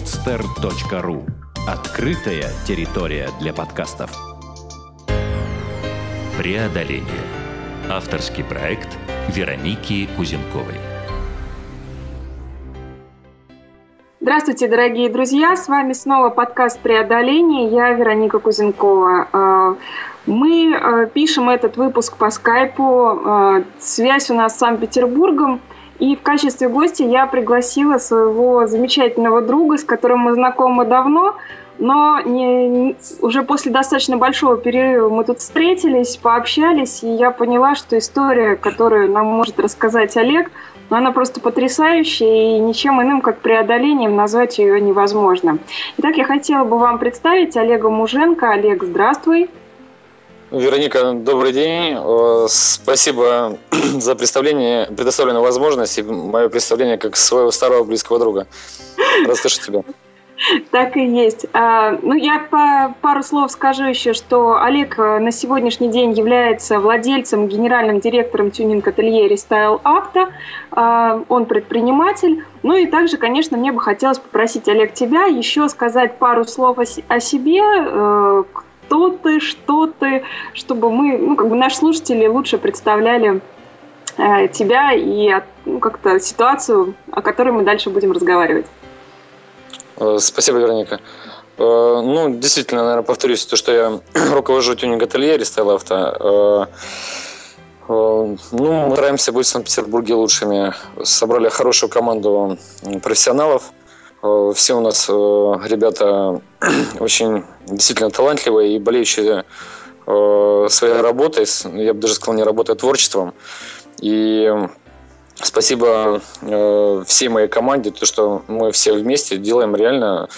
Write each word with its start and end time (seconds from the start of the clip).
podster.ru 0.00 1.26
Открытая 1.68 2.48
территория 2.66 3.28
для 3.38 3.52
подкастов. 3.52 4.10
Преодоление. 6.38 7.04
Авторский 7.90 8.42
проект 8.42 8.88
Вероники 9.28 10.08
Кузенковой. 10.16 10.80
Здравствуйте, 14.20 14.68
дорогие 14.68 15.10
друзья! 15.10 15.54
С 15.54 15.68
вами 15.68 15.92
снова 15.92 16.30
подкаст 16.30 16.80
«Преодоление». 16.80 17.68
Я 17.68 17.92
Вероника 17.92 18.38
Кузенкова. 18.38 19.28
А, 19.32 19.76
мы 20.24 20.74
а, 20.74 21.06
пишем 21.06 21.50
этот 21.50 21.76
выпуск 21.76 22.16
по 22.16 22.30
скайпу. 22.30 23.20
А, 23.22 23.64
связь 23.78 24.30
у 24.30 24.34
нас 24.34 24.54
с 24.54 24.58
Санкт-Петербургом. 24.58 25.60
И 26.00 26.16
в 26.16 26.22
качестве 26.22 26.68
гостя 26.68 27.04
я 27.04 27.26
пригласила 27.26 27.98
своего 27.98 28.66
замечательного 28.66 29.42
друга, 29.42 29.76
с 29.76 29.84
которым 29.84 30.20
мы 30.20 30.32
знакомы 30.32 30.86
давно, 30.86 31.36
но 31.78 32.20
не, 32.22 32.96
уже 33.20 33.42
после 33.42 33.70
достаточно 33.70 34.16
большого 34.16 34.56
перерыва 34.56 35.10
мы 35.10 35.24
тут 35.24 35.40
встретились, 35.40 36.16
пообщались, 36.16 37.02
и 37.02 37.08
я 37.08 37.30
поняла, 37.30 37.74
что 37.74 37.98
история, 37.98 38.56
которую 38.56 39.12
нам 39.12 39.26
может 39.26 39.60
рассказать 39.60 40.16
Олег, 40.16 40.50
ну, 40.88 40.96
она 40.96 41.12
просто 41.12 41.40
потрясающая, 41.40 42.56
и 42.56 42.58
ничем 42.58 43.00
иным, 43.00 43.20
как 43.20 43.38
преодолением, 43.38 44.16
назвать 44.16 44.58
ее 44.58 44.80
невозможно. 44.80 45.58
Итак, 45.98 46.16
я 46.16 46.24
хотела 46.24 46.64
бы 46.64 46.78
вам 46.78 46.98
представить 46.98 47.56
Олега 47.56 47.90
Муженко. 47.90 48.50
Олег, 48.50 48.82
здравствуй. 48.82 49.50
Вероника, 50.50 51.12
добрый 51.12 51.52
день. 51.52 51.96
Спасибо 52.48 53.56
за 53.70 54.16
представление, 54.16 54.86
предоставленную 54.86 55.44
возможность 55.44 55.96
и 55.98 56.02
мое 56.02 56.48
представление 56.48 56.98
как 56.98 57.16
своего 57.16 57.52
старого 57.52 57.84
близкого 57.84 58.18
друга. 58.18 58.46
Расскажи 59.26 59.60
тебя. 59.60 59.82
Так 60.70 60.96
и 60.96 61.04
есть. 61.04 61.46
А, 61.52 61.98
ну, 62.02 62.14
я 62.14 62.48
пару 63.00 63.22
слов 63.22 63.52
скажу 63.52 63.84
еще, 63.84 64.14
что 64.14 64.60
Олег 64.60 64.98
э, 64.98 65.18
на 65.18 65.30
сегодняшний 65.32 65.88
день 65.88 66.12
является 66.12 66.80
владельцем, 66.80 67.46
генеральным 67.46 68.00
директором 68.00 68.50
тюнинг-ателье 68.50 69.28
Restyle 69.28 69.80
Авто. 69.84 70.28
А, 70.72 71.22
он 71.28 71.44
предприниматель. 71.44 72.42
Ну 72.62 72.74
и 72.74 72.86
также, 72.86 73.18
конечно, 73.18 73.58
мне 73.58 73.70
бы 73.70 73.80
хотелось 73.80 74.18
попросить, 74.18 74.66
Олег, 74.66 74.94
тебя 74.94 75.26
еще 75.26 75.68
сказать 75.68 76.16
пару 76.16 76.44
слов 76.44 76.78
о 76.78 77.20
себе, 77.20 77.60
э, 77.62 78.44
кто 78.90 79.10
ты, 79.10 79.38
что 79.38 79.86
ты, 79.86 80.24
чтобы 80.52 80.90
мы, 80.90 81.16
ну, 81.16 81.36
как 81.36 81.48
бы 81.48 81.54
наши 81.54 81.76
слушатели 81.76 82.26
лучше 82.26 82.58
представляли 82.58 83.40
э, 84.16 84.48
тебя 84.48 84.92
и 84.92 85.30
ну, 85.64 85.78
как-то 85.78 86.18
ситуацию, 86.18 86.94
о 87.12 87.22
которой 87.22 87.50
мы 87.50 87.62
дальше 87.62 87.88
будем 87.90 88.10
разговаривать. 88.10 88.66
Э, 89.98 90.16
спасибо, 90.18 90.58
Вероника. 90.58 90.98
Э, 91.56 92.00
ну, 92.02 92.34
действительно, 92.34 92.82
наверное, 92.82 93.04
повторюсь, 93.04 93.46
то, 93.46 93.54
что 93.54 93.72
я 93.72 94.00
руковожу 94.34 94.74
тюнинг-ателье 94.74 95.38
Рестайл 95.38 95.70
Авто. 95.70 96.66
Э, 96.66 96.66
ну, 97.88 98.36
мы 98.50 98.92
стараемся 98.92 99.30
быть 99.30 99.46
в 99.46 99.50
Санкт-Петербурге 99.50 100.14
лучшими. 100.14 100.74
Собрали 101.04 101.48
хорошую 101.48 101.90
команду 101.90 102.58
профессионалов. 103.04 103.72
Э, 104.22 104.52
все 104.54 104.76
у 104.76 104.80
нас 104.80 105.06
э, 105.08 105.12
ребята 105.12 106.40
очень 107.00 107.44
действительно 107.66 108.10
талантливые 108.10 108.76
и 108.76 108.78
болеющие 108.78 109.44
э, 110.06 110.66
своей 110.68 111.00
работой, 111.00 111.46
я 111.74 111.94
бы 111.94 112.00
даже 112.00 112.14
сказал, 112.14 112.34
не 112.34 112.42
работой, 112.42 112.72
а 112.72 112.78
творчеством. 112.78 113.34
И 114.00 114.50
спасибо 115.34 116.22
всей 117.06 117.28
моей 117.28 117.48
команде, 117.48 117.90
то, 117.90 118.06
что 118.06 118.42
мы 118.46 118.72
все 118.72 118.94
вместе 118.94 119.36
делаем 119.36 119.76
реально 119.76 120.28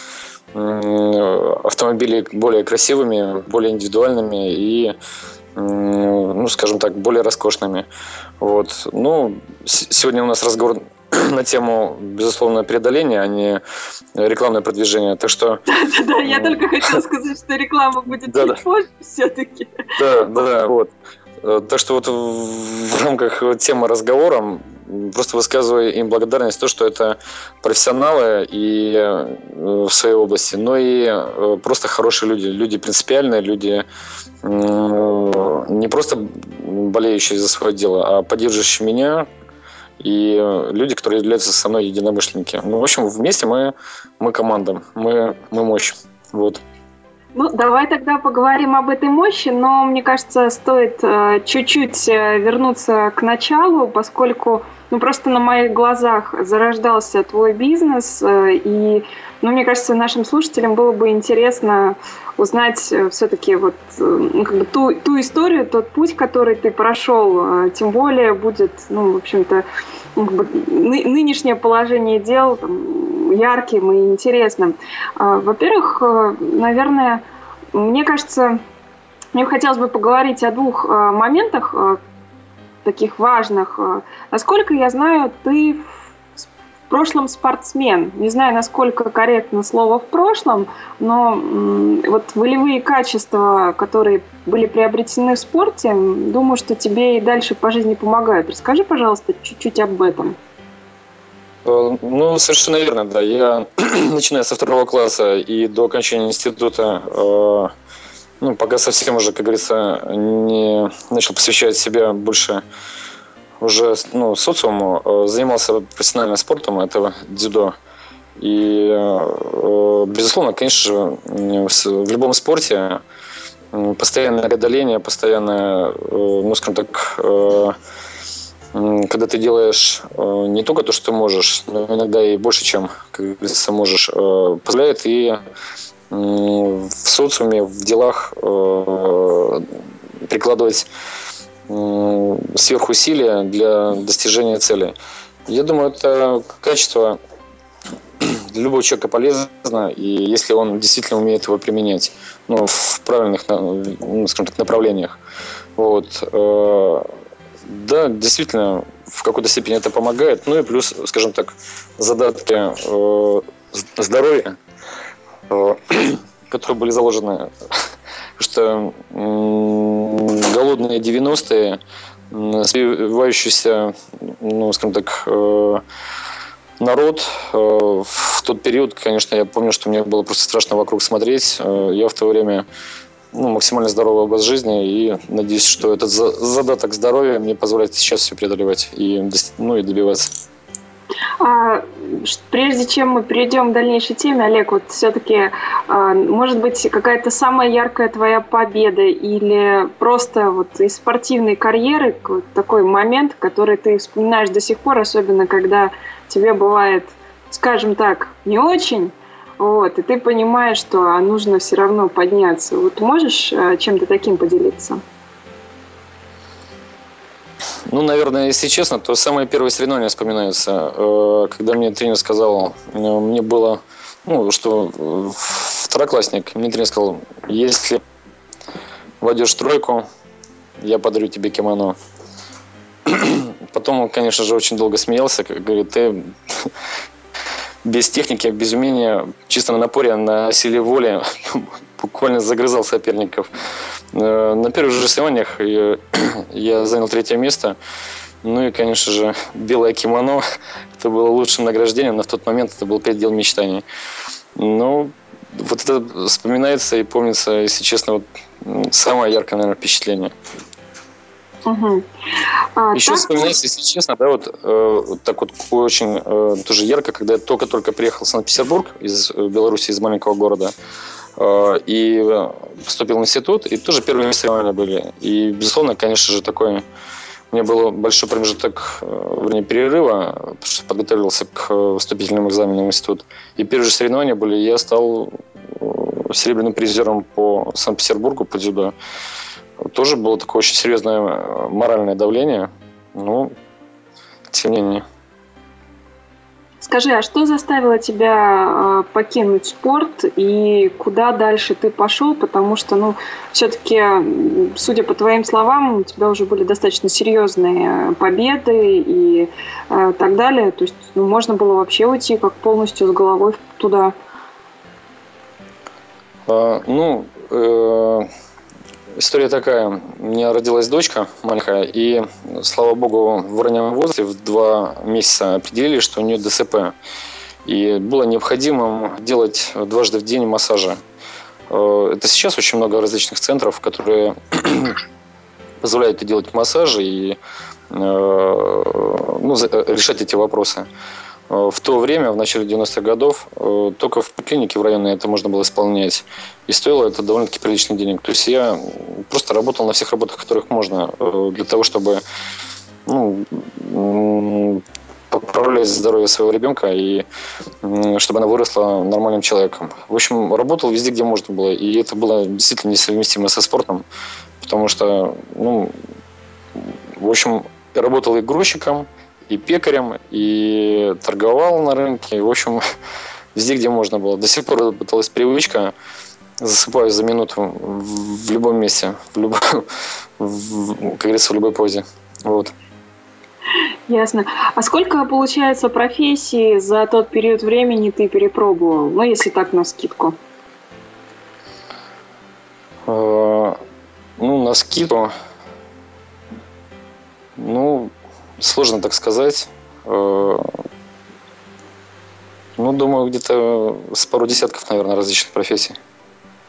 автомобили 0.53 2.27
более 2.33 2.65
красивыми, 2.65 3.41
более 3.43 3.71
индивидуальными 3.71 4.53
и, 4.53 4.97
ну, 5.55 6.49
скажем 6.49 6.81
так, 6.81 6.97
более 6.97 7.23
роскошными. 7.23 7.87
Вот. 8.41 8.89
Ну, 8.93 9.39
сегодня 9.65 10.25
у 10.25 10.27
нас 10.27 10.43
разговор 10.43 10.83
на 11.31 11.45
тему, 11.45 11.97
безусловно, 12.01 12.65
преодоления, 12.65 13.21
а 13.21 13.27
не 13.27 13.61
рекламное 14.15 14.63
продвижение. 14.63 15.17
Так 15.17 15.31
что... 15.31 15.61
Да-да-да, 15.67 16.19
я 16.21 16.41
только 16.41 16.69
хотела 16.69 17.01
сказать, 17.03 17.39
что 17.39 17.57
реклама 17.57 18.03
будет 18.03 18.35
чуть 18.35 18.63
позже 18.63 18.89
все-таки. 19.01 19.69
Да, 20.01 20.25
да, 20.25 20.67
вот. 20.67 20.91
Э, 21.43 21.61
так 21.69 21.79
что 21.79 21.95
вот 21.95 22.07
в 22.07 23.05
рамках 23.05 23.43
темы 23.59 23.89
разговора 23.89 24.61
просто 25.15 25.37
высказываю 25.37 25.93
им 25.95 26.09
благодарность 26.09 26.61
то, 26.61 26.69
что 26.69 26.87
это 26.87 27.19
профессионалы 27.63 28.47
и 28.51 28.95
э, 28.95 29.37
в 29.55 29.91
своей 29.91 30.15
области, 30.15 30.57
но 30.57 30.77
и 30.77 31.07
э, 31.09 31.59
просто 31.63 31.89
хорошие 31.89 32.31
люди, 32.31 32.47
люди 32.47 32.79
принципиальные, 32.79 33.41
люди 33.41 33.85
не 34.43 35.87
просто 35.87 36.17
болеющие 36.17 37.39
за 37.39 37.49
свое 37.49 37.73
дело, 37.73 38.19
а 38.19 38.23
поддерживающие 38.23 38.85
меня, 38.85 39.29
и 39.99 40.37
люди, 40.73 40.95
которые 40.95 41.21
являются 41.21 41.53
со 41.53 41.69
мной 41.69 41.87
единомышленники. 41.87 42.61
Ну, 42.63 42.79
в 42.79 42.83
общем, 42.83 43.09
вместе 43.09 43.47
мы, 43.47 43.75
мы 44.19 44.33
команда, 44.33 44.83
мы, 44.95 45.37
мы 45.51 45.65
мощь. 45.65 45.95
Вот. 46.33 46.61
Ну, 47.35 47.51
давай 47.51 47.87
тогда 47.87 48.19
поговорим 48.19 48.77
об 48.77 48.91
этой 48.91 49.09
мощи, 49.09 49.49
но 49.49 49.85
мне 49.85 50.03
кажется, 50.03 50.51
стоит 50.51 51.03
э, 51.03 51.41
чуть-чуть 51.45 52.09
э, 52.09 52.39
вернуться 52.39 53.11
к 53.15 53.23
началу, 53.23 53.89
поскольку 53.89 54.63
ну, 54.93 54.99
просто 54.99 55.31
на 55.31 55.41
моих 55.41 55.73
глазах 55.73 56.35
зарождался 56.39 57.23
твой 57.23 57.55
бизнес, 57.55 58.23
э, 58.23 58.57
и, 58.63 59.03
ну, 59.41 59.51
мне 59.51 59.65
кажется, 59.65 59.95
нашим 59.95 60.27
слушателям 60.27 60.75
было 60.75 60.93
бы 60.93 61.09
интересно 61.09 61.97
узнать 62.37 62.93
э, 62.93 63.09
все-таки 63.09 63.57
вот 63.57 63.75
э, 63.99 64.03
ну, 64.03 64.45
как 64.45 64.55
бы 64.55 64.65
ту, 64.67 64.95
ту 64.95 65.19
историю, 65.19 65.65
тот 65.65 65.89
путь, 65.89 66.15
который 66.15 66.57
ты 66.57 66.71
прошел, 66.71 67.71
тем 67.71 67.91
более 67.91 68.35
будет, 68.35 68.71
ну, 68.91 69.13
в 69.13 69.17
общем-то, 69.17 69.65
ну, 70.15 70.27
как 70.27 70.35
бы, 70.35 70.47
ны, 70.67 71.05
нынешнее 71.07 71.57
положение 71.57 72.21
дел 72.21 72.57
там, 72.57 73.31
ярким 73.31 73.93
и 73.93 74.11
интересным. 74.11 74.75
А, 75.17 75.39
во-первых, 75.39 76.03
наверное, 76.39 77.23
мне 77.73 78.05
кажется, 78.05 78.59
мне 79.33 79.47
хотелось 79.47 79.79
бы 79.79 79.89
поговорить 79.89 80.45
о 80.45 80.51
двух 80.51 80.87
моментах, 80.87 81.75
таких 82.85 83.19
важных. 83.19 83.79
Насколько 84.31 84.75
я 84.75 84.91
знаю, 84.91 85.31
ты 85.45 85.77
в 86.35 86.89
прошлом 86.89 87.29
спортсмен. 87.29 88.13
Не 88.17 88.29
знаю, 88.29 88.55
насколько 88.55 89.05
корректно 89.09 89.63
слово 89.63 89.99
«в 89.99 90.05
прошлом», 90.05 90.67
но 91.01 91.35
вот 92.07 92.25
волевые 92.35 92.83
качества, 92.83 93.75
которые 93.77 94.23
были 94.45 94.67
приобретены 94.67 95.35
в 95.35 95.39
спорте, 95.39 95.95
думаю, 95.95 96.57
что 96.57 96.75
тебе 96.75 97.17
и 97.17 97.21
дальше 97.21 97.55
по 97.55 97.71
жизни 97.71 97.95
помогают. 97.95 98.51
Расскажи, 98.51 98.85
пожалуйста, 98.85 99.33
чуть-чуть 99.43 99.81
об 99.81 100.03
этом. 100.03 100.37
Э, 101.65 101.97
ну, 102.03 102.39
совершенно 102.39 102.77
верно, 102.77 103.05
да. 103.05 103.21
Я, 103.21 103.67
начиная 104.13 104.43
со 104.43 104.55
второго 104.55 104.85
класса 104.85 105.37
и 105.37 105.67
до 105.67 105.85
окончания 105.85 106.27
института, 106.27 107.03
э, 107.07 107.69
ну, 108.43 108.57
пока 108.57 108.77
совсем 108.77 109.17
уже, 109.17 109.33
как 109.33 109.45
говорится, 109.45 110.03
не 110.11 110.91
начал 111.11 111.33
посвящать 111.33 111.77
себя 111.77 112.13
больше 112.13 112.63
уже 113.61 113.95
ну, 114.13 114.35
социуму, 114.35 115.01
э, 115.05 115.29
занимался 115.29 115.79
профессиональным 115.79 116.37
спортом, 116.37 116.81
это 116.81 117.15
дзюдо. 117.29 117.75
И, 118.41 118.89
э, 118.91 120.05
безусловно, 120.09 120.53
конечно 120.53 120.83
же, 120.83 121.19
в 121.25 122.11
любом 122.11 122.33
спорте 122.33 123.01
постоянное 123.97 124.43
преодоление, 124.43 124.99
постоянное, 124.99 125.93
э, 125.93 125.95
ну, 126.11 126.55
скажем 126.57 126.75
так, 126.75 127.21
когда 128.73 129.27
ты 129.27 129.37
делаешь 129.37 130.03
не 130.17 130.63
только 130.63 130.83
то, 130.83 130.93
что 130.93 131.13
можешь, 131.13 131.63
но 131.67 131.85
иногда 131.95 132.25
и 132.25 132.39
больше, 132.39 132.65
чем, 132.65 132.89
как 133.11 133.37
говорится, 133.37 133.71
можешь, 133.71 134.09
позволяет 134.65 135.03
и 135.05 135.35
в 136.13 136.91
социуме, 136.91 137.63
в 137.63 137.85
делах 137.85 138.35
прикладывать 140.29 140.87
сверхусилия 141.69 143.45
для 143.45 143.93
достижения 143.95 144.59
цели. 144.59 144.95
Я 145.47 145.63
думаю, 145.63 145.91
это 145.91 146.43
качество 146.61 147.19
для 148.51 148.63
любого 148.63 148.83
человека 148.83 149.09
полезно, 149.09 149.89
и 149.89 150.07
если 150.07 150.53
он 150.53 150.79
действительно 150.81 151.21
умеет 151.21 151.45
его 151.45 151.59
применять 151.59 152.13
ну, 152.49 152.67
в 152.67 153.01
правильных 153.05 153.45
ну, 153.49 154.27
скажем 154.27 154.47
так, 154.47 154.59
направлениях. 154.59 155.19
Вот. 155.77 156.23
Э, 156.33 157.03
да, 157.65 158.09
действительно, 158.09 158.85
в 159.07 159.23
какой-то 159.23 159.49
степени 159.49 159.77
это 159.77 159.91
помогает. 159.91 160.47
Ну 160.47 160.59
и 160.59 160.63
плюс, 160.63 160.95
скажем 161.07 161.33
так, 161.33 161.55
задатки 161.99 162.55
э, 162.55 163.41
здоровья, 163.97 164.57
э, 164.57 164.72
которые 166.49 166.77
были 166.77 166.91
заложены 166.91 167.51
что 168.39 168.93
голодные 169.11 170.99
90-е, 170.99 171.79
спивающиеся, 172.65 173.95
ну, 174.41 174.73
скажем 174.73 174.93
так, 174.95 175.25
э, 175.27 175.81
народ. 176.81 177.23
В 177.53 178.43
тот 178.43 178.63
период, 178.63 178.95
конечно, 178.95 179.37
я 179.37 179.45
помню, 179.45 179.73
что 179.73 179.89
мне 179.89 180.03
было 180.03 180.23
просто 180.23 180.45
страшно 180.45 180.77
вокруг 180.77 181.03
смотреть. 181.03 181.59
Я 181.59 182.09
в 182.09 182.15
то 182.15 182.29
время 182.29 182.67
ну, 183.33 183.49
максимально 183.51 183.89
здоровый 183.89 184.25
образ 184.25 184.43
жизни 184.43 184.87
и 184.87 185.17
надеюсь, 185.29 185.65
что 185.65 185.95
этот 185.95 186.11
задаток 186.11 186.93
здоровья 186.93 187.39
мне 187.39 187.55
позволяет 187.55 187.95
сейчас 187.95 188.21
все 188.21 188.35
преодолевать 188.35 188.91
и, 188.93 189.29
ну, 189.59 189.77
и 189.77 189.83
добиваться. 189.83 190.49
А, 191.39 191.85
прежде 192.51 192.87
чем 192.87 193.11
мы 193.11 193.23
перейдем 193.23 193.71
к 193.71 193.73
дальнейшей 193.75 194.15
теме, 194.17 194.45
Олег, 194.45 194.73
вот 194.73 194.85
все-таки, 194.89 195.51
а, 195.89 196.15
может 196.15 196.61
быть, 196.61 196.89
какая-то 196.91 197.31
самая 197.31 197.69
яркая 197.69 198.09
твоя 198.09 198.41
победа 198.41 199.03
или 199.03 199.89
просто 199.99 200.51
вот 200.51 200.81
из 200.81 200.97
спортивной 200.97 201.57
карьеры 201.57 202.17
вот 202.25 202.45
такой 202.55 202.85
момент, 202.85 203.37
который 203.39 203.77
ты 203.77 203.99
вспоминаешь 203.99 204.51
до 204.51 204.61
сих 204.61 204.79
пор, 204.79 204.99
особенно 204.99 205.47
когда 205.47 205.91
тебе 206.29 206.55
бывает, 206.55 207.05
скажем 207.51 207.95
так, 207.95 208.29
не 208.45 208.59
очень, 208.59 209.11
вот, 209.59 209.99
и 209.99 210.03
ты 210.03 210.19
понимаешь, 210.19 210.79
что 210.79 211.19
нужно 211.19 211.59
все 211.59 211.77
равно 211.77 212.09
подняться. 212.09 212.77
Вот 212.77 213.01
можешь 213.01 213.53
а, 213.53 213.77
чем-то 213.77 214.07
таким 214.07 214.37
поделиться? 214.37 215.01
Ну, 217.91 218.03
наверное, 218.03 218.47
если 218.47 218.69
честно, 218.69 218.99
то 219.01 219.15
самое 219.15 219.47
первое 219.47 219.71
соревнование 219.71 220.09
вспоминается, 220.09 220.93
э, 220.95 221.49
когда 221.51 221.75
мне 221.75 221.91
тренер 221.91 222.17
сказал, 222.17 222.75
э, 222.93 222.99
мне 222.99 223.43
было, 223.43 223.81
ну, 224.25 224.51
что 224.53 224.93
э, 224.95 225.31
второклассник, 225.35 226.55
мне 226.55 226.71
тренер 226.71 226.87
сказал, 226.87 227.21
если 227.49 228.01
войдешь 229.21 229.53
тройку, 229.55 230.07
я 230.83 230.99
подарю 230.99 231.27
тебе 231.27 231.51
кимоно. 231.51 231.97
Потом 233.73 234.01
он, 234.01 234.09
конечно 234.09 234.45
же, 234.45 234.55
очень 234.55 234.77
долго 234.77 234.97
смеялся, 234.97 235.43
говорит, 235.43 235.91
ты 235.91 236.23
без 237.85 238.09
техники, 238.11 238.47
без 238.47 238.73
умения, 238.73 239.29
чисто 239.49 239.73
на 239.73 239.79
напоре, 239.79 240.15
на 240.15 240.53
силе 240.53 240.81
воли 240.81 241.21
буквально 242.03 242.41
загрызал 242.41 242.85
соперников. 242.85 243.51
Э, 244.13 244.55
на 244.55 244.71
первых 244.71 244.93
же 244.93 245.09
соревнованиях 245.09 245.61
я 246.51 246.85
занял 246.85 247.09
третье 247.09 247.37
место. 247.37 247.77
Ну 248.43 248.67
и, 248.67 248.73
конечно 248.73 249.13
же, 249.13 249.35
белое 249.55 249.93
кимоно. 249.93 250.43
Это 250.99 251.11
было 251.11 251.29
лучшим 251.29 251.65
награждением, 251.65 252.17
но 252.17 252.23
в 252.23 252.27
тот 252.27 252.45
момент 252.47 252.73
это 252.77 252.87
был 252.87 253.01
предел 253.01 253.31
мечтаний. 253.31 253.85
Ну, 254.55 255.11
вот 255.59 255.83
это 255.83 256.29
вспоминается 256.29 256.97
и 256.97 257.03
помнится, 257.03 257.53
если 257.53 257.83
честно, 257.83 258.15
вот 258.15 258.25
самое 258.95 259.33
яркое, 259.33 259.59
наверное, 259.59 259.77
впечатление. 259.77 260.33
Угу. 261.65 262.03
А, 262.75 262.95
Еще 262.95 263.13
так... 263.13 263.21
вспоминается, 263.21 263.67
если 263.67 263.83
честно, 263.83 264.17
да, 264.17 264.29
вот, 264.29 264.49
э, 264.63 265.03
вот 265.07 265.23
так 265.23 265.41
вот 265.41 265.53
очень 265.71 266.21
э, 266.25 266.57
тоже 266.67 266.85
ярко, 266.85 267.13
когда 267.13 267.35
я 267.35 267.39
только-только 267.39 267.93
приехал 267.93 268.25
в 268.25 268.29
Санкт-Петербург 268.29 268.87
из 269.01 269.31
э, 269.31 269.49
Беларуси, 269.49 269.91
из 269.91 270.01
маленького 270.01 270.35
города. 270.35 270.73
Э, 271.37 271.79
и 271.87 272.23
поступил 272.85 273.19
в 273.19 273.21
институт, 273.21 273.67
и 273.67 273.77
тоже 273.77 274.03
первые 274.03 274.33
соревнования 274.33 274.73
были. 274.73 275.13
И, 275.21 275.51
безусловно, 275.53 275.95
конечно 275.95 276.35
же, 276.35 276.43
такой 276.43 276.83
у 277.51 277.57
меня 277.57 277.65
был 277.65 277.91
большой 277.91 278.29
промежуток 278.29 278.99
э, 279.03 279.35
времени 279.41 279.63
перерыва, 279.63 280.33
потому 280.33 280.57
что 280.63 280.85
подготовился 280.85 281.47
к 281.47 281.67
э, 281.71 281.97
вступительным 281.99 282.49
экзаменам 282.49 282.85
в 282.85 282.89
институт. 282.89 283.25
И 283.57 283.65
первые 283.65 283.89
же 283.89 283.95
соревнования 283.95 284.35
были, 284.35 284.57
я 284.57 284.79
стал 284.79 285.31
серебряным 286.33 286.73
призером 286.73 287.25
по 287.25 287.73
Санкт-Петербургу 287.75 288.47
по 288.47 288.57
дзюдо. 288.57 288.95
Тоже 289.93 290.17
было 290.17 290.39
такое 290.39 290.61
очень 290.61 290.75
серьезное 290.75 291.69
моральное 291.69 292.15
давление, 292.15 292.71
но 293.13 293.51
тем 294.51 294.73
не 294.73 294.81
менее. 294.81 295.05
Скажи, 296.83 297.13
а 297.13 297.23
что 297.23 297.47
заставило 297.47 297.97
тебя 297.97 298.67
э, 298.67 299.03
покинуть 299.13 299.67
спорт 299.67 300.25
и 300.25 300.91
куда 300.99 301.31
дальше 301.31 301.77
ты 301.77 301.91
пошел? 301.91 302.35
Потому 302.35 302.75
что, 302.75 302.97
ну, 302.97 303.15
все-таки, 303.53 304.03
судя 304.75 305.05
по 305.05 305.15
твоим 305.15 305.45
словам, 305.45 305.99
у 305.99 306.03
тебя 306.03 306.29
уже 306.29 306.45
были 306.45 306.65
достаточно 306.65 307.09
серьезные 307.09 308.15
победы 308.15 308.99
и 308.99 309.49
э, 309.91 310.13
так 310.19 310.35
далее. 310.35 310.73
То 310.73 310.83
есть, 310.83 310.97
ну, 311.15 311.29
можно 311.29 311.55
было 311.55 311.75
вообще 311.75 312.05
уйти 312.07 312.37
как 312.37 312.53
полностью 312.55 313.07
с 313.07 313.13
головой 313.13 313.55
туда. 313.79 314.13
А, 316.49 316.83
ну, 316.89 317.27
э, 317.49 318.21
История 319.17 319.51
такая. 319.51 320.01
У 320.21 320.25
меня 320.25 320.55
родилась 320.55 320.89
дочка 320.89 321.29
маленькая, 321.43 321.83
и, 321.83 322.23
слава 322.63 322.95
богу, 322.95 323.43
в 323.43 323.61
раннем 323.61 323.93
возрасте 323.93 324.23
в 324.23 324.43
два 324.43 324.97
месяца 325.05 325.57
определили, 325.57 326.01
что 326.01 326.23
у 326.23 326.25
нее 326.25 326.39
ДСП. 326.39 326.95
И 327.67 327.99
было 327.99 328.23
необходимо 328.23 329.15
делать 329.21 329.73
дважды 329.75 330.19
в 330.19 330.23
день 330.23 330.47
массажи. 330.47 330.97
Э, 331.69 332.13
это 332.17 332.27
сейчас 332.27 332.57
очень 332.57 332.79
много 332.79 333.03
различных 333.03 333.39
центров, 333.39 333.81
которые 333.81 334.35
позволяют 335.83 336.25
делать 336.25 336.55
массажи 336.55 337.03
и 337.03 337.33
э, 337.33 337.37
ну, 337.91 339.55
решать 339.89 340.23
эти 340.23 340.37
вопросы. 340.37 340.87
Э, 341.53 341.71
в 341.71 341.81
то 341.81 341.99
время, 341.99 342.33
в 342.33 342.37
начале 342.37 342.65
90-х 342.65 343.03
годов, 343.03 343.47
э, 343.57 343.93
только 343.99 344.23
в 344.23 344.33
клинике 344.45 344.79
в 344.79 344.83
районе 344.83 345.13
это 345.13 345.29
можно 345.29 345.51
было 345.51 345.63
исполнять. 345.63 346.25
И 346.67 346.73
стоило 346.73 347.07
это 347.07 347.23
довольно-таки 347.23 347.59
приличных 347.59 347.99
денег. 347.99 348.23
То 348.23 348.31
есть 348.31 348.49
я 348.49 348.81
просто 349.29 349.53
работал 349.53 349.87
на 349.87 349.93
всех 349.93 350.13
работах, 350.13 350.39
которых 350.39 350.71
можно, 350.71 351.11
э, 351.19 351.51
для 351.53 351.65
того, 351.65 351.83
чтобы 351.83 352.21
ну, 353.05 353.45
поправлять 355.29 355.89
здоровье 355.89 356.29
своего 356.29 356.53
ребенка 356.53 356.93
и 356.93 357.25
чтобы 358.19 358.39
она 358.39 358.47
выросла 358.47 359.03
нормальным 359.03 359.43
человеком. 359.43 359.91
В 360.09 360.15
общем, 360.15 360.55
работал 360.55 360.91
везде, 360.91 361.11
где 361.11 361.25
можно 361.25 361.53
было. 361.53 361.73
И 361.73 361.99
это 361.99 362.15
было 362.15 362.47
действительно 362.47 362.93
несовместимо 362.93 363.49
со 363.49 363.61
спортом, 363.61 364.05
потому 364.61 364.87
что, 364.87 365.37
ну, 365.57 365.91
в 367.17 367.29
общем, 367.29 367.65
работал 367.95 368.37
и 368.37 368.41
грузчиком, 368.41 369.09
и 369.49 369.57
пекарем, 369.57 370.19
и 370.31 371.15
торговал 371.23 371.83
на 371.83 371.95
рынке. 371.95 372.43
В 372.43 372.51
общем, 372.51 372.81
везде, 373.55 373.77
где 373.77 373.89
можно 373.89 374.19
было. 374.19 374.37
До 374.37 374.47
сих 374.47 374.65
пор 374.65 374.79
работалась 374.79 375.29
привычка. 375.29 375.95
Засыпаю 376.57 377.11
за 377.11 377.25
минуту 377.25 377.75
в 377.81 378.51
любом 378.51 378.77
месте, 378.77 379.15
в 379.35 379.39
любом, 379.39 379.59
в, 380.39 380.95
как 381.13 381.23
говорится, 381.23 381.53
в 381.53 381.57
любой 381.57 381.73
позе. 381.73 382.05
Вот. 382.45 382.73
Ясно. 384.09 384.45
А 384.75 384.83
сколько, 384.83 385.25
получается, 385.25 385.89
профессий 385.89 386.79
за 386.79 387.07
тот 387.07 387.29
период 387.29 387.63
времени 387.63 388.11
ты 388.11 388.29
перепробовал? 388.29 389.09
Ну, 389.11 389.23
если 389.23 389.51
так, 389.51 389.73
на 389.73 389.85
скидку. 389.85 390.35
Э, 393.07 393.75
ну, 394.39 394.65
на 394.65 394.75
скидку. 394.75 395.31
Ну, 397.57 398.11
Сложно 398.63 399.01
так 399.01 399.13
сказать. 399.13 399.69
Э, 400.05 400.57
ну, 402.77 402.93
думаю, 402.93 403.27
где-то 403.27 403.99
с 404.15 404.25
пару 404.25 404.47
десятков, 404.47 404.89
наверное, 404.89 405.17
различных 405.17 405.53
профессий. 405.53 405.97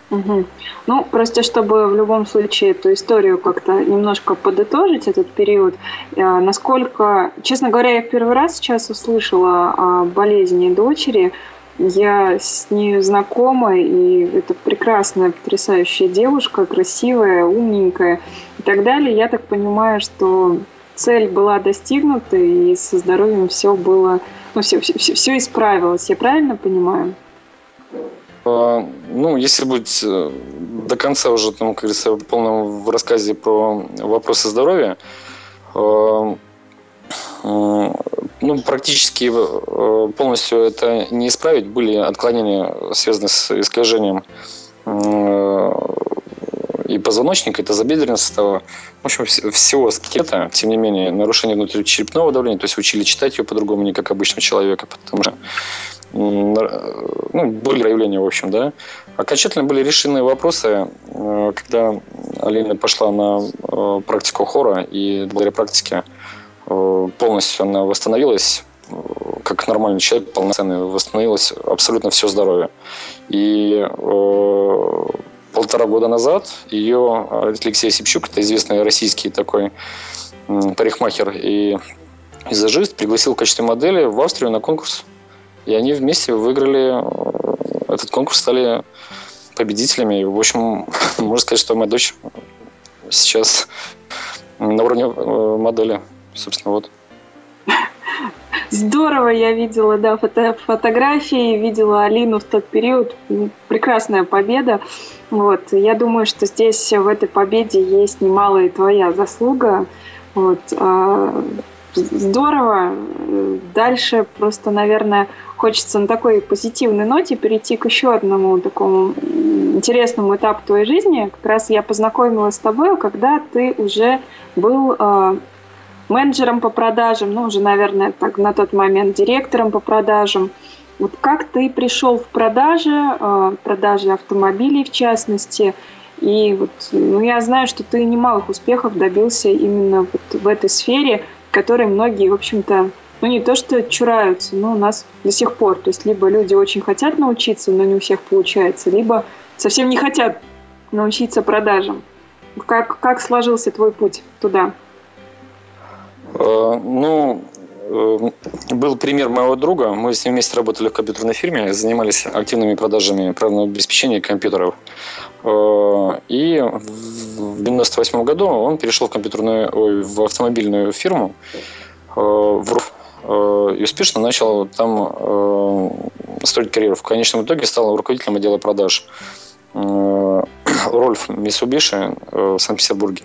Угу. 0.09 0.45
Ну, 0.87 1.03
просто 1.05 1.43
чтобы 1.43 1.87
в 1.87 1.95
любом 1.95 2.25
случае 2.25 2.71
эту 2.71 2.93
историю 2.93 3.37
как-то 3.37 3.73
немножко 3.73 4.33
подытожить, 4.33 5.07
этот 5.07 5.29
период, 5.29 5.75
э, 6.15 6.21
насколько, 6.23 7.31
честно 7.43 7.69
говоря, 7.69 7.91
я 7.91 8.01
первый 8.01 8.33
раз 8.33 8.55
сейчас 8.55 8.89
услышала 8.89 9.73
о 9.77 10.05
болезни 10.05 10.73
дочери, 10.73 11.31
я 11.77 12.39
с 12.39 12.67
ней 12.71 13.01
знакома, 13.01 13.77
и 13.77 14.23
это 14.35 14.55
прекрасная, 14.55 15.29
потрясающая 15.29 16.07
девушка, 16.07 16.65
красивая, 16.65 17.45
умненькая 17.45 18.19
и 18.57 18.61
так 18.63 18.83
далее. 18.83 19.15
Я 19.15 19.27
так 19.27 19.43
понимаю, 19.43 20.01
что 20.01 20.57
цель 20.95 21.29
была 21.29 21.59
достигнута, 21.59 22.37
и 22.37 22.75
со 22.75 22.97
здоровьем 22.97 23.47
все 23.47 23.75
было, 23.75 24.19
ну, 24.55 24.61
все, 24.61 24.79
все, 24.79 25.13
все 25.13 25.37
исправилось. 25.37 26.09
Я 26.09 26.15
правильно 26.15 26.55
понимаю? 26.55 27.15
А, 28.45 28.87
ну, 29.09 29.37
если 29.37 29.65
быть 29.65 30.03
э, 30.03 30.31
до 30.87 30.95
конца 30.95 31.29
уже, 31.31 31.51
там, 31.51 31.69
как 31.69 31.83
говорится, 31.83 32.11
в 32.11 32.25
полном 32.25 32.89
рассказе 32.89 33.33
про 33.33 33.85
вопросы 33.99 34.49
здоровья, 34.49 34.97
а, 35.73 36.35
ну, 37.43 38.61
практически 38.65 39.31
э, 39.33 40.11
полностью 40.11 40.59
это 40.59 41.07
не 41.11 41.27
исправить. 41.27 41.67
Были 41.67 41.95
отклонения, 41.95 42.93
связанные 42.93 43.29
с 43.29 43.51
искажением 43.59 44.23
и 46.85 46.97
позвоночника, 46.97 47.61
и 47.61 47.65
тазобедренного 47.65 48.17
состава, 48.17 48.63
в 49.01 49.05
общем, 49.05 49.25
всего 49.25 49.91
скелета, 49.91 50.49
тем 50.53 50.69
не 50.69 50.77
менее, 50.77 51.11
нарушение 51.11 51.55
внутричерепного 51.55 52.31
давления, 52.31 52.59
то 52.59 52.65
есть 52.65 52.77
учили 52.77 53.03
читать 53.03 53.37
ее 53.37 53.43
по-другому, 53.43 53.83
не 53.83 53.93
как 53.93 54.11
обычного 54.11 54.41
человека, 54.41 54.85
потому 54.85 55.23
что 55.23 55.33
ну, 56.13 57.51
были 57.51 57.81
проявления, 57.81 58.19
в 58.19 58.25
общем, 58.25 58.51
да. 58.51 58.71
Окончательно 59.17 59.63
были 59.63 59.83
решены 59.83 60.23
вопросы, 60.23 60.87
э, 61.07 61.51
когда 61.55 61.99
Алина 62.39 62.75
пошла 62.75 63.11
на 63.11 63.41
э, 63.41 64.01
практику 64.05 64.45
хора, 64.45 64.81
и 64.81 65.25
благодаря 65.25 65.51
практике 65.51 66.03
э, 66.67 67.07
полностью 67.17 67.63
она 67.63 67.83
восстановилась, 67.83 68.63
как 69.43 69.67
нормальный 69.67 69.99
человек, 69.99 70.33
полноценный, 70.33 70.83
восстановилось 70.83 71.51
абсолютно 71.65 72.09
все 72.11 72.27
здоровье. 72.27 72.69
И 73.29 73.87
полтора 75.53 75.85
года 75.85 76.07
назад 76.07 76.49
ее 76.69 77.27
Алексей 77.31 77.91
Сипчук, 77.91 78.27
это 78.27 78.41
известный 78.41 78.83
российский 78.83 79.29
такой 79.29 79.71
парикмахер 80.47 81.31
и 81.31 81.77
визажист, 82.49 82.95
пригласил 82.95 83.33
в 83.33 83.37
качестве 83.37 83.63
модели 83.63 84.03
в 84.03 84.19
Австрию 84.19 84.51
на 84.51 84.59
конкурс. 84.59 85.05
И 85.65 85.73
они 85.73 85.93
вместе 85.93 86.33
выиграли 86.33 87.01
э, 87.01 87.93
этот 87.93 88.09
конкурс, 88.09 88.39
стали 88.39 88.83
победителями. 89.55 90.21
И, 90.21 90.25
в 90.25 90.37
общем, 90.37 90.85
можно 91.19 91.37
сказать, 91.37 91.59
что 91.59 91.75
моя 91.75 91.89
дочь 91.89 92.13
сейчас 93.09 93.67
на 94.59 94.83
уровне 94.83 95.05
э, 95.05 95.57
модели. 95.57 96.01
Собственно, 96.33 96.73
вот. 96.73 96.89
Здорово, 98.73 99.27
я 99.27 99.51
видела, 99.51 99.99
да, 99.99 100.17
фото 100.17 100.57
фотографии, 100.65 101.57
видела 101.57 102.05
Алину 102.05 102.39
в 102.39 102.43
тот 102.43 102.65
период. 102.65 103.15
Прекрасная 103.67 104.23
победа. 104.23 104.81
Вот. 105.29 105.71
Я 105.71 105.93
думаю, 105.93 106.25
что 106.25 106.47
здесь 106.47 106.91
в 106.91 107.07
этой 107.07 107.29
победе 107.29 107.83
есть 107.83 108.19
немалая 108.19 108.69
твоя 108.69 109.11
заслуга. 109.11 109.85
Вот. 110.33 110.57
А, 110.75 111.43
здорово. 111.93 112.95
Дальше 113.75 114.25
просто, 114.39 114.71
наверное, 114.71 115.27
хочется 115.55 115.99
на 115.99 116.07
такой 116.07 116.41
позитивной 116.41 117.05
ноте 117.05 117.35
перейти 117.35 117.77
к 117.77 117.85
еще 117.85 118.11
одному 118.15 118.57
такому 118.57 119.13
интересному 119.75 120.35
этапу 120.35 120.63
твоей 120.65 120.85
жизни. 120.85 121.29
Как 121.31 121.45
раз 121.45 121.69
я 121.69 121.83
познакомилась 121.83 122.55
с 122.55 122.59
тобой, 122.59 122.97
когда 122.97 123.39
ты 123.53 123.75
уже 123.77 124.19
был 124.55 124.95
э, 124.97 125.37
менеджером 126.09 126.59
по 126.59 126.69
продажам, 126.69 127.33
ну, 127.33 127.43
уже, 127.43 127.59
наверное, 127.59 128.11
так, 128.11 128.37
на 128.37 128.53
тот 128.53 128.73
момент 128.73 129.15
директором 129.15 129.71
по 129.71 129.79
продажам. 129.79 130.51
Вот 130.99 131.13
как 131.19 131.45
ты 131.45 131.69
пришел 131.69 132.17
в 132.17 132.27
продажи, 132.27 132.91
э, 132.91 133.55
продажи 133.63 134.11
автомобилей 134.11 134.83
в 134.83 134.91
частности, 134.91 135.73
и 136.21 136.53
вот, 136.53 136.69
ну, 136.91 137.21
я 137.21 137.41
знаю, 137.41 137.67
что 137.67 137.83
ты 137.83 138.03
немалых 138.03 138.49
успехов 138.49 138.97
добился 138.97 139.49
именно 139.49 140.01
вот 140.01 140.41
в 140.41 140.47
этой 140.47 140.69
сфере, 140.69 141.23
которой 141.51 141.87
многие, 141.87 142.29
в 142.29 142.33
общем-то, 142.33 142.91
ну 143.21 143.27
не 143.27 143.39
то 143.39 143.55
что 143.55 143.81
чураются, 143.83 144.55
но 144.55 144.73
у 144.73 144.77
нас 144.77 145.05
до 145.23 145.31
сих 145.31 145.55
пор. 145.55 145.75
То 145.75 145.89
есть 145.89 146.05
либо 146.05 146.27
люди 146.27 146.53
очень 146.53 146.81
хотят 146.81 147.17
научиться, 147.17 147.71
но 147.71 147.83
не 147.83 147.95
у 147.95 147.99
всех 147.99 148.21
получается, 148.21 148.89
либо 148.89 149.25
совсем 149.57 149.89
не 149.89 149.97
хотят 149.97 150.41
научиться 150.91 151.41
продажам. 151.41 152.01
Как, 152.65 152.99
как 152.99 153.21
сложился 153.21 153.71
твой 153.71 153.91
путь 153.91 154.23
туда? 154.39 154.73
Э, 156.33 156.79
ну, 156.83 157.41
э, 157.89 158.29
был 158.71 158.95
пример 158.95 159.29
моего 159.29 159.55
друга. 159.55 159.93
Мы 159.93 160.13
с 160.13 160.25
ним 160.25 160.33
вместе 160.33 160.55
работали 160.57 160.89
в 160.89 160.93
компьютерной 160.93 161.33
фирме, 161.33 161.73
занимались 161.73 162.25
активными 162.25 162.75
продажами 162.75 163.31
программного 163.31 163.67
обеспечения 163.67 164.21
компьютеров. 164.21 164.75
Э, 165.43 166.19
и 166.27 166.59
в 166.61 167.63
98 167.63 168.23
году 168.23 168.47
он 168.47 168.77
перешел 168.77 169.07
в 169.07 169.11
компьютерную, 169.11 169.69
ой, 169.71 170.01
в 170.01 170.21
автомобильную 170.21 170.91
фирму 170.91 171.33
в 172.15 172.71
РУФ 172.71 172.93
и 173.79 173.83
успешно 173.83 174.21
начал 174.21 174.67
там 174.67 176.11
строить 176.43 176.71
карьеру. 176.71 176.95
В 176.95 177.01
конечном 177.01 177.43
итоге 177.43 177.65
стал 177.65 177.95
руководителем 177.95 178.35
отдела 178.35 178.57
продаж. 178.59 179.07
Рольф 179.73 181.29
Мисубиши 181.29 182.15
в 182.31 182.59
Санкт-Петербурге. 182.59 183.23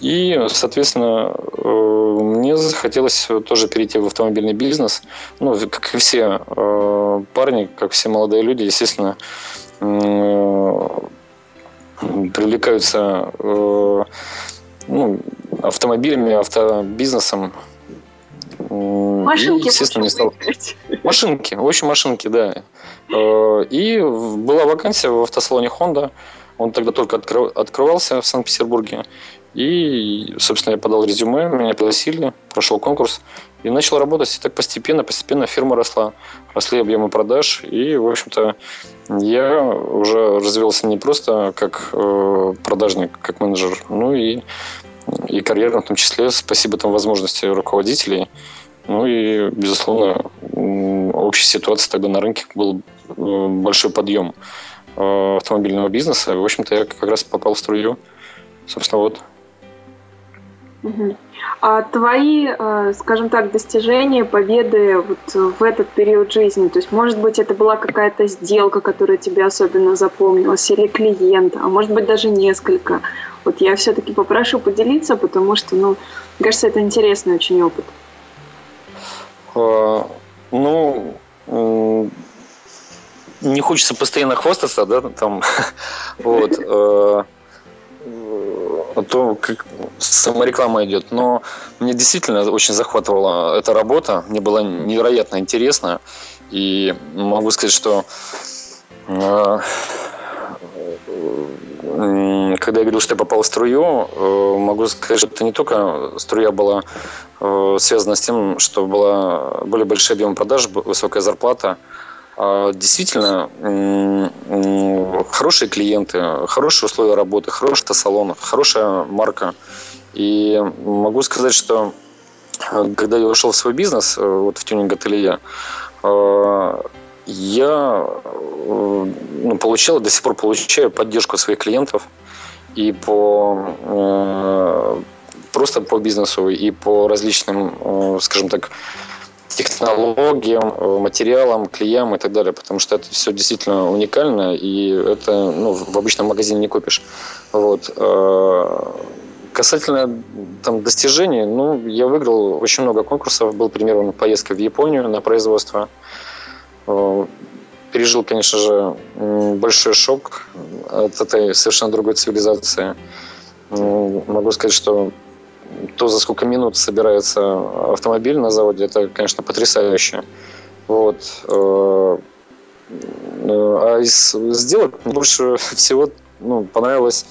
И, 0.00 0.38
соответственно, 0.48 1.34
э, 1.56 1.68
мне 2.20 2.56
захотелось 2.56 3.28
тоже 3.46 3.68
перейти 3.68 3.98
в 3.98 4.06
автомобильный 4.06 4.52
бизнес. 4.52 5.02
Ну, 5.40 5.58
как 5.68 5.94
и 5.94 5.98
все 5.98 6.40
э, 6.46 7.22
парни, 7.34 7.68
как 7.76 7.90
все 7.92 8.08
молодые 8.08 8.42
люди, 8.42 8.62
естественно, 8.62 9.16
э, 9.80 10.88
привлекаются 12.32 13.32
ну, 13.40 15.18
автомобилями, 15.62 16.32
автобизнесом. 16.32 17.52
Машинки, 18.70 19.64
и, 19.64 19.66
естественно, 19.66 20.04
не 20.04 20.10
стал... 20.10 20.32
Машинки, 21.02 21.54
очень 21.54 21.88
машинки, 21.88 22.28
да. 22.28 22.62
И 23.70 23.98
была 24.00 24.64
вакансия 24.64 25.08
в 25.08 25.22
автосалоне 25.22 25.68
Honda. 25.68 26.12
Он 26.58 26.72
тогда 26.72 26.92
только 26.92 27.16
открывался 27.16 28.20
в 28.20 28.26
Санкт-Петербурге. 28.26 29.04
И, 29.54 30.34
собственно, 30.38 30.74
я 30.74 30.78
подал 30.78 31.04
резюме, 31.04 31.48
меня 31.48 31.72
пригласили, 31.74 32.32
прошел 32.50 32.78
конкурс 32.78 33.20
и 33.62 33.70
начал 33.70 33.98
работать. 33.98 34.36
И 34.36 34.40
так 34.40 34.54
постепенно, 34.54 35.04
постепенно 35.04 35.46
фирма 35.46 35.76
росла, 35.76 36.12
росли 36.54 36.80
объемы 36.80 37.08
продаж. 37.08 37.62
И, 37.64 37.96
в 37.96 38.08
общем-то, 38.08 38.56
я 39.20 39.62
уже 39.64 40.38
развивался 40.38 40.86
не 40.86 40.98
просто 40.98 41.52
как 41.56 41.90
э, 41.92 42.54
продажник, 42.62 43.18
как 43.20 43.40
менеджер, 43.40 43.82
ну 43.88 44.14
и, 44.14 44.42
и 45.28 45.40
карьерно 45.40 45.80
в 45.80 45.86
том 45.86 45.96
числе. 45.96 46.30
Спасибо 46.30 46.76
там 46.76 46.92
возможности 46.92 47.46
руководителей. 47.46 48.28
Ну 48.86 49.06
и, 49.06 49.50
безусловно, 49.50 50.30
общей 51.12 51.44
ситуации 51.44 51.90
тогда 51.90 52.08
на 52.08 52.20
рынке 52.20 52.44
был 52.54 52.80
э, 53.08 53.46
большой 53.48 53.90
подъем 53.90 54.34
автомобильного 54.98 55.88
бизнеса. 55.88 56.36
В 56.36 56.44
общем-то, 56.44 56.74
я 56.74 56.84
как 56.84 57.08
раз 57.08 57.24
попал 57.24 57.54
в 57.54 57.58
струю. 57.58 57.98
Собственно, 58.66 59.02
вот. 59.02 59.20
А 61.60 61.82
твои, 61.82 62.46
э, 62.46 62.92
скажем 62.96 63.30
так, 63.30 63.50
достижения, 63.50 64.24
победы 64.24 64.98
вот 65.00 65.34
в 65.58 65.62
этот 65.62 65.88
период 65.88 66.32
жизни, 66.32 66.68
то 66.68 66.78
есть, 66.78 66.92
может 66.92 67.18
быть, 67.18 67.38
это 67.40 67.52
была 67.54 67.76
какая-то 67.76 68.28
сделка, 68.28 68.80
которая 68.80 69.16
тебе 69.16 69.44
особенно 69.44 69.96
запомнилась, 69.96 70.70
или 70.70 70.86
клиент, 70.86 71.56
а 71.56 71.68
может 71.68 71.92
быть, 71.92 72.06
даже 72.06 72.30
несколько. 72.30 73.00
Вот 73.44 73.60
я 73.60 73.74
все-таки 73.74 74.12
попрошу 74.12 74.60
поделиться, 74.60 75.16
потому 75.16 75.56
что, 75.56 75.74
ну, 75.74 75.88
мне 75.88 76.44
кажется, 76.44 76.68
это 76.68 76.80
интересный 76.80 77.34
очень 77.34 77.60
опыт. 77.60 77.84
А, 79.56 80.06
ну, 80.52 81.16
не 83.40 83.60
хочется 83.60 83.94
постоянно 83.94 84.34
хвастаться, 84.34 84.86
да, 84.86 85.00
там, 85.00 85.42
вот, 86.18 86.58
э, 86.58 87.24
а 88.94 89.02
то 89.02 89.34
как 89.34 89.66
самореклама 89.98 90.84
идет. 90.84 91.10
Но 91.10 91.42
мне 91.78 91.94
действительно 91.94 92.50
очень 92.50 92.74
захватывала 92.74 93.56
эта 93.56 93.72
работа. 93.72 94.24
Мне 94.28 94.40
было 94.40 94.60
невероятно 94.60 95.38
интересно. 95.38 96.00
И 96.50 96.94
могу 97.14 97.50
сказать, 97.50 97.74
что 97.74 98.04
э, 99.06 99.58
когда 102.58 102.80
я 102.80 102.84
говорил, 102.84 103.00
что 103.00 103.14
я 103.14 103.18
попал 103.18 103.42
в 103.42 103.46
струю, 103.46 103.82
э, 103.82 104.56
могу 104.58 104.86
сказать, 104.86 105.18
что 105.18 105.28
это 105.28 105.44
не 105.44 105.52
только 105.52 106.12
струя 106.16 106.50
была 106.50 106.82
э, 107.40 107.76
связана 107.78 108.16
с 108.16 108.20
тем, 108.20 108.58
что 108.58 108.86
была, 108.86 109.62
были 109.64 109.84
большие 109.84 110.14
объемы 110.14 110.34
продаж, 110.34 110.68
высокая 110.68 111.22
зарплата, 111.22 111.76
действительно 112.38 113.50
хорошие 115.30 115.68
клиенты, 115.68 116.46
хорошие 116.46 116.86
условия 116.86 117.14
работы, 117.14 117.50
хороший 117.50 117.82
автосалон, 117.82 118.34
хорошая 118.38 119.04
марка. 119.04 119.54
И 120.14 120.60
могу 120.84 121.22
сказать, 121.22 121.54
что 121.54 121.92
э, 122.72 122.94
когда 122.96 123.18
я 123.18 123.26
ушел 123.26 123.52
в 123.52 123.56
свой 123.56 123.72
бизнес, 123.72 124.18
э, 124.18 124.26
вот 124.26 124.58
в 124.58 124.64
тюнинг 124.64 124.92
ателье, 124.92 125.38
э, 126.02 126.82
я 127.26 128.06
ну, 128.66 129.58
получал, 129.60 130.00
до 130.00 130.10
сих 130.10 130.22
пор 130.22 130.34
получаю 130.34 130.90
поддержку 130.90 131.36
своих 131.36 131.58
клиентов 131.58 132.08
и 132.74 132.92
по 132.92 135.02
просто 135.52 135.80
по 135.80 135.98
бизнесу 135.98 136.48
и 136.48 136.70
по 136.70 137.08
различным, 137.08 138.18
скажем 138.20 138.48
так, 138.48 138.70
технологиям, 139.48 140.74
э, 140.76 140.98
материалам, 140.98 141.66
клеям 141.66 142.14
и 142.14 142.18
так 142.18 142.32
далее, 142.32 142.52
потому 142.52 142.80
что 142.80 142.96
это 142.96 143.10
все 143.10 143.32
действительно 143.32 143.90
уникально, 143.90 144.54
и 144.54 144.90
это 144.90 145.50
ну, 145.52 145.72
в 145.72 145.96
обычном 145.96 146.28
магазине 146.28 146.60
не 146.60 146.68
купишь. 146.68 147.02
Вот. 147.52 147.90
Э, 147.96 148.66
касательно 149.52 150.22
там, 150.62 150.82
достижений, 150.82 151.44
ну, 151.44 151.86
я 151.86 152.06
выиграл 152.06 152.62
очень 152.62 152.84
много 152.84 153.02
конкурсов. 153.02 153.54
Был 153.54 153.68
примером 153.68 154.12
поездка 154.12 154.54
в 154.54 154.58
Японию 154.58 155.08
на 155.08 155.20
производство. 155.20 155.88
Э, 156.86 157.26
пережил, 157.92 158.22
конечно 158.22 158.58
же, 158.58 158.96
большой 159.56 159.94
шок 159.94 160.46
от 160.90 161.20
этой 161.20 161.54
совершенно 161.54 161.90
другой 161.90 162.14
цивилизации. 162.14 162.94
Могу 163.70 164.52
сказать, 164.52 164.74
что 164.74 165.10
то, 165.96 166.08
за 166.08 166.18
сколько 166.18 166.46
минут 166.46 166.76
собирается 166.76 167.92
автомобиль 167.92 168.38
на 168.38 168.50
заводе, 168.50 168.84
это, 168.84 169.08
конечно, 169.08 169.42
потрясающе. 169.42 170.24
Вот. 170.86 171.16
Э, 171.48 172.18
а 173.44 173.98
из 174.00 174.32
сделок 174.32 174.94
больше 175.04 175.56
всего 175.56 176.10
ну, 176.40 176.64
понравилось 176.64 177.26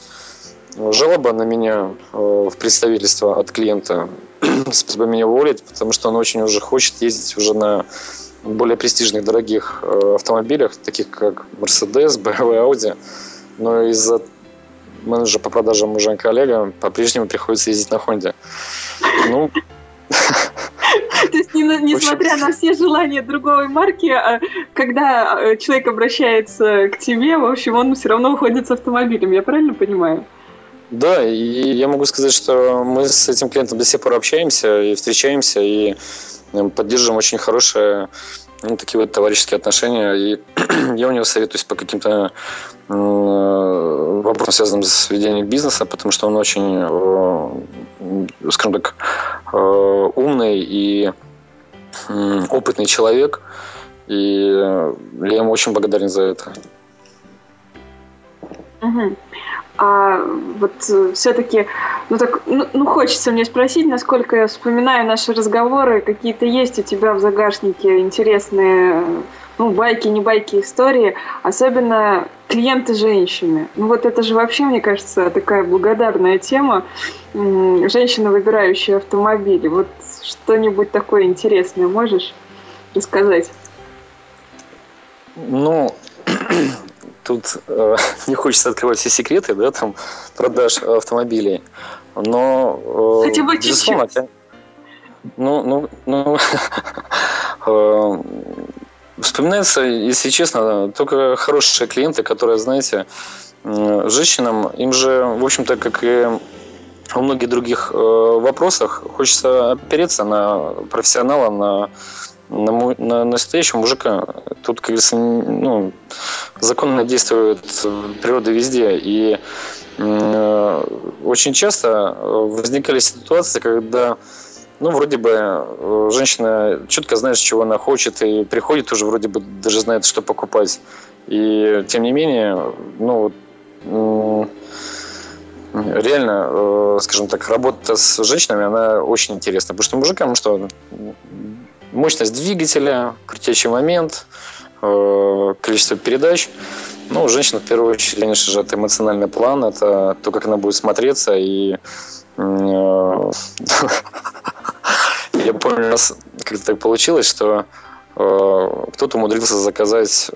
жалоба 0.91 1.33
на 1.33 1.43
меня 1.43 1.91
в 2.11 2.51
представительство 2.59 3.39
от 3.39 3.51
клиента 3.51 4.09
с 4.71 4.83
просьбой 4.83 5.07
меня 5.07 5.27
уволить, 5.27 5.63
потому 5.63 5.91
что 5.91 6.09
он 6.09 6.15
очень 6.15 6.41
уже 6.41 6.59
хочет 6.59 7.01
ездить 7.01 7.35
уже 7.37 7.53
на 7.53 7.85
более 8.43 8.77
престижных, 8.77 9.23
дорогих 9.23 9.83
автомобилях, 9.83 10.75
таких 10.77 11.09
как 11.09 11.45
Mercedes, 11.59 12.17
BMW, 12.21 12.63
Audi. 12.63 12.97
Но 13.57 13.83
из-за 13.83 14.21
менеджера 15.03 15.39
по 15.39 15.49
продажам 15.49 15.95
уже 15.95 16.15
коллега, 16.17 16.71
по-прежнему 16.79 17.27
приходится 17.27 17.69
ездить 17.69 17.91
на 17.91 17.99
Хонде. 17.99 18.33
Ну, 19.29 19.51
то 20.09 21.37
есть, 21.37 21.53
несмотря 21.53 22.37
на 22.37 22.51
все 22.51 22.73
желания 22.73 23.21
другой 23.21 23.67
марки, 23.67 24.09
а, 24.09 24.39
когда 24.73 25.39
э, 25.39 25.57
человек 25.57 25.87
обращается 25.87 26.89
к 26.89 26.99
тебе, 26.99 27.37
в 27.37 27.45
общем, 27.45 27.75
он 27.75 27.95
все 27.95 28.09
равно 28.09 28.33
уходит 28.33 28.67
с 28.67 28.71
автомобилем. 28.71 29.31
Я 29.31 29.41
правильно 29.41 29.73
понимаю? 29.73 30.25
Да, 30.91 31.23
и 31.25 31.73
я 31.73 31.87
могу 31.87 32.05
сказать, 32.05 32.33
что 32.33 32.83
мы 32.85 33.09
с 33.09 33.27
этим 33.27 33.49
клиентом 33.49 33.77
до 33.77 33.85
сих 33.85 33.99
пор 33.99 34.13
общаемся 34.13 34.81
и 34.81 34.95
встречаемся, 34.95 35.59
и 35.59 35.95
поддерживаем 36.75 37.17
очень 37.17 37.37
хорошее 37.37 38.07
ну, 38.63 38.77
такие 38.77 38.99
вот 38.99 39.11
товарищеские 39.11 39.57
отношения. 39.57 40.13
И 40.13 40.39
я 40.95 41.07
у 41.07 41.11
него 41.11 41.25
советуюсь 41.25 41.63
по 41.63 41.75
каким-то 41.75 42.31
э, 42.89 42.93
вопросам, 44.23 44.53
связанным 44.53 44.83
с 44.83 45.09
ведением 45.09 45.47
бизнеса, 45.47 45.85
потому 45.85 46.11
что 46.11 46.27
он 46.27 46.35
очень, 46.35 48.27
э, 48.41 48.51
скажем 48.51 48.73
так, 48.73 48.95
э, 49.53 49.57
умный 50.15 50.59
и 50.59 51.11
опытный 52.49 52.85
человек. 52.85 53.41
И 54.07 54.13
я 54.13 55.37
ему 55.37 55.51
очень 55.51 55.73
благодарен 55.73 56.09
за 56.09 56.23
это. 56.23 56.53
Угу. 58.81 59.15
А 59.77 60.23
вот 60.59 60.73
э, 60.89 61.11
все-таки, 61.13 61.67
ну 62.09 62.17
так, 62.17 62.41
ну, 62.47 62.65
ну 62.73 62.85
хочется 62.85 63.31
мне 63.31 63.45
спросить, 63.45 63.85
насколько 63.85 64.35
я 64.35 64.47
вспоминаю 64.47 65.05
наши 65.05 65.33
разговоры, 65.33 66.01
какие-то 66.01 66.45
есть 66.45 66.79
у 66.79 66.81
тебя 66.81 67.13
в 67.13 67.19
загашнике 67.19 67.99
интересные, 67.99 69.03
ну 69.59 69.69
байки, 69.69 70.07
не 70.07 70.19
байки, 70.19 70.59
истории, 70.61 71.15
особенно 71.43 72.27
клиенты 72.47 72.95
женщины. 72.95 73.67
Ну 73.75 73.87
вот 73.87 74.05
это 74.05 74.23
же 74.23 74.33
вообще, 74.33 74.63
мне 74.63 74.81
кажется, 74.81 75.29
такая 75.29 75.63
благодарная 75.63 76.39
тема, 76.39 76.83
женщина, 77.33 78.31
выбирающая 78.31 78.97
автомобили. 78.97 79.67
Вот 79.67 79.87
что-нибудь 80.23 80.91
такое 80.91 81.23
интересное 81.23 81.87
можешь 81.87 82.33
рассказать? 82.95 83.51
Ну, 85.35 85.93
тут 87.27 87.57
э, 87.67 87.95
не 88.27 88.35
хочется 88.35 88.69
открывать 88.69 88.97
все 88.97 89.09
секреты, 89.09 89.53
да, 89.53 89.71
там, 89.71 89.95
продаж 90.35 90.81
автомобилей. 90.83 91.61
Но... 92.15 92.79
Э, 93.23 93.29
Хотя 93.29 93.43
бы 93.43 93.57
чуть-чуть. 93.61 94.29
Ну, 95.35 95.63
ну, 95.63 95.89
ну, 96.05 96.37
э, 97.67 98.23
вспоминается, 99.19 99.81
если 99.81 100.29
честно, 100.29 100.91
только 100.91 101.35
хорошие 101.35 101.87
клиенты, 101.87 102.23
которые, 102.23 102.57
знаете, 102.57 103.05
женщинам, 103.63 104.67
им 104.67 104.93
же, 104.93 105.25
в 105.25 105.43
общем-то, 105.43 105.75
как 105.75 106.03
и 106.03 106.27
во 107.13 107.21
многих 107.21 107.49
других 107.49 107.91
э, 107.93 107.97
вопросах, 107.97 109.03
хочется 109.15 109.71
опереться 109.71 110.23
на 110.23 110.73
профессионала, 110.89 111.49
на 111.49 111.89
на, 112.49 112.95
на 112.97 113.25
настоящего 113.25 113.79
мужика. 113.79 114.25
Тут, 114.63 114.79
как 114.79 114.87
говорится, 114.87 115.17
ну, 115.17 115.91
законно 116.59 117.03
действует 117.03 117.59
природа 118.21 118.51
везде. 118.51 118.97
И 118.97 119.39
э, 119.97 120.83
очень 121.23 121.53
часто 121.53 122.15
возникали 122.21 122.99
ситуации, 122.99 123.59
когда 123.59 124.17
ну, 124.79 124.91
вроде 124.91 125.17
бы 125.17 125.31
э, 125.33 126.09
женщина 126.13 126.81
четко 126.87 127.15
знает, 127.15 127.37
чего 127.37 127.63
она 127.63 127.77
хочет, 127.77 128.21
и 128.21 128.43
приходит 128.43 128.91
уже 128.91 129.05
вроде 129.05 129.27
бы 129.27 129.39
даже 129.39 129.79
знает, 129.79 130.05
что 130.05 130.21
покупать. 130.21 130.79
И 131.27 131.83
тем 131.87 132.03
не 132.03 132.11
менее, 132.11 132.73
ну, 132.99 133.31
реально, 135.73 136.47
э, 136.49 136.97
скажем 137.01 137.27
так, 137.27 137.47
работа 137.49 137.95
с 137.95 138.23
женщинами, 138.23 138.65
она 138.65 139.01
очень 139.01 139.35
интересна. 139.35 139.73
Потому 139.73 139.83
что 139.83 139.97
мужикам 139.97 140.35
что 140.35 140.67
мощность 141.97 142.33
двигателя, 142.33 143.15
крутящий 143.25 143.69
момент, 143.69 144.27
э, 144.81 145.53
количество 145.59 145.97
передач. 145.97 146.49
Ну, 147.09 147.23
у 147.23 147.29
женщин, 147.29 147.59
в 147.59 147.63
первую 147.63 147.93
очередь, 147.93 148.19
конечно 148.19 148.53
же, 148.53 148.59
это 148.61 148.75
эмоциональный 148.75 149.27
план, 149.27 149.65
это 149.65 150.15
то, 150.21 150.31
как 150.31 150.45
она 150.45 150.57
будет 150.57 150.75
смотреться. 150.75 151.33
И 151.35 151.73
э, 151.73 151.77
я 155.33 155.53
помню, 155.53 155.87
у 155.87 155.89
нас 155.89 156.13
как-то 156.43 156.65
так 156.65 156.79
получилось, 156.79 157.27
что 157.27 157.65
э, 158.15 158.85
кто-то 158.93 159.17
умудрился 159.17 159.57
заказать 159.57 160.31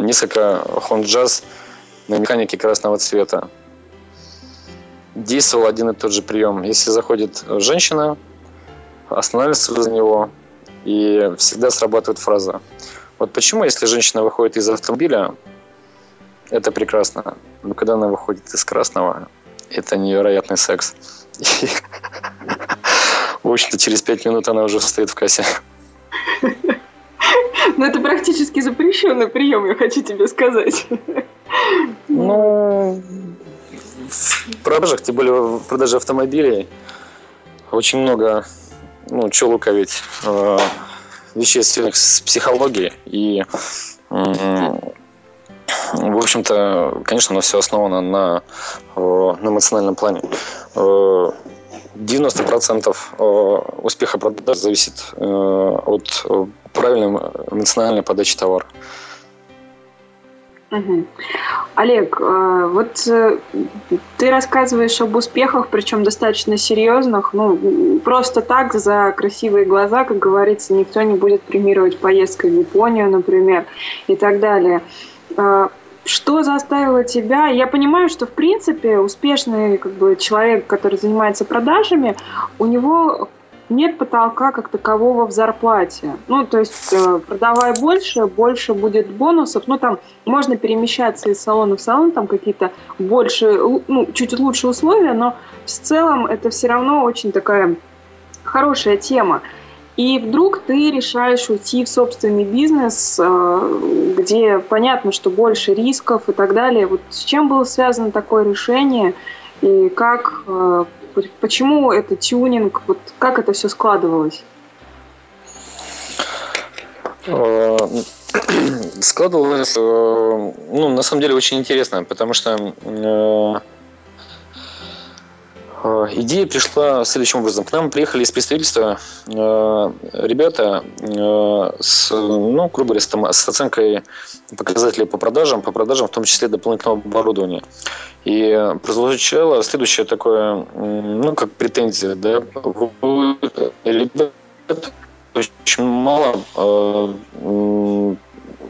несколько 0.00 0.62
Honda 0.88 1.04
Jazz 1.04 1.44
на 2.08 2.18
механике 2.18 2.56
красного 2.56 2.96
цвета. 2.96 3.48
Действовал 5.14 5.66
один 5.66 5.90
и 5.90 5.94
тот 5.94 6.12
же 6.12 6.22
прием. 6.22 6.62
Если 6.62 6.90
заходит 6.90 7.44
женщина, 7.58 8.16
останавливается 9.10 9.74
возле 9.74 9.92
него, 9.92 10.30
и 10.84 11.32
всегда 11.38 11.70
срабатывает 11.70 12.18
фраза. 12.18 12.60
Вот 13.18 13.32
почему, 13.32 13.64
если 13.64 13.86
женщина 13.86 14.22
выходит 14.22 14.56
из 14.56 14.68
автомобиля, 14.68 15.34
это 16.50 16.72
прекрасно. 16.72 17.36
Но 17.62 17.74
когда 17.74 17.94
она 17.94 18.08
выходит 18.08 18.48
из 18.52 18.64
красного, 18.64 19.28
это 19.70 19.96
невероятный 19.96 20.56
секс. 20.56 20.94
И, 21.38 21.66
в 23.42 23.50
общем-то, 23.50 23.78
через 23.78 24.02
пять 24.02 24.24
минут 24.24 24.48
она 24.48 24.64
уже 24.64 24.80
стоит 24.80 25.10
в 25.10 25.14
кассе. 25.14 25.44
Ну, 27.76 27.84
это 27.84 28.00
практически 28.00 28.60
запрещенный 28.60 29.28
прием, 29.28 29.66
я 29.66 29.74
хочу 29.74 30.02
тебе 30.02 30.26
сказать. 30.28 30.86
Ну, 32.08 33.02
в 34.08 34.56
продажах, 34.64 35.02
тем 35.02 35.14
более 35.14 35.58
в 35.58 35.60
продаже 35.60 35.96
автомобилей, 35.96 36.68
очень 37.70 38.00
много 38.00 38.44
ну, 39.10 39.30
что 39.32 39.48
лукавить, 39.48 40.02
э, 40.24 40.58
вещей, 41.34 41.62
связанных 41.62 41.96
с 41.96 42.20
психологией. 42.20 42.92
И, 43.06 43.42
в 44.08 44.92
общем-то, 46.16 47.02
конечно, 47.04 47.32
оно 47.34 47.40
все 47.40 47.58
основано 47.58 48.00
на, 48.00 48.42
э, 48.96 49.34
на 49.40 49.48
эмоциональном 49.48 49.96
плане. 49.96 50.22
90% 50.74 52.96
э, 53.18 53.24
успеха 53.82 54.18
продаж 54.18 54.58
зависит 54.58 55.12
от 55.16 56.26
правильной 56.72 57.18
эмоциональной 57.50 58.02
подачи 58.02 58.36
товара. 58.36 58.66
Угу. 60.70 61.04
Олег, 61.74 62.20
э, 62.20 62.70
вот 62.72 63.08
э, 63.08 63.38
ты 64.18 64.30
рассказываешь 64.30 65.00
об 65.00 65.16
успехах, 65.16 65.68
причем 65.68 66.04
достаточно 66.04 66.56
серьезных. 66.56 67.32
Ну, 67.32 67.98
просто 68.04 68.40
так 68.40 68.72
за 68.74 69.12
красивые 69.16 69.64
глаза, 69.64 70.04
как 70.04 70.18
говорится, 70.18 70.72
никто 70.72 71.02
не 71.02 71.14
будет 71.14 71.42
премировать 71.42 71.98
поездкой 71.98 72.50
в 72.50 72.58
Японию, 72.60 73.10
например, 73.10 73.64
и 74.06 74.14
так 74.14 74.38
далее. 74.38 74.80
Э, 75.36 75.68
что 76.04 76.42
заставило 76.42 77.04
тебя? 77.04 77.48
Я 77.48 77.66
понимаю, 77.66 78.08
что 78.08 78.26
в 78.26 78.30
принципе 78.30 78.98
успешный 78.98 79.76
как 79.76 79.92
бы, 79.92 80.16
человек, 80.16 80.66
который 80.66 80.98
занимается 80.98 81.44
продажами, 81.44 82.16
у 82.58 82.66
него 82.66 83.28
нет 83.70 83.98
потолка 83.98 84.52
как 84.52 84.68
такового 84.68 85.26
в 85.26 85.30
зарплате. 85.30 86.16
Ну, 86.28 86.44
то 86.44 86.58
есть 86.58 86.92
э, 86.92 87.20
продавай 87.26 87.72
больше, 87.80 88.26
больше 88.26 88.74
будет 88.74 89.08
бонусов. 89.08 89.64
Ну, 89.66 89.78
там 89.78 89.98
можно 90.24 90.56
перемещаться 90.56 91.30
из 91.30 91.40
салона 91.40 91.76
в 91.76 91.80
салон, 91.80 92.12
там 92.12 92.26
какие-то 92.26 92.72
больше, 92.98 93.58
ну, 93.86 94.06
чуть 94.12 94.38
лучше 94.38 94.68
условия, 94.68 95.12
но 95.12 95.36
в 95.64 95.70
целом 95.70 96.26
это 96.26 96.50
все 96.50 96.68
равно 96.68 97.04
очень 97.04 97.32
такая 97.32 97.76
хорошая 98.42 98.96
тема. 98.96 99.42
И 99.96 100.18
вдруг 100.18 100.62
ты 100.66 100.90
решаешь 100.90 101.50
уйти 101.50 101.84
в 101.84 101.88
собственный 101.88 102.44
бизнес, 102.44 103.20
э, 103.22 104.14
где 104.18 104.58
понятно, 104.58 105.12
что 105.12 105.30
больше 105.30 105.74
рисков 105.74 106.28
и 106.28 106.32
так 106.32 106.54
далее. 106.54 106.86
Вот 106.86 107.00
с 107.10 107.22
чем 107.24 107.48
было 107.48 107.64
связано 107.64 108.10
такое 108.10 108.44
решение 108.44 109.14
и 109.60 109.88
как 109.90 110.42
э, 110.46 110.84
Почему 111.40 111.92
это 111.92 112.16
тюнинг? 112.16 112.82
Вот 112.86 112.98
как 113.18 113.38
это 113.38 113.52
все 113.52 113.68
складывалось? 113.68 114.42
Э, 117.26 117.76
складывалось, 119.00 119.76
э, 119.76 119.80
ну, 119.80 120.88
на 120.88 121.02
самом 121.02 121.20
деле, 121.22 121.34
очень 121.34 121.58
интересно, 121.58 122.04
потому 122.04 122.34
что 122.34 122.74
Э, 122.84 123.60
идея 126.14 126.46
пришла 126.46 127.04
следующим 127.04 127.40
образом. 127.40 127.64
К 127.64 127.72
нам 127.72 127.90
приехали 127.90 128.22
из 128.22 128.30
представительства 128.30 128.98
э, 129.26 129.32
ребята 130.12 130.84
э, 131.00 131.72
с, 131.80 132.10
ну, 132.10 132.68
грубо 132.68 132.94
говоря, 132.94 133.00
с, 133.00 133.08
с 133.08 133.48
оценкой 133.48 134.02
показателей 134.56 135.06
по 135.06 135.18
продажам, 135.18 135.62
по 135.62 135.72
продажам 135.72 136.08
в 136.08 136.10
том 136.10 136.24
числе 136.24 136.48
дополнительного 136.48 137.00
оборудования. 137.00 137.62
И 138.24 138.74
прозвучало 138.82 139.62
следующее 139.62 140.06
такое, 140.06 140.66
ну, 140.74 141.34
как 141.34 141.50
претензия, 141.52 142.14
да, 142.14 142.42
ребята 143.84 144.30
очень 145.34 145.84
мало 145.84 146.36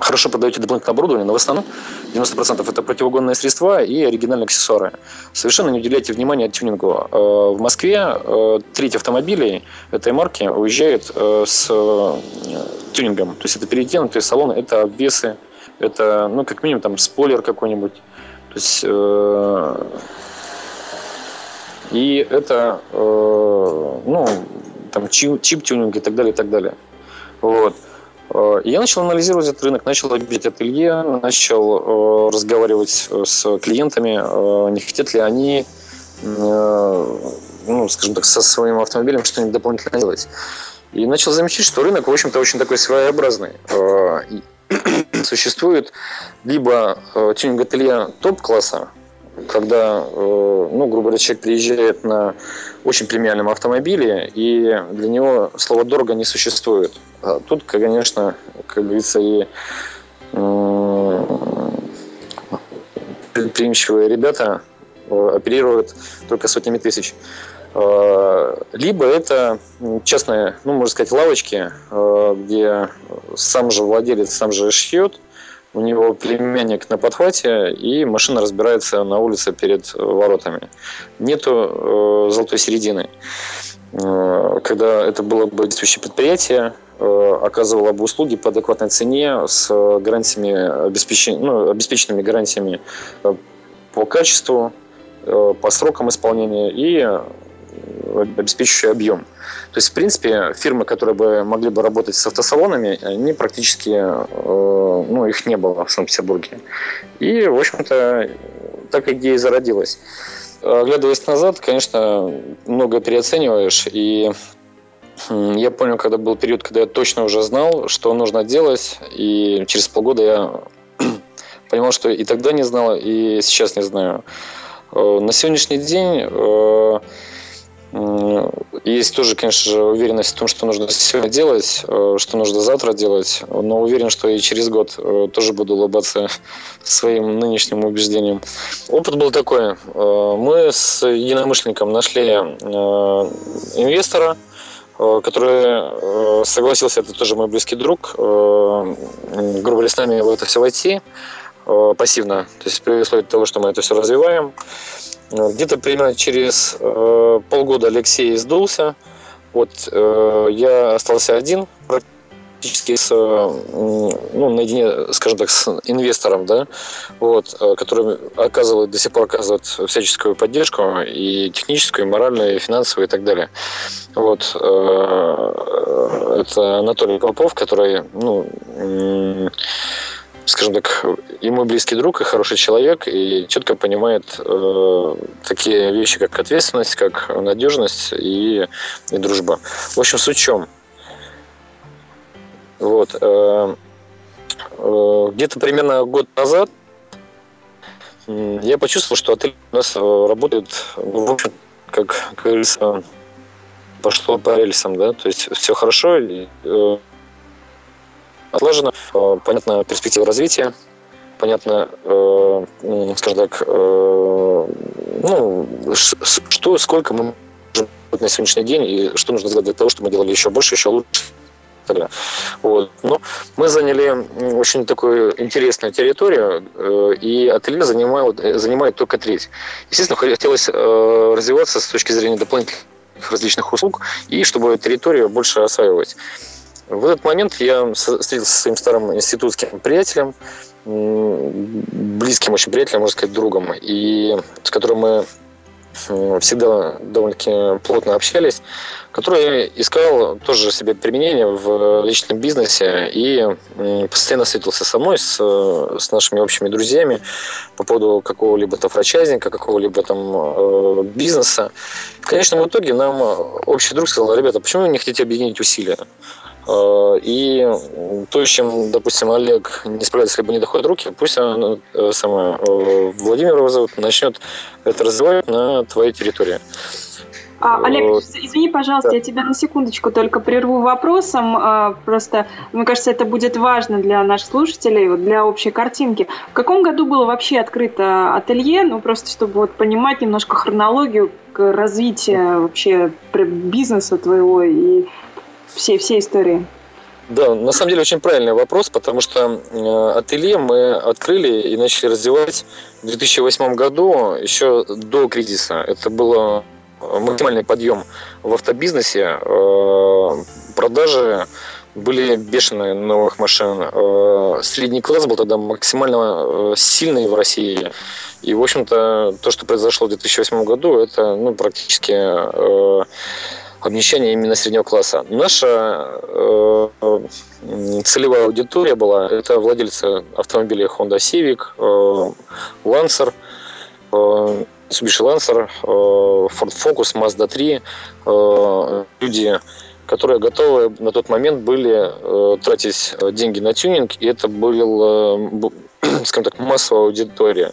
хорошо 0.00 0.28
продаете 0.28 0.60
дополнительное 0.60 0.94
оборудование, 0.94 1.26
но 1.26 1.32
в 1.32 1.36
основном 1.36 1.64
90% 2.14 2.68
это 2.68 2.82
противогонные 2.82 3.34
средства 3.34 3.82
и 3.82 4.02
оригинальные 4.02 4.44
аксессуары. 4.44 4.92
Совершенно 5.32 5.70
не 5.70 5.78
уделяйте 5.78 6.12
внимания 6.12 6.48
тюнингу. 6.48 7.08
Э, 7.10 7.16
в 7.56 7.60
Москве 7.60 7.98
э, 7.98 8.58
треть 8.72 8.96
автомобилей 8.96 9.64
этой 9.90 10.12
марки 10.12 10.44
уезжает 10.44 11.10
э, 11.14 11.44
с 11.46 11.66
тюнингом. 12.92 13.34
То 13.36 13.44
есть 13.44 13.56
это 13.56 13.66
перетянутые 13.66 14.22
салоны, 14.22 14.52
это 14.54 14.82
обвесы, 14.82 15.36
это, 15.78 16.28
ну, 16.28 16.44
как 16.44 16.62
минимум, 16.62 16.82
там, 16.82 16.98
спойлер 16.98 17.42
какой-нибудь. 17.42 17.92
То 17.92 18.54
есть, 18.56 18.84
и 21.92 22.26
это, 22.28 22.80
ну, 22.92 24.26
там, 24.90 25.08
чип-тюнинг 25.08 25.96
и 25.96 26.00
так 26.00 26.14
далее, 26.16 26.32
и 26.32 26.36
так 26.36 26.50
далее. 26.50 26.74
Вот. 27.40 27.74
Я 28.64 28.80
начал 28.80 29.02
анализировать 29.02 29.48
этот 29.48 29.62
рынок, 29.64 29.84
начал 29.84 30.12
объять 30.12 30.46
ателье, 30.46 31.02
начал 31.02 32.28
э, 32.28 32.30
разговаривать 32.32 33.10
с 33.24 33.58
клиентами, 33.58 34.20
э, 34.20 34.70
не 34.70 34.80
хотят 34.80 35.14
ли 35.14 35.20
они, 35.20 35.66
ну, 36.22 37.88
скажем 37.88 38.14
так, 38.14 38.26
со 38.26 38.42
своим 38.42 38.78
автомобилем 38.78 39.24
что-нибудь 39.24 39.54
дополнительно 39.54 39.98
делать. 39.98 40.28
И 40.92 41.06
начал 41.06 41.32
замечать, 41.32 41.64
что 41.64 41.82
рынок, 41.82 42.08
в 42.08 42.10
общем-то, 42.12 42.38
очень 42.38 42.58
такой 42.58 42.76
своеобразный. 42.76 43.52
Существует 45.24 45.92
либо 46.44 46.98
тюнинг-ателье 47.14 48.08
топ-класса, 48.20 48.90
когда, 49.48 50.04
ну, 50.14 50.86
грубо 50.86 51.02
говоря, 51.02 51.18
человек 51.18 51.42
приезжает 51.42 52.04
на 52.04 52.34
очень 52.84 53.06
премиальном 53.06 53.48
автомобиле, 53.48 54.30
и 54.34 54.76
для 54.92 55.08
него 55.08 55.50
слово 55.56 55.84
«дорого» 55.84 56.14
не 56.14 56.24
существует. 56.24 56.92
А 57.22 57.40
тут, 57.40 57.64
конечно, 57.64 58.34
как 58.66 58.84
говорится, 58.84 59.20
и 59.20 59.46
предприимчивые 63.32 64.08
ребята 64.08 64.62
э, 65.08 65.30
оперируют 65.34 65.94
только 66.28 66.48
сотнями 66.48 66.78
тысяч. 66.78 67.14
Э, 67.74 68.56
либо 68.72 69.06
это 69.06 69.58
частные, 70.04 70.56
ну, 70.64 70.74
можно 70.74 70.88
сказать, 70.90 71.12
лавочки, 71.12 71.70
э, 71.90 72.36
где 72.38 72.88
сам 73.36 73.70
же 73.70 73.82
владелец 73.82 74.32
сам 74.32 74.52
же 74.52 74.70
шьет, 74.70 75.20
у 75.72 75.80
него 75.80 76.14
племянник 76.14 76.90
на 76.90 76.98
подхвате, 76.98 77.70
и 77.72 78.04
машина 78.04 78.40
разбирается 78.40 79.04
на 79.04 79.18
улице 79.18 79.52
перед 79.52 79.94
воротами. 79.94 80.68
Нету 81.18 81.50
э, 81.52 82.30
золотой 82.32 82.58
середины. 82.58 83.08
Э, 83.92 84.58
когда 84.64 85.06
это 85.06 85.22
было 85.22 85.46
бы 85.46 85.64
действующее 85.66 86.02
предприятие, 86.02 86.74
э, 86.98 87.38
оказывало 87.42 87.92
бы 87.92 88.04
услуги 88.04 88.36
по 88.36 88.50
адекватной 88.50 88.88
цене 88.88 89.46
с 89.46 89.68
гарантиями, 90.00 90.86
обеспечен... 90.86 91.40
ну, 91.40 91.70
обеспеченными 91.70 92.22
гарантиями 92.22 92.80
э, 93.22 93.34
по 93.92 94.04
качеству, 94.06 94.72
э, 95.24 95.54
по 95.60 95.70
срокам 95.70 96.08
исполнения 96.08 96.70
и 96.70 97.06
обеспечивающий 98.14 98.90
объем. 98.90 99.20
То 99.72 99.78
есть, 99.78 99.90
в 99.90 99.92
принципе, 99.92 100.52
фирмы, 100.56 100.84
которые 100.84 101.14
бы 101.14 101.44
могли 101.44 101.70
бы 101.70 101.82
работать 101.82 102.14
с 102.14 102.26
автосалонами, 102.26 102.98
они 103.02 103.32
практически, 103.32 103.90
э, 103.90 105.04
ну, 105.08 105.26
их 105.26 105.46
не 105.46 105.56
было 105.56 105.84
в 105.84 105.90
Санкт-Петербурге. 105.90 106.60
И, 107.20 107.46
в 107.46 107.58
общем-то, 107.58 108.30
так 108.90 109.08
идея 109.08 109.38
зародилась. 109.38 109.98
Оглядываясь 110.62 111.26
назад, 111.26 111.60
конечно, 111.60 112.32
много 112.66 113.00
переоцениваешь, 113.00 113.86
и 113.90 114.30
я 115.28 115.70
понял, 115.70 115.96
когда 115.96 116.18
был 116.18 116.36
период, 116.36 116.62
когда 116.62 116.80
я 116.80 116.86
точно 116.86 117.24
уже 117.24 117.42
знал, 117.42 117.88
что 117.88 118.12
нужно 118.14 118.44
делать, 118.44 118.98
и 119.12 119.64
через 119.66 119.88
полгода 119.88 120.22
я 120.22 120.60
понимал, 121.70 121.92
что 121.92 122.10
и 122.10 122.24
тогда 122.24 122.52
не 122.52 122.62
знал, 122.62 122.96
и 122.96 123.40
сейчас 123.42 123.76
не 123.76 123.82
знаю. 123.82 124.24
Э, 124.92 125.18
на 125.20 125.32
сегодняшний 125.32 125.78
день 125.78 126.26
э, 126.28 127.00
есть 128.84 129.16
тоже, 129.16 129.34
конечно 129.34 129.72
же, 129.72 129.82
уверенность 129.82 130.30
в 130.30 130.38
том, 130.38 130.46
что 130.46 130.64
нужно 130.64 130.88
сегодня 130.88 131.28
делать, 131.28 131.84
э, 131.88 132.16
что 132.18 132.36
нужно 132.36 132.60
завтра 132.60 132.92
делать, 132.92 133.42
но 133.48 133.80
уверен, 133.80 134.10
что 134.10 134.28
и 134.28 134.38
через 134.38 134.68
год 134.68 134.94
э, 134.96 135.28
тоже 135.32 135.52
буду 135.52 135.74
улыбаться 135.74 136.28
своим 136.84 137.40
нынешним 137.40 137.84
убеждениям. 137.84 138.40
Опыт 138.88 139.16
был 139.16 139.32
такой. 139.32 139.74
Э, 139.94 140.34
мы 140.38 140.70
с 140.72 141.04
единомышленником 141.06 141.92
нашли 141.92 142.30
инвестора, 143.76 144.36
который 144.98 146.44
согласился, 146.44 147.00
это 147.00 147.12
тоже 147.14 147.34
мой 147.34 147.48
близкий 147.48 147.74
друг, 147.74 148.14
грубо 148.16 148.94
говоря, 149.62 149.88
с 149.88 149.96
нами 149.96 150.20
в 150.20 150.28
это 150.28 150.44
все 150.44 150.60
войти 150.60 151.00
пассивно, 151.96 152.46
то 152.58 152.64
есть 152.64 152.82
при 152.82 153.00
условии 153.00 153.22
того, 153.22 153.46
что 153.46 153.60
мы 153.60 153.70
это 153.70 153.80
все 153.80 153.94
развиваем. 153.94 154.52
Где-то 155.30 155.78
примерно 155.78 156.14
через 156.14 156.76
э, 156.80 157.40
полгода 157.50 157.86
Алексей 157.86 158.36
сдулся. 158.36 158.96
Вот 159.52 159.88
э, 159.90 160.46
я 160.50 160.94
остался 160.94 161.36
один, 161.36 161.66
практически 162.60 162.96
с, 162.96 163.10
ну, 163.10 164.50
наедине, 164.50 165.12
скажем 165.12 165.38
так, 165.38 165.50
с 165.50 165.68
инвестором, 165.84 166.46
да, 166.46 166.66
вот, 167.20 167.56
э, 167.60 167.74
который 167.76 168.18
оказывает, 168.36 168.90
до 168.90 168.98
сих 168.98 169.12
пор 169.12 169.24
оказывает 169.24 169.64
всяческую 169.64 170.34
поддержку 170.34 170.82
и 171.06 171.50
техническую, 171.50 172.06
и 172.06 172.10
моральную, 172.10 172.56
и 172.56 172.58
финансовую, 172.58 173.06
и 173.06 173.10
так 173.10 173.24
далее. 173.24 173.50
Вот, 174.14 174.56
э, 174.60 176.40
это 176.40 176.78
Анатолий 176.78 177.18
Попов, 177.18 177.54
который, 177.54 178.02
ну, 178.12 178.46
скажем 180.46 180.74
так, 180.74 181.04
и 181.40 181.50
мой 181.50 181.64
близкий 181.64 181.94
друг, 181.94 182.20
и 182.20 182.24
хороший 182.24 182.56
человек, 182.56 183.06
и 183.06 183.46
четко 183.48 183.76
понимает 183.76 184.38
э, 184.38 185.14
такие 185.44 185.92
вещи, 185.92 186.18
как 186.18 186.38
ответственность, 186.38 186.96
как 186.96 187.28
надежность 187.28 188.12
и, 188.12 188.66
и 189.10 189.18
дружба. 189.18 189.58
В 189.62 189.98
общем, 189.98 190.18
с 190.18 190.34
чем? 190.34 190.66
Вот. 192.78 193.14
Э, 193.20 193.74
э, 194.78 195.28
где-то 195.32 195.60
примерно 195.60 196.04
год 196.04 196.26
назад 196.36 196.70
я 198.26 198.78
почувствовал, 198.78 199.16
что 199.16 199.32
отель 199.32 199.54
у 199.72 199.76
нас 199.76 199.96
э, 199.96 200.00
работает, 200.00 200.68
ну, 200.96 201.26
в 201.26 201.30
общем, 201.32 201.52
как, 201.90 202.06
как 202.34 202.44
говорится, 202.44 203.02
пошло 204.02 204.38
по 204.38 204.56
рельсам, 204.56 204.96
да, 204.96 205.12
то 205.12 205.28
есть 205.28 205.48
все 205.56 205.74
хорошо, 205.74 206.18
и, 206.18 206.46
э, 206.64 206.98
отлажено, 208.50 208.92
э, 209.14 209.38
понятна 209.44 209.84
перспектива 209.84 210.26
развития, 210.26 210.72
понятно, 211.38 211.88
э, 212.04 212.66
скажем 213.16 213.38
так, 213.38 213.62
э, 213.66 214.66
ну, 215.22 215.68
что, 215.94 216.78
сколько 216.78 217.14
мы 217.14 217.34
можем 217.74 217.88
на 218.20 218.28
сегодняшний 218.28 218.64
день 218.64 218.84
и 218.84 219.10
что 219.16 219.32
нужно 219.32 219.48
сделать 219.48 219.64
для 219.64 219.74
того, 219.74 219.90
чтобы 219.90 220.06
мы 220.06 220.12
делали 220.12 220.30
еще 220.30 220.50
больше, 220.50 220.74
еще 220.74 220.88
лучше. 220.88 221.22
Вот. 222.62 222.90
Но 223.02 223.20
мы 223.56 223.68
заняли 223.68 224.24
очень 224.54 224.86
такую 224.86 225.40
интересную 225.42 225.92
территорию, 225.92 226.62
и 227.20 227.48
ателье 227.48 227.84
занимает, 227.84 228.38
занимает 228.60 228.94
только 228.94 229.18
треть. 229.18 229.50
Естественно, 229.90 230.16
хотелось 230.16 230.68
развиваться 230.68 231.80
с 231.80 231.88
точки 231.88 232.12
зрения 232.12 232.36
дополнительных 232.36 232.84
различных 233.28 233.72
услуг, 233.72 234.02
и 234.28 234.44
чтобы 234.44 234.78
территорию 234.78 235.28
больше 235.28 235.60
осваивать. 235.60 236.16
В 236.90 237.06
этот 237.06 237.24
момент 237.24 237.54
я 237.60 237.94
встретился 237.94 238.52
со 238.52 238.62
своим 238.62 238.76
старым 238.76 239.14
институтским 239.14 239.78
приятелем, 239.78 240.34
близким 240.84 242.52
очень 242.52 242.72
приятелем, 242.72 243.00
можно 243.00 243.12
сказать, 243.12 243.32
другом, 243.32 243.72
и 243.80 244.36
с 244.64 244.70
которым 244.70 244.98
мы 244.98 245.24
всегда 245.92 246.96
довольно-таки 247.00 247.78
плотно 247.84 248.14
общались, 248.14 248.62
который 249.12 249.70
искал 249.74 250.36
тоже 250.36 250.70
себе 250.70 250.94
применение 250.94 251.46
в 251.46 252.04
личном 252.04 252.38
бизнесе 252.38 253.08
и 253.12 253.46
постоянно 254.08 254.44
встретился 254.44 254.84
со 254.84 254.98
мной, 254.98 255.18
с, 255.18 255.36
с 255.36 256.12
нашими 256.12 256.40
общими 256.40 256.68
друзьями 256.68 257.20
по 257.76 257.84
поводу 257.84 258.20
какого-либо 258.20 258.76
то 258.76 258.88
франчайзинга, 258.88 259.50
какого-либо 259.50 260.02
там 260.02 260.18
э, 260.18 261.02
бизнеса. 261.02 261.72
В 262.20 262.26
конечном 262.26 262.66
итоге 262.66 262.94
нам 262.94 263.20
общий 263.66 263.94
друг 263.94 264.08
сказал, 264.08 264.34
ребята, 264.36 264.60
почему 264.60 264.82
вы 264.82 264.88
не 264.90 264.98
хотите 264.98 265.22
объединить 265.22 265.58
усилия? 265.60 265.98
И 266.68 267.68
то, 268.30 268.44
с 268.44 268.48
чем, 268.48 268.90
допустим, 268.92 269.30
Олег 269.30 269.82
не 269.86 270.04
справляется, 270.04 270.42
либо 270.42 270.52
не 270.52 270.58
доходит 270.58 270.86
руки, 270.86 271.10
пусть 271.16 271.38
он, 271.38 271.80
сама, 272.12 272.58
Владимир 272.60 273.56
его 273.56 273.68
зовут, 273.68 273.96
начнет 273.96 274.40
это 274.84 275.04
развивать 275.04 275.46
на 275.48 275.84
твоей 275.84 276.12
территории. 276.12 276.60
А, 277.60 277.78
Олег, 277.84 278.22
извини, 278.22 278.70
пожалуйста, 278.70 279.10
да. 279.10 279.16
я 279.16 279.22
тебя 279.22 279.44
на 279.44 279.52
секундочку 279.52 280.10
только 280.10 280.40
прерву 280.40 280.80
вопросом. 280.80 281.56
А, 281.58 281.94
просто, 282.06 282.46
мне 282.72 282.86
кажется, 282.86 283.10
это 283.10 283.26
будет 283.26 283.58
важно 283.58 283.98
для 283.98 284.24
наших 284.24 284.48
слушателей, 284.48 285.14
для 285.18 285.44
общей 285.44 285.70
картинки. 285.70 286.26
В 286.50 286.54
каком 286.54 286.82
году 286.82 287.04
было 287.04 287.26
вообще 287.26 287.60
открыто 287.60 288.34
ателье? 288.34 288.84
Ну, 288.84 289.00
просто 289.00 289.30
чтобы 289.30 289.52
вот 289.52 289.72
понимать 289.72 290.22
немножко 290.22 290.56
хронологию 290.56 291.30
развития 291.54 292.56
вообще 292.58 293.12
бизнеса 293.34 294.16
твоего 294.16 294.62
и 294.62 295.04
всей, 295.74 295.98
всей 295.98 296.18
истории. 296.18 296.66
Да, 297.30 297.54
на 297.54 297.70
самом 297.70 297.90
деле 297.90 298.00
очень 298.00 298.18
правильный 298.18 298.52
вопрос, 298.52 298.90
потому 298.90 299.20
что 299.20 299.60
э, 299.70 300.18
ателье 300.18 300.58
мы 300.58 300.94
открыли 300.94 301.60
и 301.60 301.76
начали 301.76 302.10
развивать 302.10 302.64
в 303.02 303.06
2008 303.06 303.74
году, 303.76 304.34
еще 304.34 304.84
до 304.84 305.28
кризиса. 305.28 305.76
Это 305.76 306.10
было 306.10 306.64
максимальный 307.00 307.62
подъем 307.62 308.02
в 308.42 308.52
автобизнесе. 308.52 309.38
Э, 309.40 310.30
продажи 310.74 311.46
были 311.94 312.34
бешеные 312.34 312.94
новых 312.94 313.38
машин. 313.38 313.80
Э, 313.80 314.60
средний 314.64 315.00
класс 315.00 315.26
был 315.26 315.36
тогда 315.36 315.56
максимально 315.56 316.74
сильный 316.74 317.28
в 317.28 317.34
России. 317.36 317.92
И, 318.42 318.54
в 318.54 318.62
общем-то, 318.62 319.36
то, 319.40 319.50
что 319.52 319.66
произошло 319.66 320.08
в 320.08 320.10
2008 320.10 320.64
году, 320.64 320.98
это 320.98 321.36
ну, 321.36 321.54
практически 321.54 322.12
обнищание 323.80 324.32
именно 324.32 324.54
среднего 324.54 324.82
класса. 324.82 325.24
Наша 325.28 326.20
э, 326.22 326.88
целевая 328.04 328.46
аудитория 328.46 328.94
была 328.94 329.28
это 329.28 329.58
владельцы 329.58 330.24
автомобилей 330.36 330.86
Honda 330.86 331.16
Civic, 331.16 331.60
э, 331.78 332.32
Lancer, 332.84 333.32
э, 334.12 334.64
Mitsubishi 334.90 335.22
Lancer, 335.22 335.68
э, 335.82 335.86
Ford 335.86 336.72
Focus, 336.72 337.14
Mazda 337.14 337.46
3, 337.46 337.80
э, 338.26 339.04
люди, 339.20 339.60
которые 340.06 340.40
готовы 340.40 340.94
на 340.98 341.12
тот 341.12 341.28
момент 341.28 341.60
были 341.60 342.10
э, 342.10 342.56
тратить 342.58 343.14
деньги 343.32 343.60
на 343.60 343.72
тюнинг, 343.72 344.16
и 344.20 344.26
это 344.26 344.48
был, 344.48 345.70
скажем 346.24 346.44
так, 346.44 346.58
массовая 346.58 347.04
аудитория. 347.04 347.72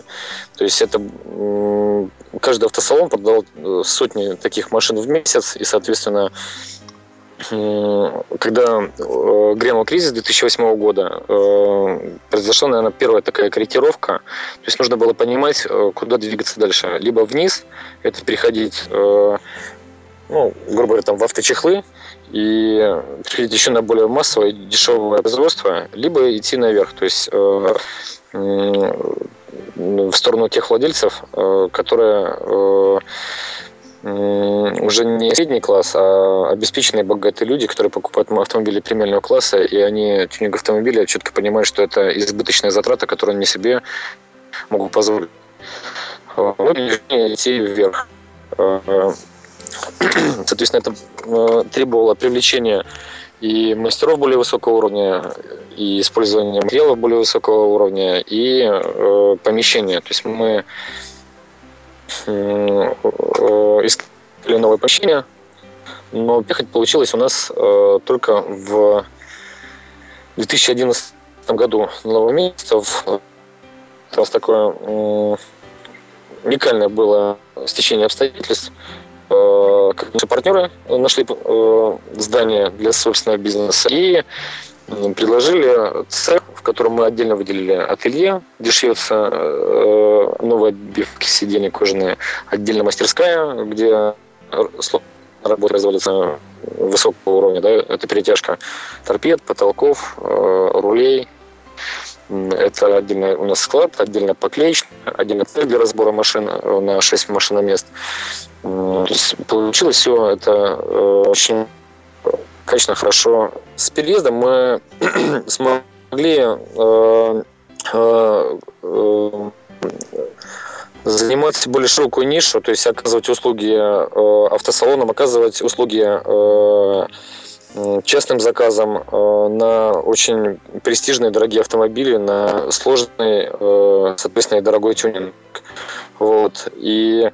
То 0.57 0.63
есть 0.63 0.81
это 0.81 1.01
каждый 2.41 2.65
автосалон 2.65 3.09
продавал 3.09 3.45
сотни 3.83 4.35
таких 4.35 4.71
машин 4.71 4.97
в 4.97 5.07
месяц, 5.07 5.55
и, 5.55 5.63
соответственно, 5.63 6.31
когда 8.39 8.81
э, 8.81 9.53
грянул 9.55 9.85
кризис 9.85 10.11
2008 10.11 10.75
года, 10.75 11.23
э, 11.27 12.17
произошла, 12.31 12.67
наверное, 12.69 12.91
первая 12.91 13.21
такая 13.21 13.51
корректировка. 13.51 14.19
То 14.61 14.65
есть 14.65 14.79
нужно 14.79 14.97
было 14.97 15.13
понимать, 15.13 15.67
э, 15.69 15.91
куда 15.93 16.17
двигаться 16.17 16.59
дальше. 16.59 16.97
Либо 16.99 17.21
вниз, 17.21 17.65
это 18.01 18.25
переходить, 18.25 18.85
ну, 18.89 20.53
грубо 20.67 20.87
говоря, 20.87 21.03
там, 21.03 21.17
в 21.17 21.23
авточехлы, 21.23 21.83
и 22.31 23.01
переходить 23.23 23.53
еще 23.53 23.71
на 23.71 23.81
более 23.81 24.07
массовое 24.07 24.51
дешевое 24.51 25.21
производство, 25.21 25.87
либо 25.93 26.35
идти 26.35 26.57
наверх, 26.57 26.93
то 26.93 27.05
есть 27.05 27.29
в 29.75 30.11
сторону 30.11 30.49
тех 30.49 30.69
владельцев, 30.69 31.23
которые 31.71 32.33
уже 34.03 35.05
не 35.05 35.33
средний 35.35 35.59
класс, 35.59 35.95
а 35.95 36.49
обеспеченные 36.51 37.03
богатые 37.03 37.47
люди, 37.47 37.67
которые 37.67 37.89
покупают 37.89 38.31
автомобили 38.31 38.79
премиального 38.79 39.21
класса, 39.21 39.57
и 39.57 39.77
они 39.77 40.27
тюнинг 40.27 40.55
автомобиля 40.55 41.05
четко 41.05 41.31
понимают, 41.33 41.67
что 41.67 41.81
это 41.81 42.09
избыточная 42.17 42.71
затрата, 42.71 43.07
которую 43.07 43.35
они 43.35 43.45
себе 43.45 43.81
могут 44.69 44.91
позволить. 44.91 45.29
Ну, 46.35 46.53
идти 46.53 47.59
вверх. 47.59 48.07
Соответственно, 50.45 50.81
это 50.81 50.93
э, 51.25 51.63
требовало 51.71 52.13
привлечения 52.15 52.86
и 53.41 53.75
мастеров 53.75 54.19
более 54.19 54.38
высокого 54.38 54.73
уровня, 54.73 55.33
и 55.75 56.01
использования 56.01 56.62
материалов 56.62 56.97
более 56.97 57.19
высокого 57.19 57.65
уровня, 57.65 58.19
и 58.19 58.62
э, 58.63 59.38
помещения. 59.43 59.99
То 59.99 60.07
есть 60.10 60.25
мы 60.25 60.65
Э, 62.25 62.93
искали 63.83 64.57
новое 64.57 64.77
помещение, 64.77 65.25
но 66.12 66.43
ехать 66.47 66.69
получилось 66.69 67.13
у 67.13 67.17
нас 67.17 67.51
э, 67.53 67.99
только 68.05 68.41
в 68.41 69.05
2011 70.38 71.13
году 71.49 71.89
на 72.03 72.12
новом 72.12 72.36
месте. 72.36 72.75
У 72.75 72.83
нас 74.15 74.29
такое 74.29 74.67
уникальное 76.43 76.89
было 76.89 77.38
стечение 77.65 78.05
обстоятельств. 78.05 78.71
Э, 79.38 79.93
как 79.95 80.13
наши 80.13 80.28
партнеры 80.28 80.71
нашли 80.89 81.26
здание 82.15 82.69
для 82.71 82.91
собственного 82.91 83.38
бизнеса 83.38 83.89
и 83.91 84.23
предложили 85.15 86.06
цех, 86.08 86.41
в 86.56 86.62
котором 86.62 86.93
мы 86.93 87.06
отдельно 87.06 87.36
выделили 87.36 87.73
ателье, 87.73 88.41
где 88.60 88.71
шьется 88.71 89.30
э, 89.32 90.34
новые 90.39 90.69
отбивки 90.69 91.26
сиденья 91.26 91.69
кожаные, 91.69 92.17
отдельно 92.47 92.84
мастерская, 92.86 93.65
где 93.65 94.13
работа 95.43 95.67
производится 95.67 96.39
высокого 96.78 97.34
уровня, 97.34 97.62
да, 97.62 97.69
это 97.69 98.08
перетяжка 98.08 98.60
торпед, 99.06 99.41
потолков, 99.41 100.17
э, 100.17 100.71
рулей, 100.73 101.28
это 102.29 102.97
отдельно 102.97 103.37
у 103.37 103.45
нас 103.45 103.59
склад, 103.59 103.99
отдельно 103.99 104.33
поклеечный, 104.33 104.89
отдельно 105.05 105.45
цех 105.45 105.67
для 105.67 105.79
разбора 105.79 106.11
машин 106.11 106.45
на 106.45 107.01
6 107.01 107.29
машиномест. 107.29 107.87
Получилось 108.61 109.97
все 109.97 110.31
это 110.31 110.51
э, 110.51 111.23
очень 111.27 111.67
качественно, 112.65 112.95
хорошо. 112.95 113.51
С 113.75 113.89
переездом 113.89 114.35
мы 114.35 114.81
смогли 115.47 116.39
э, 116.39 117.43
э, 117.93 118.57
э, 118.83 119.49
занимать 121.05 121.67
более 121.67 121.87
широкую 121.87 122.27
нишу, 122.27 122.61
то 122.61 122.71
есть 122.71 122.85
оказывать 122.85 123.29
услуги 123.29 123.73
э, 123.73 124.47
автосалонам, 124.53 125.09
оказывать 125.09 125.61
услуги 125.61 126.03
э, 126.05 127.07
частным 128.03 128.39
заказом 128.39 128.97
э, 128.97 129.47
на 129.49 129.91
очень 129.91 130.58
престижные 130.84 131.32
дорогие 131.32 131.62
автомобили, 131.62 132.17
на 132.17 132.71
сложный, 132.71 133.49
э, 133.49 134.15
соответственно, 134.17 134.60
и 134.60 134.62
дорогой 134.62 134.95
тюнинг. 134.95 135.34
Вот. 136.19 136.71
И 136.75 137.30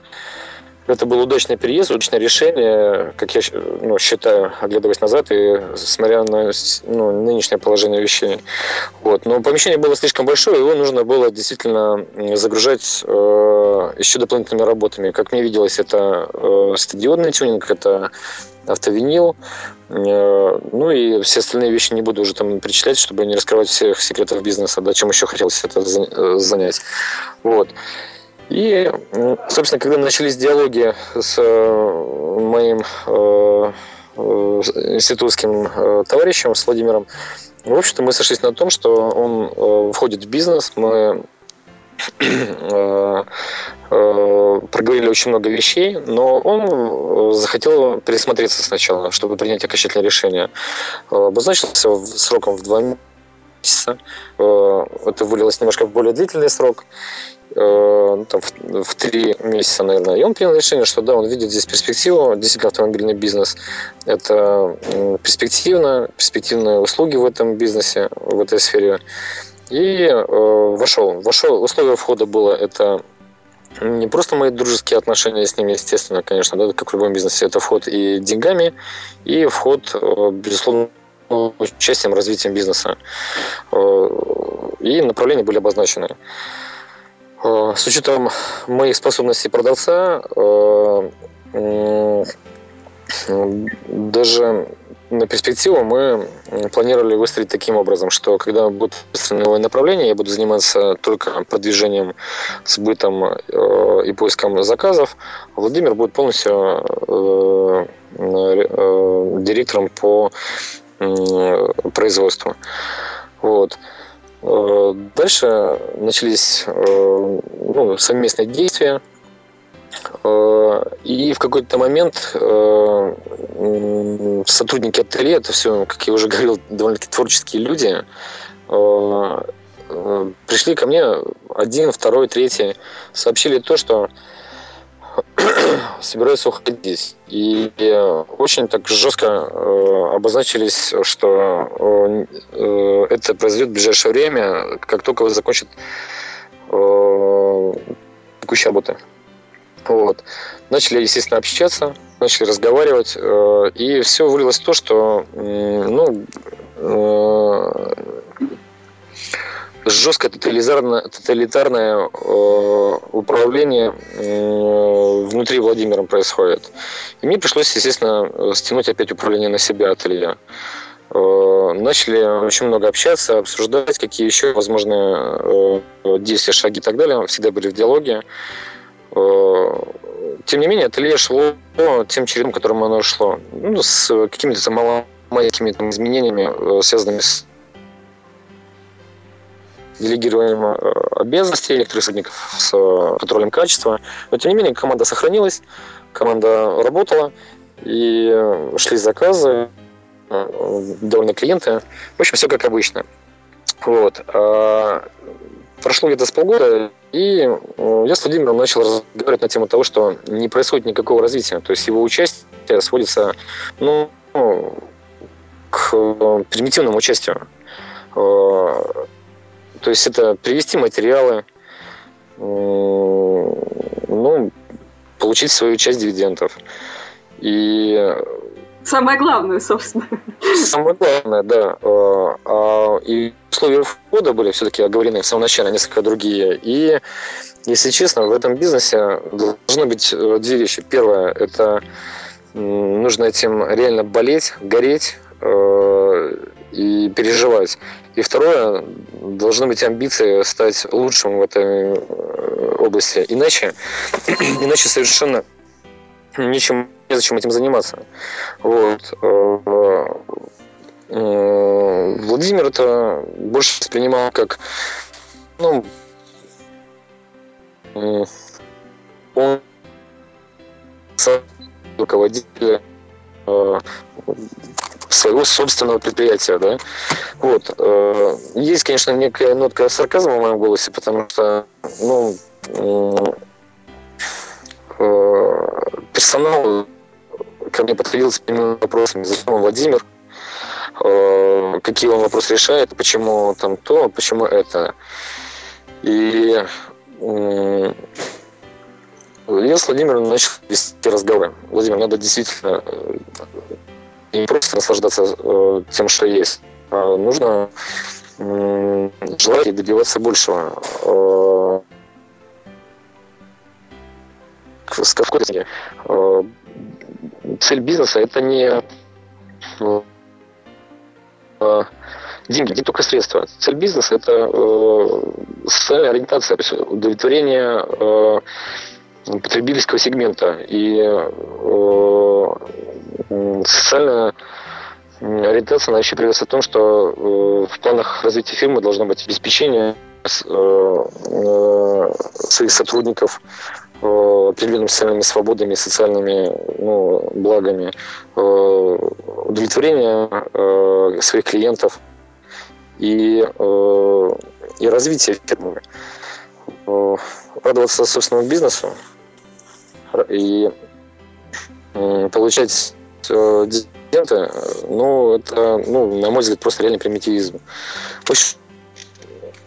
это 0.88 1.06
был 1.06 1.22
удачный 1.22 1.58
переезд, 1.58 1.91
удачное 1.91 2.19
решение, 2.19 3.13
как 3.15 3.36
я 3.36 3.41
ну, 3.82 3.98
считаю, 4.00 4.52
оглядываясь 4.60 5.00
назад 5.00 5.28
и 5.32 5.62
смотря 5.76 6.24
на 6.24 6.52
ну, 6.88 7.24
нынешнее 7.24 7.58
положение 7.58 8.02
вещей. 8.02 8.39
Вот. 9.02 9.26
Но 9.26 9.41
помещение 9.41 9.78
было 9.78 9.96
слишком 9.96 10.26
большое, 10.26 10.60
его 10.60 10.76
нужно 10.76 11.04
было 11.04 11.32
действительно 11.32 12.06
загружать 12.36 13.04
э, 13.06 13.93
еще 13.98 14.19
дополнительными 14.19 14.65
работами. 14.65 15.12
Как 15.12 15.32
мне 15.32 15.41
виделось, 15.41 15.80
это 15.80 16.30
э, 16.34 16.74
стадионный 16.78 17.32
тюнинг, 17.32 17.69
это 17.72 18.12
автовинил, 18.65 19.36
э, 19.89 20.60
ну 20.72 20.91
и 20.91 21.22
все 21.22 21.39
остальные 21.39 21.72
вещи 21.72 21.93
не 21.93 22.02
буду 22.02 22.22
уже 22.22 22.34
там 22.34 22.60
перечислять, 22.60 22.98
чтобы 22.98 23.26
не 23.26 23.36
раскрывать 23.36 23.67
всех 23.67 24.02
секретов 24.02 24.41
бизнеса, 24.41 24.82
да, 24.82 24.93
чем 24.93 25.10
еще 25.10 25.26
хотелось 25.26 25.63
это 25.63 25.82
э, 25.82 26.38
занять. 26.39 26.82
Вот. 27.43 27.69
И, 28.54 28.89
собственно, 29.50 29.80
когда 29.80 29.98
начались 29.98 30.38
диалоги 30.38 30.94
с 31.20 31.39
э, 31.39 32.39
моим 32.39 32.84
э, 33.08 33.72
э, 34.16 34.22
институтским 34.94 36.06
товарищем, 36.06 36.54
с 36.54 36.68
Владимиром, 36.68 37.08
в 37.66 37.74
общем-то, 37.74 38.04
мы 38.04 38.13
сошлись 38.13 38.44
на 38.44 38.54
том, 38.54 38.70
что 38.70 39.10
он 39.10 39.92
входит 39.94 40.26
в 40.26 40.30
бизнес, 40.30 40.74
мы 40.76 41.24
проговорили 43.89 45.08
очень 45.08 45.30
много 45.30 45.50
вещей, 45.50 45.98
но 46.06 46.38
он 46.39 47.34
захотел 47.34 48.02
пересмотреться 48.02 48.62
сначала, 48.62 49.10
чтобы 49.10 49.36
принять 49.36 49.63
окончательное 49.63 50.06
решение. 50.06 50.50
Обозначился 51.10 52.06
сроком 52.06 52.58
в 52.58 52.63
два 52.63 52.82
месяца. 53.62 53.98
Это 54.38 55.26
вылилось 55.26 55.62
немножко 55.62 55.86
в 55.86 55.92
более 55.92 56.13
длительный 56.13 56.50
срок. 56.50 56.84
Э, 57.56 58.16
ну, 58.18 58.26
там, 58.26 58.42
в, 58.42 58.84
в 58.84 58.96
три 58.96 59.36
месяца, 59.44 59.84
наверное. 59.84 60.16
И 60.16 60.24
он 60.24 60.34
принял 60.34 60.56
решение, 60.56 60.86
что 60.86 61.02
да, 61.02 61.16
он 61.16 61.28
видит 61.28 61.52
здесь 61.52 61.66
перспективу, 61.66 62.36
действительно 62.36 62.70
автомобильный 62.70 63.13
бизнес. 63.13 63.56
Это 64.06 64.76
перспективно, 65.22 66.10
перспективные 66.18 66.80
услуги 66.80 67.16
в 67.16 67.26
этом 67.26 67.56
бизнесе, 67.56 68.10
в 68.16 68.42
этой 68.42 68.60
сфере. 68.60 69.00
И 69.70 70.04
э, 70.04 70.26
вошел. 70.26 71.22
Вошел. 71.22 71.63
Условие 71.63 71.96
входа 71.96 72.26
было 72.26 72.54
это 72.54 73.02
не 73.82 74.08
просто 74.08 74.36
мои 74.36 74.52
дружеские 74.52 74.98
отношения 74.98 75.46
с 75.46 75.58
ними, 75.58 75.72
естественно, 75.72 76.22
конечно, 76.22 76.58
да, 76.58 76.74
как 76.74 76.92
в 76.92 76.96
любом 76.96 77.13
бизнесе, 77.13 77.48
это 77.48 77.60
вход 77.60 77.88
и 77.88 78.20
деньгами, 78.20 78.74
и 79.26 79.46
вход, 79.48 79.96
э, 79.96 80.30
безусловно, 80.32 80.89
участием, 81.58 82.13
развитием 82.13 82.54
бизнеса. 82.54 82.96
И 83.72 85.02
направления 85.02 85.44
были 85.44 85.58
обозначены. 85.58 86.10
С 87.43 87.88
учетом 87.88 88.29
моих 88.67 88.95
способностей 88.95 89.49
продавца, 89.49 90.21
даже 93.88 94.67
на 95.13 95.27
перспективу 95.27 95.84
мы 95.84 96.27
планировали 96.71 97.15
выстроить 97.15 97.49
таким 97.49 97.75
образом, 97.75 98.10
что 98.10 98.38
когда 98.38 98.69
будет 98.69 98.95
новое 99.29 99.60
направление, 99.60 100.08
я 100.08 100.15
буду 100.15 100.32
заниматься 100.32 100.95
только 101.01 101.43
продвижением, 101.43 102.13
сбытом 102.65 103.23
э, 103.23 103.38
и 104.06 104.13
поиском 104.13 104.63
заказов, 104.63 105.15
Владимир 105.56 105.93
будет 105.93 106.13
полностью 106.13 106.84
э, 107.08 107.86
э, 108.17 109.38
директором 109.41 109.89
по 109.89 110.32
производству. 111.93 112.56
Вот. 113.41 113.77
Дальше 115.15 115.79
начались 115.95 116.65
ну, 116.67 117.97
совместные 117.97 118.45
действия– 118.45 119.01
Э, 120.23 120.84
и 121.03 121.34
в 121.34 121.39
какой-то 121.39 121.77
момент 121.77 122.32
э, 122.36 123.15
сотрудники 124.45 125.01
ателье, 125.01 125.34
это 125.34 125.51
все, 125.51 125.86
как 125.86 126.06
я 126.08 126.13
уже 126.13 126.27
говорил, 126.29 126.60
довольно-таки 126.69 127.12
творческие 127.12 127.63
люди, 127.63 128.03
э, 128.69 129.41
пришли 130.47 130.75
ко 130.75 130.88
мне 130.88 131.03
один, 131.53 131.91
второй, 131.91 132.27
третий, 132.27 132.75
сообщили 133.12 133.60
то, 133.60 133.77
что 133.77 134.10
собираются 136.02 136.49
уходить. 136.49 137.15
И 137.28 137.71
очень 138.38 138.67
так 138.67 138.88
жестко 138.88 140.15
обозначились, 140.15 140.93
что 141.02 142.26
это 143.10 143.34
произойдет 143.36 143.69
в 143.69 143.73
ближайшее 143.73 144.13
время, 144.13 144.78
как 144.80 145.04
только 145.04 145.30
закончат 145.30 145.67
текущие 148.41 148.69
работы. 148.69 148.97
Вот. 149.88 150.23
Начали, 150.69 151.02
естественно, 151.02 151.38
общаться, 151.38 151.93
начали 152.19 152.47
разговаривать, 152.47 153.17
э, 153.19 153.71
и 153.76 154.02
все 154.02 154.30
вылилось 154.30 154.60
в 154.60 154.63
то, 154.63 154.73
что 154.73 155.26
ну, 155.34 156.26
э, 156.78 157.93
жесткое 159.86 160.32
тоталитарное, 160.32 161.02
тоталитарное 161.02 162.10
э, 162.12 162.98
управление 163.12 163.93
внутри 165.28 165.60
Владимира 165.60 166.04
происходит. 166.04 166.72
И 167.22 167.28
мне 167.28 167.38
пришлось, 167.38 167.76
естественно, 167.76 168.54
стянуть 168.54 168.89
опять 168.89 169.12
управление 169.12 169.50
на 169.50 169.58
себя 169.58 169.91
ателье. 169.91 170.38
Начали 171.10 172.24
очень 172.43 172.67
много 172.67 172.88
общаться, 172.88 173.38
обсуждать, 173.38 174.00
какие 174.00 174.26
еще 174.26 174.54
возможные 174.54 175.82
действия, 176.19 176.54
шаги 176.54 176.80
и 176.80 176.82
так 176.82 176.98
далее. 176.98 177.28
Всегда 177.28 177.52
были 177.52 177.67
в 177.67 177.74
диалоге. 177.74 178.24
Э, 179.15 179.74
тем 180.46 180.60
не 180.60 180.67
менее, 180.67 180.88
ателье 180.88 181.17
шло 181.17 181.54
тем 182.08 182.26
чередом, 182.26 182.52
которым 182.52 182.84
оно 182.84 183.02
шло. 183.02 183.39
Ну, 183.52 183.82
с 183.82 184.08
какими-то 184.30 184.62
там, 185.74 185.89
изменениями, 185.89 186.50
э, 186.50 186.82
связанными 186.82 187.19
с 187.19 187.46
делегированием 189.99 190.63
э, 190.63 190.75
обязанностей 191.15 191.77
некоторых 191.77 192.03
сотрудников 192.03 192.56
с 192.58 192.71
контролем 193.19 193.51
качества. 193.51 193.99
Но, 194.32 194.38
тем 194.38 194.49
не 194.49 194.56
менее, 194.56 194.73
команда 194.73 195.06
сохранилась, 195.06 195.62
команда 196.12 196.82
работала, 196.84 197.32
и 197.82 198.71
шли 198.77 198.97
заказы, 198.97 199.69
довольно 200.29 201.34
клиенты. 201.34 201.82
В 202.17 202.19
общем, 202.19 202.38
все 202.38 202.47
как 202.47 202.65
обычно. 202.65 203.06
Вот. 203.86 204.21
А 204.27 205.08
прошло 205.82 206.10
где-то 206.10 206.25
с 206.25 206.32
полгода, 206.32 206.91
и 207.12 207.41
э, 207.41 208.06
я 208.08 208.15
с 208.15 208.23
Владимиром 208.23 208.58
начал 208.58 208.82
разговаривать 208.82 209.41
на 209.41 209.47
тему 209.49 209.67
того, 209.67 209.84
что 209.84 210.15
не 210.27 210.47
происходит 210.47 210.86
никакого 210.86 211.21
развития. 211.21 211.60
То 211.60 211.71
есть 211.71 211.86
его 211.86 212.01
участие 212.01 212.82
сводится 212.82 213.36
ну, 213.79 214.10
к 215.69 215.93
э, 215.93 216.43
примитивному 216.49 216.97
участию. 216.97 217.47
Э, 219.84 219.84
то 219.84 219.89
есть 219.89 220.08
это 220.08 220.36
привести 220.36 220.78
материалы, 220.78 221.46
ну, 222.38 224.52
получить 225.19 225.52
свою 225.52 225.78
часть 225.78 226.00
дивидендов. 226.00 226.58
И 227.39 228.15
Самое 228.84 229.17
главное, 229.17 229.60
собственно. 229.60 230.08
Самое 230.56 230.96
главное, 230.96 231.43
да. 231.43 231.78
А, 231.82 232.36
а, 232.46 232.98
и 233.06 233.34
условия 233.50 233.84
входа 233.84 234.34
были 234.34 234.52
все-таки 234.52 234.84
оговорены 234.84 235.22
в 235.22 235.26
самом 235.26 235.43
начале, 235.43 235.72
несколько 235.72 236.02
другие. 236.02 236.60
И, 236.62 237.00
если 237.65 237.91
честно, 237.91 238.24
в 238.24 238.32
этом 238.34 238.56
бизнесе 238.56 239.22
должны 239.32 239.86
быть 239.86 240.13
э, 240.13 240.38
две 240.39 240.58
вещи. 240.58 240.84
Первое– 240.89 241.32
это 241.39 241.82
нужно 242.54 243.26
этим 243.26 243.65
реально 243.69 244.04
болеть, 244.04 244.54
гореть 244.62 245.17
э, 245.39 246.36
и 246.74 247.10
переживать. 247.10 247.78
И 248.16 248.22
второе, 248.22 248.84
должны 249.22 249.68
быть 249.68 249.84
амбиции 249.84 250.42
стать 250.44 250.86
лучшим 250.92 251.38
в 251.38 251.42
этой 251.44 251.94
э, 251.94 252.76
области. 252.80 253.26
Иначе, 253.30 253.74
иначе 254.62 254.90
совершенно 254.90 255.44
нечем, 256.38 256.90
незачем 257.10 257.38
этим 257.38 257.52
заниматься. 257.52 258.06
Вот. 258.62 259.14
Э, 259.22 259.60
э, 261.10 262.16
Владимир 262.20 262.66
это 262.66 263.24
больше 263.38 263.80
воспринимал 263.80 264.32
как 264.32 264.60
ну, 265.60 265.86
он 269.36 269.62
руководитель 271.98 272.82
своего 275.13 275.45
собственного 275.45 275.99
предприятия, 275.99 276.58
да. 276.58 276.78
Вот. 277.39 277.69
Есть, 278.56 278.84
конечно, 278.84 279.12
некая 279.12 279.56
нотка 279.56 279.89
сарказма 279.89 280.38
в 280.38 280.41
моем 280.41 280.58
голосе, 280.58 280.91
потому 280.91 281.28
что, 281.30 281.65
ну, 281.99 282.36
персонал 286.13 286.88
ко 287.71 287.84
мне 287.84 287.95
подходил 287.95 288.32
с 288.32 288.39
прямыми 288.39 288.78
вопросами. 288.80 289.23
Зачем 289.23 289.56
Владимир? 289.58 290.06
Э, 291.04 291.80
какие 291.82 292.10
он 292.10 292.21
вопросы 292.21 292.54
решает? 292.54 292.95
Почему 292.95 293.56
там 293.60 293.78
то? 293.78 294.10
Почему 294.10 294.45
это? 294.45 294.93
И 296.04 296.63
я 299.47 299.78
с 299.78 299.88
Владимиром 299.88 300.30
начал 300.30 300.52
вести 300.69 301.10
разговоры. 301.10 301.54
Владимир, 301.69 301.97
надо 301.97 302.17
действительно 302.17 302.84
э, 302.86 303.17
не 304.34 304.46
просто 304.46 304.76
наслаждаться 304.76 305.36
э, 305.38 305.84
тем, 305.91 306.08
что 306.08 306.26
есть, 306.26 306.62
а 306.89 307.17
нужно 307.17 307.69
желать 309.38 309.67
и 309.67 309.72
добиваться 309.72 310.19
большего. 310.19 310.82
С 314.89 315.13
какой-то 315.13 315.65
э, 316.06 316.43
цель 317.60 317.80
бизнеса 317.80 318.19
это 318.19 318.41
не 318.41 318.84
э, 321.60 321.84
деньги, 322.48 322.74
не 322.74 322.82
только 322.84 323.04
средства. 323.04 323.46
Цель 323.60 323.76
бизнеса 323.76 324.15
это 324.15 324.32
э, 324.32 325.22
социальная 325.67 326.12
ориентация, 326.12 326.58
удовлетворение 326.84 327.86
э, 327.88 328.41
потребительского 329.26 330.00
сегмента 330.00 330.60
и 330.68 331.00
э, 331.00 331.30
социальная 333.66 334.34
ориентация 335.20 335.92
она 335.92 336.00
еще 336.00 336.16
приводится 336.16 336.46
в 336.46 336.50
том, 336.50 336.62
что 336.62 337.10
э, 337.10 337.68
в 337.74 337.80
планах 337.80 338.24
развития 338.24 338.56
фирмы 338.56 338.82
должно 338.82 339.06
быть 339.06 339.26
обеспечение 339.26 339.96
э, 340.24 340.28
своих 342.34 342.72
сотрудников 342.72 343.42
определенными 344.02 344.88
социальными 344.88 345.22
свободами, 345.22 345.76
социальными 345.76 346.52
ну, 346.78 347.32
благами, 347.36 347.94
удовлетворение 348.36 350.28
своих 351.22 351.46
клиентов 351.46 352.02
и, 353.00 353.48
и 354.80 354.88
развитие 354.90 355.38
фирмы. 355.46 355.82
Радоваться 357.63 358.04
собственному 358.04 358.50
бизнесу 358.50 358.90
и 360.30 360.70
получать 362.32 362.94
дивиденды, 363.28 364.52
ну, 364.88 365.36
это, 365.36 365.78
ну, 365.88 366.20
на 366.20 366.30
мой 366.30 366.42
взгляд, 366.42 366.60
просто 366.60 366.84
реальный 366.84 367.00
примитивизм. 367.00 367.60
Общем, 368.30 368.58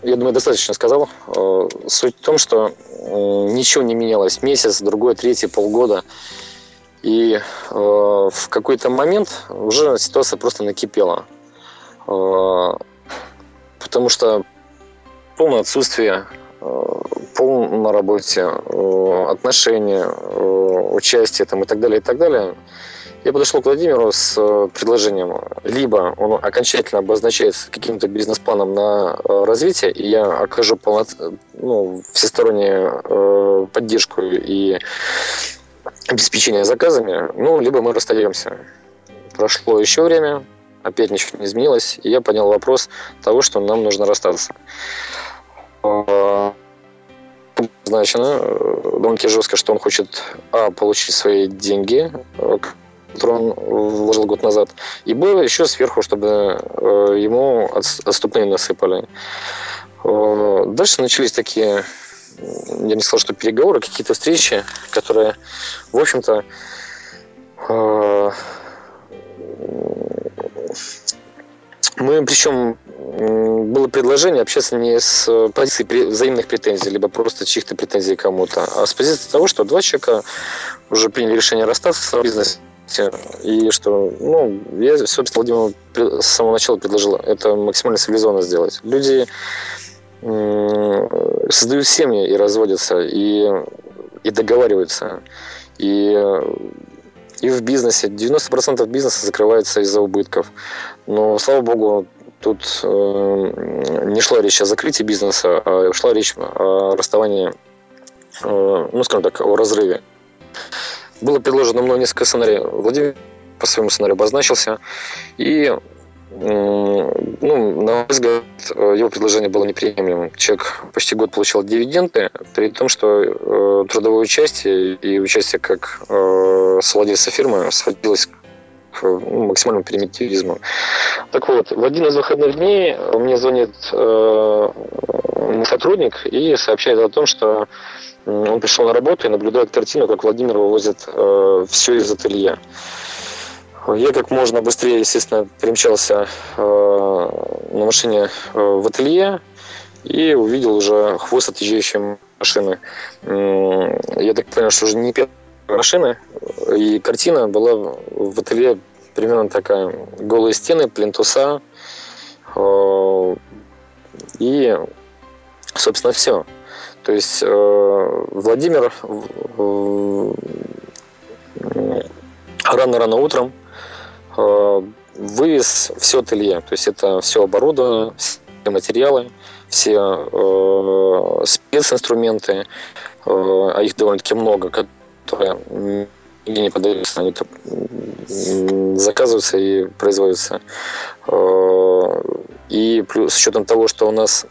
я 0.07 0.17
думаю, 0.17 0.33
достаточно 0.33 0.73
сказал. 0.75 1.09
Э, 1.35 1.69
суть 1.89 2.17
в 2.17 2.25
том, 2.25 2.39
что 2.39 2.69
э, 2.69 2.73
ничего 3.53 3.83
не 3.83 3.95
менялось. 3.95 4.43
Месяц, 4.43 4.81
другой, 4.81 5.17
третий, 5.17 5.49
полгода. 5.49 6.05
И 7.03 7.35
э, 7.35 7.41
в 7.71 8.49
какой-то 8.49 8.89
момент 8.89 9.29
уже 9.49 9.99
ситуация 9.99 10.37
просто 10.37 10.63
накипела. 10.63 11.25
Потому 12.07 12.79
что 14.09 14.45
полное 15.37 15.61
отсутствие 15.61 16.27
пол 17.37 17.68
на 17.68 17.93
работе, 17.93 18.45
отношения, 18.45 20.07
участие 20.07 21.47
там, 21.47 21.62
и 21.62 21.66
так 21.66 21.80
далее, 21.80 21.99
и 21.99 22.03
так 22.03 22.18
далее– 22.18 22.55
я 23.26 23.32
подошел 23.32 23.61
к 23.61 23.64
Владимиру 23.64 24.12
с 24.12 24.34
э, 24.39 24.68
предложением. 24.72 25.41
Либо 25.64 26.14
он 26.16 26.34
окончательно 26.34 27.01
обозначает 27.01 27.57
каким-то 27.72 28.07
бизнес-планом 28.07 28.72
на 28.72 29.18
э, 29.18 29.45
развитие, 29.45 29.91
и 29.91 30.09
я 30.09 30.26
окажу 30.26 30.76
полнот... 30.76 31.09
ну, 31.55 32.03
всестороннюю 32.12 33.03
э, 33.03 33.66
поддержку 33.72 34.22
и 34.22 34.78
обеспечение 36.07 36.64
заказами, 36.64 37.28
ну, 37.34 37.59
либо 37.59 37.82
мы 37.82 37.93
расстаемся. 37.93 38.59
Прошло 39.34 39.80
еще 39.80 40.05
время, 40.05 40.45
опять 40.84 41.11
ничего 41.11 41.41
не 41.41 41.47
изменилось, 41.47 41.99
и 42.05 42.09
я 42.09 42.20
поднял 42.20 42.47
вопрос 42.47 42.89
того, 43.24 43.43
что 43.43 43.59
нам 43.59 43.82
нужно 43.82 44.07
расстаться. 44.07 44.55
Значено 47.87 48.41
довольно-таки 48.82 49.28
жестко, 49.28 49.57
что 49.57 49.72
он 49.72 49.78
хочет, 49.78 50.20
а, 50.51 50.72
получить 50.72 51.14
свои 51.14 51.47
деньги, 51.47 52.11
который 53.14 53.37
он 53.37 53.53
вложил 53.53 54.24
год 54.24 54.43
назад, 54.43 54.70
и 55.05 55.14
было 55.14 55.41
еще 55.41 55.66
сверху, 55.66 56.03
чтобы 56.03 56.26
э, 56.61 57.16
ему 57.16 57.70
отступные 58.05 58.45
насыпали. 58.45 59.07
Э, 60.03 60.64
дальше 60.66 61.01
начались 61.01 61.30
такие, 61.30 61.84
я 62.39 62.97
не 62.97 63.03
сказал, 63.03 63.20
что 63.20 63.34
переговоры, 63.34 63.78
какие-то 63.78 64.14
встречи, 64.14 64.64
которые, 64.91 65.37
в 65.93 65.99
общем-то, 65.99 66.45
э, 67.68 68.30
мы, 71.97 72.24
причем, 72.24 72.76
было 73.72 73.89
предложение 73.89 74.43
общаться 74.43 74.76
не 74.76 74.99
с 74.99 75.28
позиции 75.55 75.84
взаимных 75.84 76.47
претензий, 76.47 76.91
либо 76.91 77.09
просто 77.09 77.45
чьих-то 77.45 77.74
претензий 77.74 78.16
кому-то, 78.16 78.64
а 78.76 78.87
с 78.87 78.95
позиции 78.95 79.30
того, 79.30 79.47
что 79.47 79.64
два 79.64 79.80
человека 79.82 80.22
уже 80.91 81.09
приняли 81.09 81.37
решение 81.37 81.64
расстаться 81.64 82.18
в 82.18 82.22
бизнесе, 82.22 82.59
и 83.43 83.70
что, 83.70 84.12
ну, 84.20 84.61
я, 84.78 84.99
собственно, 85.07 85.26
Владимиру 85.34 85.72
с 86.22 86.26
самого 86.26 86.53
начала 86.53 86.76
предложил 86.76 87.16
это 87.16 87.55
максимально 87.57 87.99
цивилизованно 87.99 88.43
сделать. 88.43 88.80
Люди 88.82 89.26
создают 91.51 91.87
семьи 91.87 92.28
и 92.28 92.37
разводятся, 92.37 93.01
и, 93.01 93.49
и 94.24 94.30
договариваются. 94.30 95.22
И, 95.78 96.14
и 97.41 97.51
в 97.51 97.61
бизнесе 97.62 98.09
90% 98.09 98.87
бизнеса 98.87 99.26
закрывается 99.26 99.80
из-за 99.80 100.01
убытков. 100.01 100.51
Но, 101.07 101.39
слава 101.39 101.61
богу, 101.61 102.07
тут 102.41 102.80
э, 102.82 104.03
не 104.07 104.20
шла 104.20 104.41
речь 104.41 104.61
о 104.61 104.64
закрытии 104.64 105.03
бизнеса, 105.03 105.62
а 105.64 105.93
шла 105.93 106.12
речь 106.12 106.34
о 106.37 106.97
расставании, 106.97 107.53
э, 108.43 108.89
ну, 108.93 109.05
скажем 109.05 109.22
так, 109.22 109.41
о 109.41 109.57
разрыве. 109.57 110.01
Было 111.20 111.39
предложено 111.39 111.82
мной 111.82 111.99
несколько 111.99 112.24
сценариев. 112.24 112.64
Владимир 112.72 113.14
по 113.59 113.66
своему 113.66 113.91
сценарию 113.91 114.14
обозначился. 114.14 114.78
И 115.39 115.74
ну, 116.31 117.83
на 117.83 117.93
мой 117.93 118.07
взгляд, 118.09 118.43
его 118.74 119.09
предложение 119.09 119.49
было 119.49 119.64
неприемлемым. 119.64 120.33
Человек 120.37 120.85
почти 120.93 121.14
год 121.14 121.31
получал 121.31 121.62
дивиденды, 121.62 122.31
при 122.55 122.70
том, 122.70 122.89
что 122.89 123.22
э, 123.22 123.85
трудовое 123.89 124.20
участие 124.20 124.95
и 124.95 125.20
участие 125.20 125.61
как 125.61 126.03
э, 126.09 126.79
совладельца 126.83 127.31
фирмы 127.31 127.70
сводилось 127.70 128.27
к 128.27 129.03
ну, 129.03 129.47
максимальному 129.47 129.85
примитивизму. 129.85 130.59
Так 131.31 131.49
вот, 131.49 131.70
в 131.70 131.85
один 131.85 132.07
из 132.07 132.16
выходных 132.16 132.57
дней 132.57 132.97
мне 133.14 133.37
звонит 133.37 133.74
э, 133.93 134.68
сотрудник 135.64 136.27
и 136.27 136.57
сообщает 136.57 136.99
о 136.99 137.09
том, 137.09 137.27
что 137.27 137.68
он 138.27 138.61
пришел 138.61 138.87
на 138.87 138.93
работу 138.93 139.29
и 139.29 139.31
наблюдает 139.31 139.70
картину, 139.70 140.09
как 140.09 140.24
Владимир 140.24 140.59
вывозит 140.59 141.05
э, 141.07 141.66
все 141.68 141.95
из 141.95 142.11
ателье. 142.11 142.59
Я 143.95 144.12
как 144.12 144.30
можно 144.30 144.62
быстрее, 144.62 145.01
естественно, 145.01 145.47
примчался 145.61 146.26
э, 146.57 147.28
на 147.72 147.84
машине 147.84 148.28
э, 148.55 148.59
в 148.59 148.84
ателье 148.87 149.41
и 150.03 150.34
увидел 150.34 150.76
уже 150.76 151.16
хвост 151.18 151.51
отъезжающей 151.51 152.16
машины. 152.41 152.80
Э, 153.22 154.01
я 154.16 154.34
так 154.34 154.47
понял, 154.47 154.70
что 154.70 154.87
уже 154.87 154.97
не 154.97 155.12
первая 155.12 155.30
машина, 155.68 156.18
и 156.76 156.99
картина 156.99 157.47
была 157.47 157.95
в 158.11 158.39
ателье 158.41 158.78
примерно 159.14 159.49
такая. 159.49 159.95
Голые 160.18 160.53
стены, 160.53 160.89
плинтуса, 160.89 161.62
э, 162.57 163.37
и, 164.41 164.76
собственно, 165.74 166.12
все. 166.12 166.45
То 167.05 167.12
есть 167.12 167.41
э, 167.41 168.24
Владимир 168.32 168.93
рано-рано 172.64 173.16
утром 173.16 173.53
э, 173.53 173.66
вывез 174.37 175.93
все 175.99 176.20
ателье. 176.20 176.61
То 176.61 176.72
есть 176.72 176.89
это 176.89 177.20
все 177.20 177.43
оборудование, 177.43 178.12
все 178.16 178.70
материалы, 178.70 179.30
все 179.68 179.99
э, 180.32 181.45
специнструменты, 181.45 182.66
а 183.24 183.80
их 183.82 183.97
довольно-таки 183.97 184.34
много, 184.34 184.70
которые 184.70 185.59
нигде 186.47 186.62
не 186.62 186.70
подаются, 186.70 187.20
они 187.20 187.34
заказываются 188.97 189.59
и 189.59 189.87
производятся. 189.87 190.61
И 192.68 193.05
плюс 193.09 193.34
с 193.34 193.39
учетом 193.39 193.64
того, 193.64 193.89
что 193.89 194.09
у 194.09 194.12
нас 194.12 194.47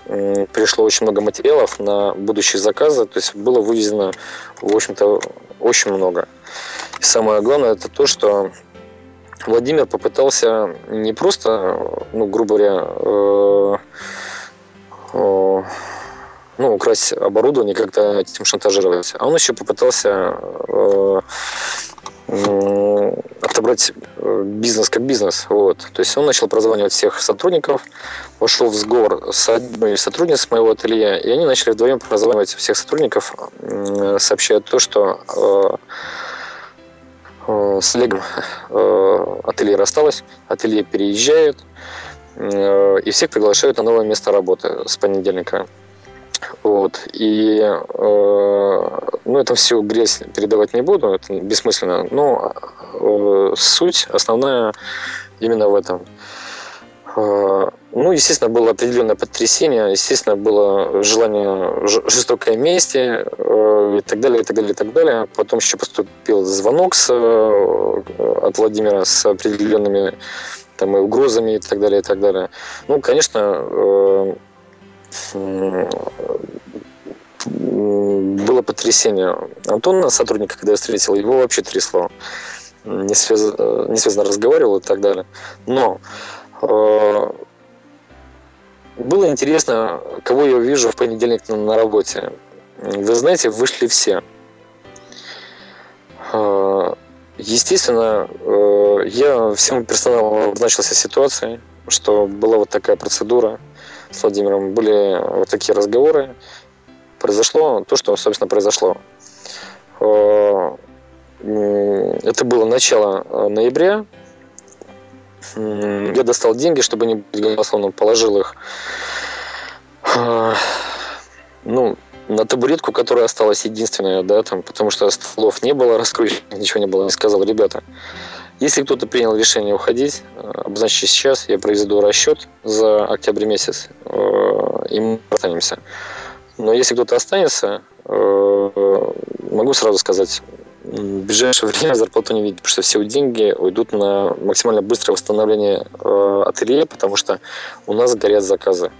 пришло 0.53 0.83
очень 0.83 1.05
много 1.05 1.21
материалов 1.21 1.79
на 1.79 2.13
будущие 2.13 2.61
заказы, 2.61 3.05
то 3.05 3.17
есть 3.17 3.35
было 3.35 3.61
вывезено, 3.61 4.11
в 4.61 4.75
общем-то, 4.75 5.21
очень 5.59 5.91
много. 5.91 6.27
И 6.99 7.03
самое 7.03 7.41
главное 7.41 7.71
это 7.73 7.89
то, 7.89 8.07
что 8.07 8.51
Владимир 9.47 9.85
попытался 9.85 10.75
не 10.89 11.13
просто, 11.13 11.77
ну, 12.13 12.25
грубо 12.25 12.57
говоря, 12.57 12.87
э, 12.87 13.77
э, 15.13 15.63
ну, 16.57 16.73
украсть 16.73 17.13
оборудование, 17.13 17.75
как-то 17.75 18.19
этим 18.19 18.45
шантажировать, 18.45 19.13
а 19.19 19.27
он 19.27 19.35
еще 19.35 19.53
попытался 19.53 20.37
э, 20.67 21.21
отобрать 23.41 23.93
бизнес 24.17 24.89
как 24.89 25.03
бизнес. 25.03 25.45
Вот. 25.49 25.77
То 25.93 25.99
есть 25.99 26.17
он 26.17 26.25
начал 26.25 26.47
прозванивать 26.47 26.91
всех 26.91 27.21
сотрудников, 27.21 27.83
вошел 28.39 28.69
в 28.69 28.73
сговор 28.73 29.31
с 29.31 29.47
одной 29.47 29.93
из 29.93 30.01
сотрудниц 30.01 30.49
моего 30.49 30.71
ателье, 30.71 31.21
и 31.21 31.29
они 31.29 31.45
начали 31.45 31.73
вдвоем 31.73 31.99
прозванивать 31.99 32.55
всех 32.55 32.77
сотрудников, 32.77 33.35
сообщая 34.17 34.59
то, 34.59 34.79
что 34.79 35.79
с 37.47 37.95
Олегом 37.95 38.21
ателье 39.43 39.75
рассталось, 39.75 40.23
ателье 40.47 40.83
переезжают, 40.83 41.57
и 42.37 43.11
всех 43.11 43.29
приглашают 43.29 43.77
на 43.77 43.83
новое 43.83 44.05
место 44.05 44.31
работы 44.31 44.87
с 44.87 44.97
понедельника. 44.97 45.67
Вот. 46.63 47.07
И 47.13 47.59
э, 47.61 48.99
ну, 49.25 49.39
это 49.39 49.55
все 49.55 49.81
грязь 49.81 50.21
передавать 50.35 50.73
не 50.73 50.81
буду, 50.81 51.13
это 51.13 51.33
бессмысленно. 51.33 52.07
Но 52.11 52.53
э, 52.93 53.53
суть 53.55 54.07
основная 54.09 54.73
именно 55.39 55.69
в 55.69 55.75
этом. 55.75 56.01
Э, 57.15 57.69
ну, 57.93 58.11
естественно, 58.11 58.49
было 58.49 58.71
определенное 58.71 59.15
потрясение, 59.15 59.91
естественно, 59.91 60.35
было 60.35 61.01
желание 61.01 61.87
жестокой 61.87 62.57
мести 62.57 62.97
э, 62.97 63.97
и 63.97 64.01
так 64.01 64.19
далее, 64.19 64.41
и 64.41 64.43
так 64.43 64.55
далее, 64.55 64.71
и 64.71 64.75
так 64.75 64.91
далее. 64.91 65.27
Потом 65.35 65.59
еще 65.59 65.77
поступил 65.77 66.43
звонок 66.43 66.93
с, 66.93 67.09
э, 67.09 68.01
от 68.41 68.57
Владимира 68.57 69.05
с 69.05 69.25
определенными 69.25 70.17
там, 70.77 70.97
и 70.97 70.99
угрозами 70.99 71.55
и 71.55 71.59
так 71.59 71.79
далее, 71.79 71.99
и 71.99 72.03
так 72.03 72.19
далее. 72.19 72.49
Ну, 72.89 72.99
конечно, 72.99 74.35
было 77.45 78.61
потрясение. 78.61 79.37
Антона, 79.67 80.09
сотрудника, 80.09 80.57
когда 80.57 80.73
я 80.73 80.75
встретил, 80.75 81.13
его 81.13 81.37
вообще 81.37 81.61
трясло. 81.61 82.09
Не, 82.83 83.15
связ... 83.15 83.41
не 83.87 83.97
связано 83.97 84.25
разговаривал 84.25 84.77
и 84.77 84.81
так 84.81 84.99
далее. 84.99 85.25
Но 85.65 86.01
было 88.97 89.29
интересно, 89.29 90.01
кого 90.23 90.45
я 90.45 90.55
увижу 90.55 90.89
в 90.89 90.95
понедельник 90.95 91.47
на, 91.49 91.75
работе. 91.75 92.31
Вы 92.77 93.15
знаете, 93.15 93.49
вышли 93.49 93.87
все. 93.87 94.23
Э, 96.33 96.93
естественно, 97.37 98.27
э, 98.29 98.97
я 99.07 99.53
всему 99.53 99.83
персоналу 99.83 100.49
обозначился 100.49 100.95
ситуацией, 100.95 101.59
что 101.87 102.25
была 102.25 102.57
вот 102.57 102.69
такая 102.69 102.95
процедура 102.95 103.59
с 104.11 104.23
Владимиром, 104.23 104.73
были 104.73 105.21
вот 105.37 105.49
такие 105.49 105.75
разговоры. 105.75 106.35
Произошло 107.19 107.83
то, 107.87 107.95
что, 107.95 108.15
собственно, 108.15 108.47
произошло. 108.47 108.97
Э, 109.99 110.71
это 112.23 112.45
было 112.45 112.65
начало 112.65 113.25
э, 113.27 113.47
ноября. 113.49 114.05
Я 115.55 116.23
достал 116.23 116.55
деньги, 116.55 116.81
чтобы 116.81 117.05
не 117.05 117.15
быть 117.15 117.41
голословным, 117.41 117.91
положил 117.91 118.39
их 118.39 118.55
ну, 121.65 121.97
на 122.27 122.45
табуретку, 122.45 122.91
которая 122.91 123.25
осталась 123.25 123.65
единственная, 123.65 124.23
да, 124.23 124.41
там, 124.43 124.61
потому 124.61 124.89
что 124.91 125.09
столов 125.09 125.61
не 125.63 125.73
было, 125.73 125.97
раскручек, 125.97 126.43
ничего 126.51 126.79
не 126.79 126.87
было, 126.87 127.03
не 127.03 127.09
сказал, 127.09 127.43
ребята, 127.43 127.83
если 128.59 128.83
кто-то 128.83 129.05
принял 129.05 129.35
решение 129.35 129.75
уходить, 129.75 130.23
обозначьте 130.37 131.07
сейчас, 131.07 131.49
я 131.49 131.59
произведу 131.59 131.99
расчет 132.01 132.47
за 132.63 133.05
октябрь 133.05 133.45
месяц, 133.45 133.89
э, 134.05 134.85
и 134.89 134.99
мы 134.99 135.19
останемся. 135.29 135.79
Но 136.57 136.71
если 136.71 136.93
кто-то 136.93 137.17
останется, 137.17 137.81
э, 138.05 139.11
могу 139.51 139.73
сразу 139.73 139.97
сказать, 139.97 140.41
в 140.85 141.25
ближайшее 141.25 141.69
время 141.69 141.93
зарплату 141.95 142.33
не 142.33 142.41
видеть, 142.41 142.57
потому 142.57 142.69
что 142.69 142.81
все 142.81 143.03
деньги 143.05 143.53
уйдут 143.57 143.91
на 143.91 144.35
максимально 144.41 144.81
быстрое 144.81 145.15
восстановление 145.15 145.85
ателье, 146.45 146.85
потому 146.85 147.15
что 147.15 147.39
у 147.87 147.93
нас 147.93 148.15
горят 148.15 148.43
заказы. 148.43 148.91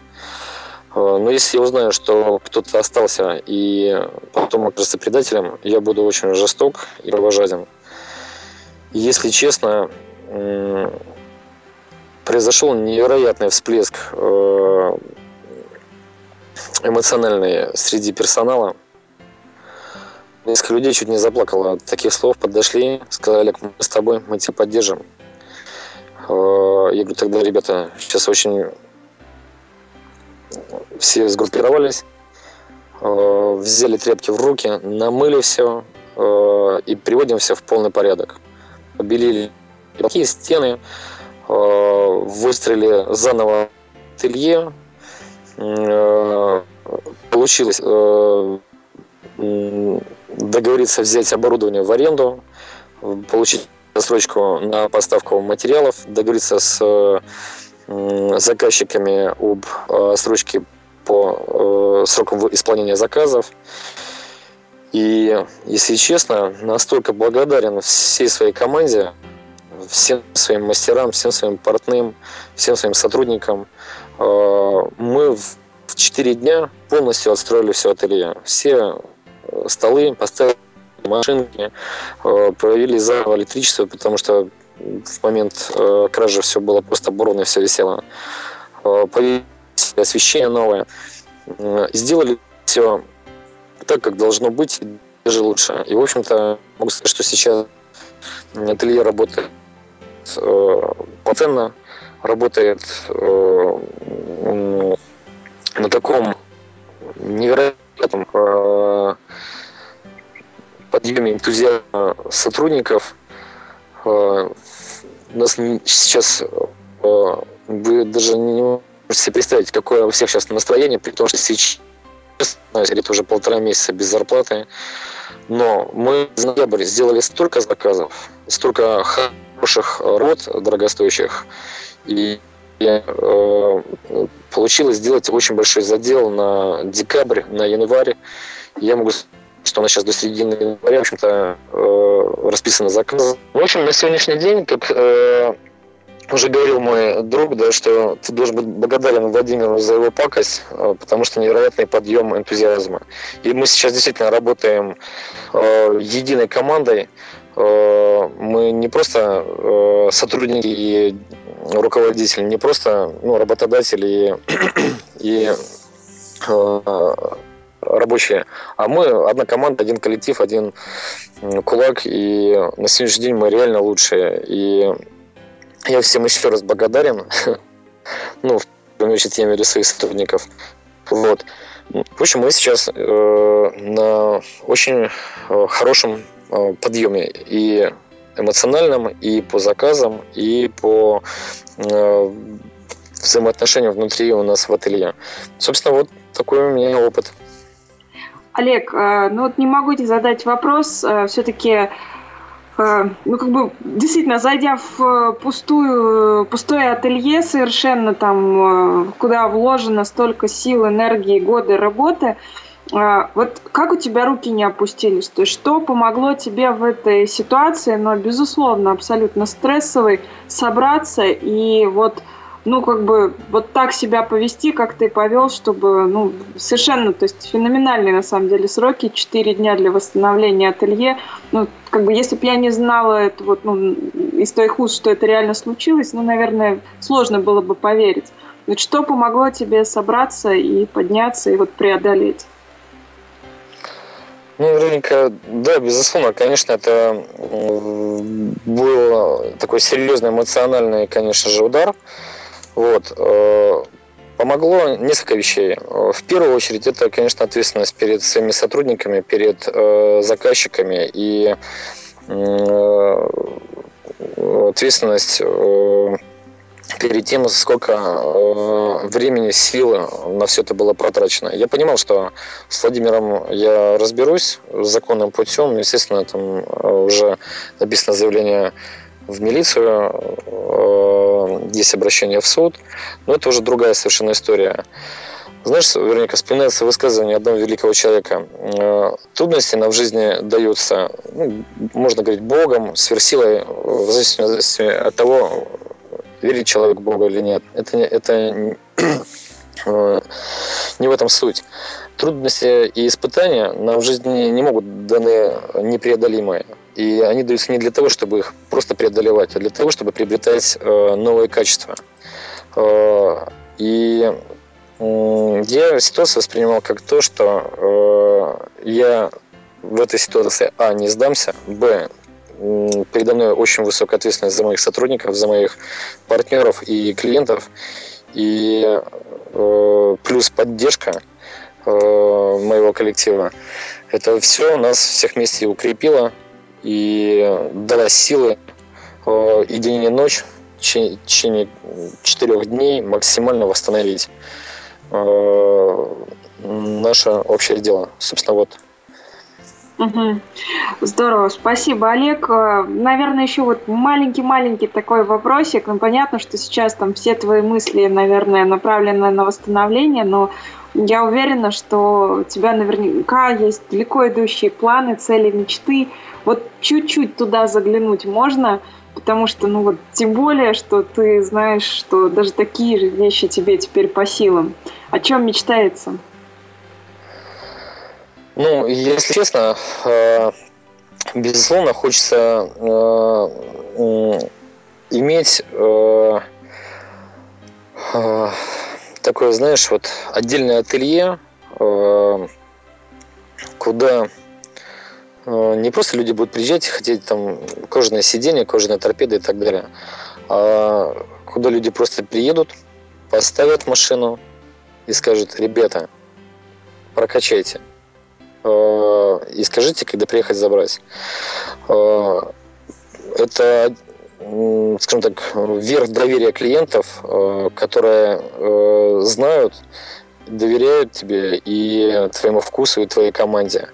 Но 0.96 1.30
если 1.30 1.58
я 1.58 1.64
узнаю, 1.64 1.92
что 1.92 2.40
кто-то 2.44 2.80
остался 2.80 3.42
и 3.46 4.08
потом 4.32 4.68
окажется 4.68 4.98
предателем, 4.98 5.60
я 5.64 5.82
буду 5.82 6.04
очень 6.04 6.34
жесток 6.34 6.88
и 7.04 7.12
кровожаден. 7.12 7.66
Если 8.94 9.30
честно, 9.30 9.90
произошел 12.26 12.74
невероятный 12.74 13.50
всплеск 13.50 13.96
э, 14.14 14.98
эмоциональный 16.84 17.70
среди 17.76 18.12
персонала. 18.12 18.76
Несколько 20.46 20.74
людей 20.76 20.94
чуть 20.94 21.08
не 21.08 21.18
заплакало 21.18 21.74
от 21.74 21.84
таких 21.86 22.14
слов, 22.14 22.38
подошли, 22.38 23.02
сказали, 23.10 23.54
мы 23.62 23.72
с 23.80 23.90
тобой, 23.90 24.22
мы 24.28 24.38
тебя 24.38 24.54
поддержим. 24.54 25.00
Э, 26.30 26.90
я 26.94 27.04
говорю, 27.04 27.16
тогда, 27.16 27.42
ребята, 27.42 27.92
сейчас 27.98 28.30
очень 28.30 28.66
все 31.00 31.28
сгруппировались, 31.28 32.06
э, 33.02 33.56
взяли 33.60 33.98
тряпки 33.98 34.32
в 34.32 34.38
руки, 34.38 34.80
намыли 34.84 35.42
все 35.42 35.84
и 36.86 36.96
приводим 36.96 37.40
все 37.40 37.56
в 37.56 37.64
полный 37.64 37.90
порядок 37.90 38.40
побелили 38.98 39.52
такие 39.98 40.26
стены, 40.26 40.80
э, 41.48 41.54
выстрелили 41.54 43.14
заново 43.14 43.70
ателье. 44.16 44.74
Э, 45.58 46.62
получилось 47.30 47.82
э, 47.84 48.58
договориться 50.38 51.02
взять 51.02 51.32
оборудование 51.34 51.84
в 51.84 51.92
аренду, 51.92 52.44
получить 53.32 53.68
рассрочку 53.94 54.60
на 54.60 54.90
поставку 54.90 55.40
материалов, 55.42 55.96
договориться 56.08 56.60
с 56.60 57.22
заказчиками 57.88 59.32
об 59.40 59.66
срочке 60.18 60.64
по 61.06 62.04
срокам 62.08 62.48
исполнения 62.52 62.96
заказов. 62.96 63.52
И, 64.92 65.46
если 65.66 65.96
честно, 65.96 66.56
настолько 66.62 67.12
благодарен 67.12 67.82
всей 67.82 68.30
своей 68.30 68.54
команде, 68.54 69.12
всем 69.90 70.24
своим 70.34 70.66
мастерам, 70.66 71.12
всем 71.12 71.32
своим 71.32 71.58
партнерам, 71.58 72.16
всем 72.56 72.76
своим 72.76 72.94
сотрудникам. 72.94 73.68
Э, 74.20 74.82
мы 74.98 75.36
в 75.36 75.96
4 75.96 76.36
дня 76.36 76.70
полностью 76.90 77.32
отстроили 77.32 77.72
все 77.72 77.92
ателье. 77.92 78.36
Все 78.44 78.76
э, 78.76 79.00
столы 79.68 80.16
поставили 80.16 80.58
машинки, 81.04 81.72
э, 82.24 82.52
провели 82.58 82.98
заново 83.00 83.36
электричество, 83.36 83.86
потому 83.86 84.18
что 84.18 84.50
в 84.78 85.24
момент 85.24 85.72
кражи 86.12 86.42
все 86.42 86.60
было 86.60 86.82
просто 86.82 87.10
оборвано, 87.10 87.46
все 87.46 87.62
висело. 87.62 88.04
Повесили 88.84 89.44
освещение 89.96 90.50
новое. 90.50 90.86
Сделали 91.94 92.38
все 92.66 93.02
так, 93.86 94.02
как 94.02 94.18
должно 94.18 94.50
быть, 94.50 94.82
даже 95.24 95.42
лучше. 95.42 95.84
И, 95.88 95.96
в 95.96 96.02
общем-то, 96.02 96.60
могу 96.78 96.90
сказать, 96.90 97.10
что 97.10 97.24
сейчас 97.24 97.66
ателье 98.56 99.02
работает 99.02 99.50
э, 100.38 100.82
полноценно, 101.24 101.74
работает 102.22 102.82
э, 103.10 103.80
на 105.78 105.90
таком 105.90 106.36
невероятном 107.18 107.85
э, 108.00 109.16
подъеме 110.92 111.34
энтузиазма 111.34 112.16
сотрудников. 112.30 113.16
Э, 114.06 114.50
у 115.34 115.38
нас 115.38 115.56
сейчас 115.86 116.42
э, 116.42 117.36
вы 117.68 118.06
даже 118.06 118.38
не 118.38 118.62
можете 118.62 118.86
себе 119.14 119.34
представить, 119.34 119.72
какое 119.72 120.06
у 120.06 120.12
всех 120.12 120.30
сейчас 120.30 120.50
настроение, 120.50 121.00
при 121.00 121.12
том, 121.12 121.28
что 121.28 121.38
сейчас 121.38 121.82
это 122.74 123.12
уже 123.12 123.24
полтора 123.24 123.60
месяца 123.60 123.94
без 123.94 124.08
зарплаты. 124.08 124.68
Но 125.48 125.90
мы 125.94 126.30
за 126.36 126.54
ноябрь 126.54 126.84
сделали 126.84 127.20
столько 127.20 127.62
заказов, 127.62 128.30
столько 128.48 129.04
хороших 129.04 130.02
работ 130.02 130.48
дорогостоящих, 130.62 131.46
и 132.06 132.40
э, 132.40 132.55
получилось 134.52 134.98
сделать 134.98 135.30
очень 135.30 135.56
большой 135.56 135.84
задел 135.84 136.30
на 136.30 136.84
декабрь, 136.86 137.44
на 137.50 137.66
январь. 137.66 138.16
Я 138.80 138.96
могу 138.96 139.12
сказать, 139.12 139.30
что 139.64 139.82
у 139.82 139.84
нас 139.84 139.92
сейчас 139.92 140.04
до 140.04 140.14
середины 140.14 140.54
января, 140.54 140.98
в 140.98 141.02
общем-то, 141.02 141.58
э, 141.74 142.50
расписаны 142.50 142.90
заказы. 142.90 143.38
В 143.54 143.60
общем, 143.60 143.86
на 143.86 143.92
сегодняшний 143.92 144.38
день, 144.38 144.66
как 144.66 144.92
э, 144.92 145.54
уже 146.32 146.50
говорил 146.50 146.80
мой 146.80 147.24
друг, 147.24 147.56
да, 147.56 147.72
что 147.72 148.18
ты 148.22 148.32
должен 148.32 148.56
быть 148.56 148.66
благодарен 148.66 149.28
Владимиру 149.28 149.78
за 149.80 149.96
его 149.96 150.12
пакость, 150.12 150.64
э, 150.72 150.96
потому 151.00 151.24
что 151.24 151.40
невероятный 151.40 151.88
подъем 151.88 152.36
энтузиазма. 152.36 153.02
И 153.44 153.54
мы 153.54 153.66
сейчас 153.66 153.94
действительно 153.94 154.30
работаем 154.30 154.98
э, 155.54 156.00
единой 156.02 156.48
командой. 156.48 157.10
Э, 157.56 158.30
мы 158.38 158.72
не 158.72 158.90
просто 158.90 159.44
э, 159.46 160.10
сотрудники 160.12 160.68
и 160.68 161.16
руководители, 161.74 162.44
не 162.44 162.58
просто 162.58 163.14
ну, 163.22 163.38
работодатели 163.38 164.08
и, 164.08 164.36
и 165.20 165.52
э, 166.48 167.16
рабочие, 167.82 168.46
а 168.78 168.88
мы 168.88 169.06
одна 169.30 169.46
команда, 169.46 169.84
один 169.84 169.98
коллектив, 169.98 170.40
один 170.42 170.74
кулак, 171.64 172.02
и 172.06 172.56
на 172.78 172.88
сегодняшний 172.88 173.26
день 173.26 173.36
мы 173.36 173.50
реально 173.50 173.80
лучшие. 173.80 174.44
И 174.48 174.94
я 175.88 176.02
всем 176.02 176.26
еще 176.26 176.50
раз 176.50 176.62
благодарен. 176.64 177.26
ну, 178.42 178.58
в 178.58 178.68
первую 178.98 179.16
очередь, 179.16 179.38
я 179.38 179.46
имею 179.46 179.58
в 179.58 179.68
своих 179.68 179.86
сотрудников. 179.86 180.48
Вот. 181.10 181.46
В 181.90 182.22
общем, 182.22 182.40
мы 182.40 182.52
сейчас 182.52 182.90
э, 182.94 183.72
на 183.78 184.42
очень 184.66 185.08
э, 185.50 185.68
хорошем 185.70 186.24
э, 186.50 186.74
подъеме 186.82 187.30
и 187.32 187.92
эмоциональном, 188.38 189.08
и 189.08 189.42
по 189.42 189.60
заказам, 189.60 190.22
и 190.34 190.72
по 190.82 191.24
э, 191.78 192.32
взаимоотношениям 193.14 193.94
внутри 193.94 194.34
у 194.34 194.44
нас 194.44 194.70
в 194.70 194.74
ателье. 194.74 195.14
Собственно, 195.58 195.96
вот 195.96 196.10
такой 196.34 196.60
у 196.60 196.70
меня 196.72 197.00
опыт. 197.00 197.34
Олег, 198.54 198.94
э, 198.94 199.30
ну 199.32 199.44
вот 199.44 199.58
не 199.58 199.66
могу 199.66 199.94
тебе 199.96 200.08
задать 200.08 200.46
вопрос. 200.46 201.04
Э, 201.04 201.28
Все-таки 201.28 201.90
Э, 202.78 203.10
ну, 203.24 203.38
как 203.38 203.50
бы, 203.50 203.72
действительно, 203.80 204.40
зайдя 204.40 204.78
в 204.78 205.34
пустую, 205.42 206.46
пустое 206.46 206.92
ателье 206.92 207.42
совершенно 207.42 208.14
там, 208.14 209.14
куда 209.18 209.48
вложено 209.48 210.04
столько 210.04 210.48
сил, 210.48 210.88
энергии, 210.88 211.40
годы 211.40 211.78
работы, 211.78 212.36
вот 212.92 213.62
как 213.72 213.92
у 213.92 213.96
тебя 213.96 214.26
руки 214.26 214.52
не 214.52 214.64
опустились? 214.64 215.30
То 215.30 215.42
есть 215.42 215.54
что 215.54 215.80
помогло 215.80 216.34
тебе 216.34 216.72
в 216.72 216.84
этой 216.84 217.28
ситуации, 217.28 217.96
но, 217.96 218.16
безусловно, 218.16 218.92
абсолютно 218.92 219.46
стрессовой, 219.46 220.22
собраться 220.48 221.24
и 221.24 221.86
вот 221.88 222.22
ну, 222.66 222.82
как 222.82 223.04
бы, 223.04 223.34
вот 223.52 223.72
так 223.72 223.94
себя 223.94 224.24
повести, 224.24 224.72
как 224.72 224.96
ты 224.96 225.08
повел, 225.08 225.50
чтобы, 225.50 226.08
ну, 226.08 226.34
совершенно, 226.56 227.14
то 227.14 227.26
есть 227.26 227.52
феноменальные, 227.52 228.12
на 228.12 228.24
самом 228.24 228.50
деле, 228.50 228.68
сроки, 228.68 229.12
4 229.14 229.54
дня 229.54 229.76
для 229.76 229.92
восстановления 229.92 230.70
ателье. 230.70 231.20
Ну, 231.52 231.68
как 231.92 232.04
бы, 232.04 232.14
если 232.14 232.36
бы 232.36 232.46
я 232.48 232.56
не 232.56 232.72
знала 232.72 233.18
это 233.18 233.44
вот, 233.44 233.64
ну, 233.64 233.94
из 233.94 234.52
твоих 234.52 234.80
уст, 234.80 234.96
что 234.96 235.12
это 235.12 235.28
реально 235.28 235.54
случилось, 235.54 236.12
ну, 236.14 236.24
наверное, 236.24 236.80
сложно 237.00 237.40
было 237.40 237.62
бы 237.62 237.76
поверить. 237.76 238.34
Вот 238.66 238.80
что 238.80 239.04
помогло 239.04 239.52
тебе 239.52 239.86
собраться 239.86 240.52
и 240.52 240.88
подняться, 240.88 241.52
и 241.52 241.58
вот 241.58 241.70
преодолеть? 241.70 242.48
Ну, 244.58 244.74
Вероника, 244.74 245.34
да, 245.48 245.80
безусловно, 245.80 246.32
конечно, 246.32 246.72
это 246.72 247.26
был 248.66 249.52
такой 249.60 249.82
серьезный 249.82 250.30
эмоциональный, 250.30 251.08
конечно 251.08 251.52
же, 251.52 251.64
удар. 251.64 251.94
Вот. 252.74 253.12
Э, 253.18 253.84
помогло 254.38 254.96
несколько 254.96 255.36
вещей. 255.36 255.76
В 255.78 256.24
первую 256.24 256.56
очередь, 256.56 256.88
это, 256.88 257.10
конечно, 257.10 257.44
ответственность 257.44 257.96
перед 257.96 258.22
своими 258.24 258.52
сотрудниками, 258.52 259.20
перед 259.22 259.68
э, 259.68 260.22
заказчиками 260.24 261.10
и 261.14 261.56
э, 262.28 263.30
ответственность 264.70 265.42
перед 267.00 267.26
тем, 267.26 267.48
сколько 267.50 267.94
э, 267.94 269.08
времени, 269.08 269.52
силы 269.52 270.08
на 270.28 270.46
все 270.46 270.62
это 270.62 270.74
было 270.74 270.94
протрачено. 270.94 271.50
Я 271.50 271.68
понимал, 271.68 271.98
что 271.98 272.32
с 272.70 272.82
Владимиром 272.84 273.52
я 273.52 273.98
разберусь 273.98 274.60
законным 274.72 275.32
путем. 275.32 275.78
Естественно, 275.78 276.24
там 276.26 276.42
э, 276.42 276.90
уже 276.90 277.38
написано 277.80 278.16
заявление 278.16 278.74
в 279.28 279.42
милицию, 279.42 280.36
э, 280.46 281.70
есть 281.74 281.94
обращение 281.94 282.40
в 282.40 282.48
суд, 282.48 282.76
но 283.26 283.36
это 283.36 283.50
уже 283.50 283.62
другая 283.62 283.94
совершенно 283.94 284.32
история. 284.32 284.84
Знаешь, 285.64 285.96
Вероника, 285.96 286.36
вспоминается 286.36 286.86
высказывание 286.86 287.38
одного 287.38 287.58
великого 287.58 287.94
человека. 287.94 288.48
Э, 288.78 289.12
трудности 289.34 289.76
нам 289.76 289.90
в 289.90 289.94
жизни 289.94 290.42
даются, 290.42 291.10
ну, 291.34 291.64
можно 291.94 292.22
говорить, 292.22 292.44
Богом, 292.44 292.96
сверхсилой, 292.96 293.64
в 293.66 294.12
зависимости 294.12 294.84
от 294.84 295.16
того, 295.16 295.68
верит 296.42 296.66
человек 296.66 296.98
в 296.98 297.02
Бога 297.02 297.26
или 297.26 297.42
нет. 297.42 297.64
Это, 297.74 297.98
это 297.98 298.76
э, 299.86 300.22
не 301.00 301.08
в 301.08 301.12
этом 301.12 301.30
суть. 301.30 301.64
Трудности 302.18 302.88
и 302.88 303.08
испытания 303.08 303.72
нам 303.74 304.00
в 304.00 304.04
жизни 304.04 304.50
не 304.50 304.62
могут 304.62 305.08
даны 305.08 305.54
непреодолимые. 305.76 306.66
И 306.96 307.22
они 307.22 307.44
даются 307.44 307.72
не 307.72 307.78
для 307.78 307.92
того, 307.92 308.10
чтобы 308.10 308.40
их 308.40 308.54
просто 308.70 308.96
преодолевать, 308.96 309.56
а 309.56 309.60
для 309.60 309.70
того, 309.70 309.92
чтобы 309.92 310.12
приобретать 310.12 310.78
э, 310.80 311.16
новые 311.16 311.50
качества. 311.50 311.96
И 313.78 314.34
я 314.98 316.00
ситуацию 316.00 316.40
воспринимал 316.40 316.82
как 316.82 317.02
то, 317.02 317.22
что 317.22 318.70
э, 318.84 318.90
я 318.90 319.30
в 319.82 320.02
этой 320.02 320.20
ситуации, 320.20 320.72
а, 320.78 320.94
не 320.94 321.08
сдамся, 321.10 321.54
б, 321.68 322.10
передо 323.12 323.36
мной 323.36 323.54
очень 323.54 323.84
высокая 323.84 324.18
ответственность 324.18 324.56
за 324.56 324.64
моих 324.64 324.80
сотрудников, 324.80 325.36
за 325.36 325.48
моих 325.48 325.78
партнеров 326.28 326.84
и 326.84 327.14
клиентов, 327.14 327.70
и 328.34 328.84
э, 329.54 330.16
плюс 330.24 330.50
поддержка 330.50 331.22
э, 331.86 331.90
моего 331.90 332.94
коллектива. 332.94 333.52
Это 334.12 334.40
все 334.40 334.78
нас 334.78 334.98
всех 334.98 335.36
вместе 335.36 335.68
укрепило 335.68 336.32
и 336.84 337.70
дало 337.74 338.10
силы 338.10 338.58
э, 339.26 339.64
и 339.68 339.78
день 339.78 340.04
и 340.04 340.10
ночь 340.10 340.44
в 340.78 340.82
течение 340.82 341.68
четырех 342.24 342.66
дней 342.66 343.02
максимально 343.02 343.66
восстановить 343.66 344.30
Э, 345.12 346.06
наше 346.64 347.30
общее 347.30 347.80
дело. 347.80 348.10
Собственно, 348.20 348.56
вот. 348.56 348.78
Здорово, 351.02 351.50
спасибо, 351.50 352.12
Олег. 352.12 352.50
Э, 352.50 352.84
наверное, 352.84 353.44
еще 353.44 353.62
вот 353.62 353.88
маленький-маленький 353.88 354.88
такой 354.88 355.24
вопросик. 355.24 355.88
Ну, 355.88 355.98
понятно, 355.98 356.40
что 356.40 356.58
сейчас 356.58 356.96
там 356.96 357.14
все 357.14 357.36
твои 357.36 357.62
мысли, 357.62 358.08
наверное, 358.08 358.66
направлены 358.66 359.32
на 359.32 359.46
восстановление, 359.46 360.24
но 360.24 360.52
я 360.94 361.24
уверена, 361.24 361.72
что 361.72 362.40
у 362.42 362.44
тебя 362.44 362.74
наверняка 362.74 363.50
есть 363.50 363.84
далеко 363.90 364.28
идущие 364.28 364.72
планы, 364.72 365.16
цели, 365.16 365.52
мечты. 365.52 366.10
Вот 366.44 366.64
чуть-чуть 366.82 367.36
туда 367.38 367.68
заглянуть 367.68 368.26
можно– 368.26 368.82
Потому 369.16 369.48
что, 369.48 369.68
ну 369.68 369.82
вот, 369.82 369.96
тем 370.12 370.34
более, 370.34 370.74
что 370.74 371.02
ты 371.02 371.42
знаешь, 371.42 371.84
что 371.84 372.28
даже 372.28 372.52
такие 372.52 373.00
же 373.00 373.08
вещи 373.08 373.48
тебе 373.48 373.78
теперь 373.78 374.10
по 374.10 374.26
силам. 374.26 374.74
О 375.10 375.20
чем 375.20 375.46
мечтается? 375.46 376.18
Ну, 378.56 378.88
если 378.88 379.34
честно, 379.34 379.76
э, 380.06 380.52
безусловно, 381.34 381.92
хочется 381.92 382.72
э, 382.74 383.50
иметь 385.10 385.62
э, 385.72 386.40
такое, 389.22 389.52
знаешь, 389.52 389.92
вот 389.92 390.10
отдельное 390.32 390.80
ателье, 390.80 391.40
куда 393.78 394.28
не 395.46 395.92
просто 395.92 396.16
люди 396.18 396.32
будут 396.32 396.52
приезжать 396.52 396.88
и 396.88 396.92
хотеть 396.92 397.26
там 397.26 397.60
кожаное 397.90 398.22
сиденье, 398.22 398.66
кожаные 398.66 399.00
торпеды 399.00 399.36
и 399.38 399.40
так 399.40 399.60
далее, 399.60 399.90
а 400.48 401.26
куда 401.46 401.70
люди 401.70 401.90
просто 401.90 402.24
приедут, 402.24 402.70
поставят 403.30 403.86
машину 403.88 404.40
и 405.08 405.14
скажут, 405.14 405.60
ребята, 405.60 406.10
прокачайте. 407.16 407.82
Э, 408.66 409.40
и 409.54 409.64
скажите, 409.64 410.06
когда 410.06 410.26
приехать 410.26 410.58
забрать. 410.58 411.00
Э, 411.88 412.42
это, 413.38 413.94
скажем 415.00 415.22
так, 415.22 415.42
верх 415.56 416.10
доверия 416.10 416.52
клиентов, 416.52 417.22
которые 417.76 419.22
знают, 419.26 419.74
доверяют 420.48 421.12
тебе 421.12 421.62
и 421.64 422.30
твоему 422.34 422.62
вкусу, 422.62 423.02
и 423.02 423.08
твоей 423.08 423.32
команде. 423.32 423.90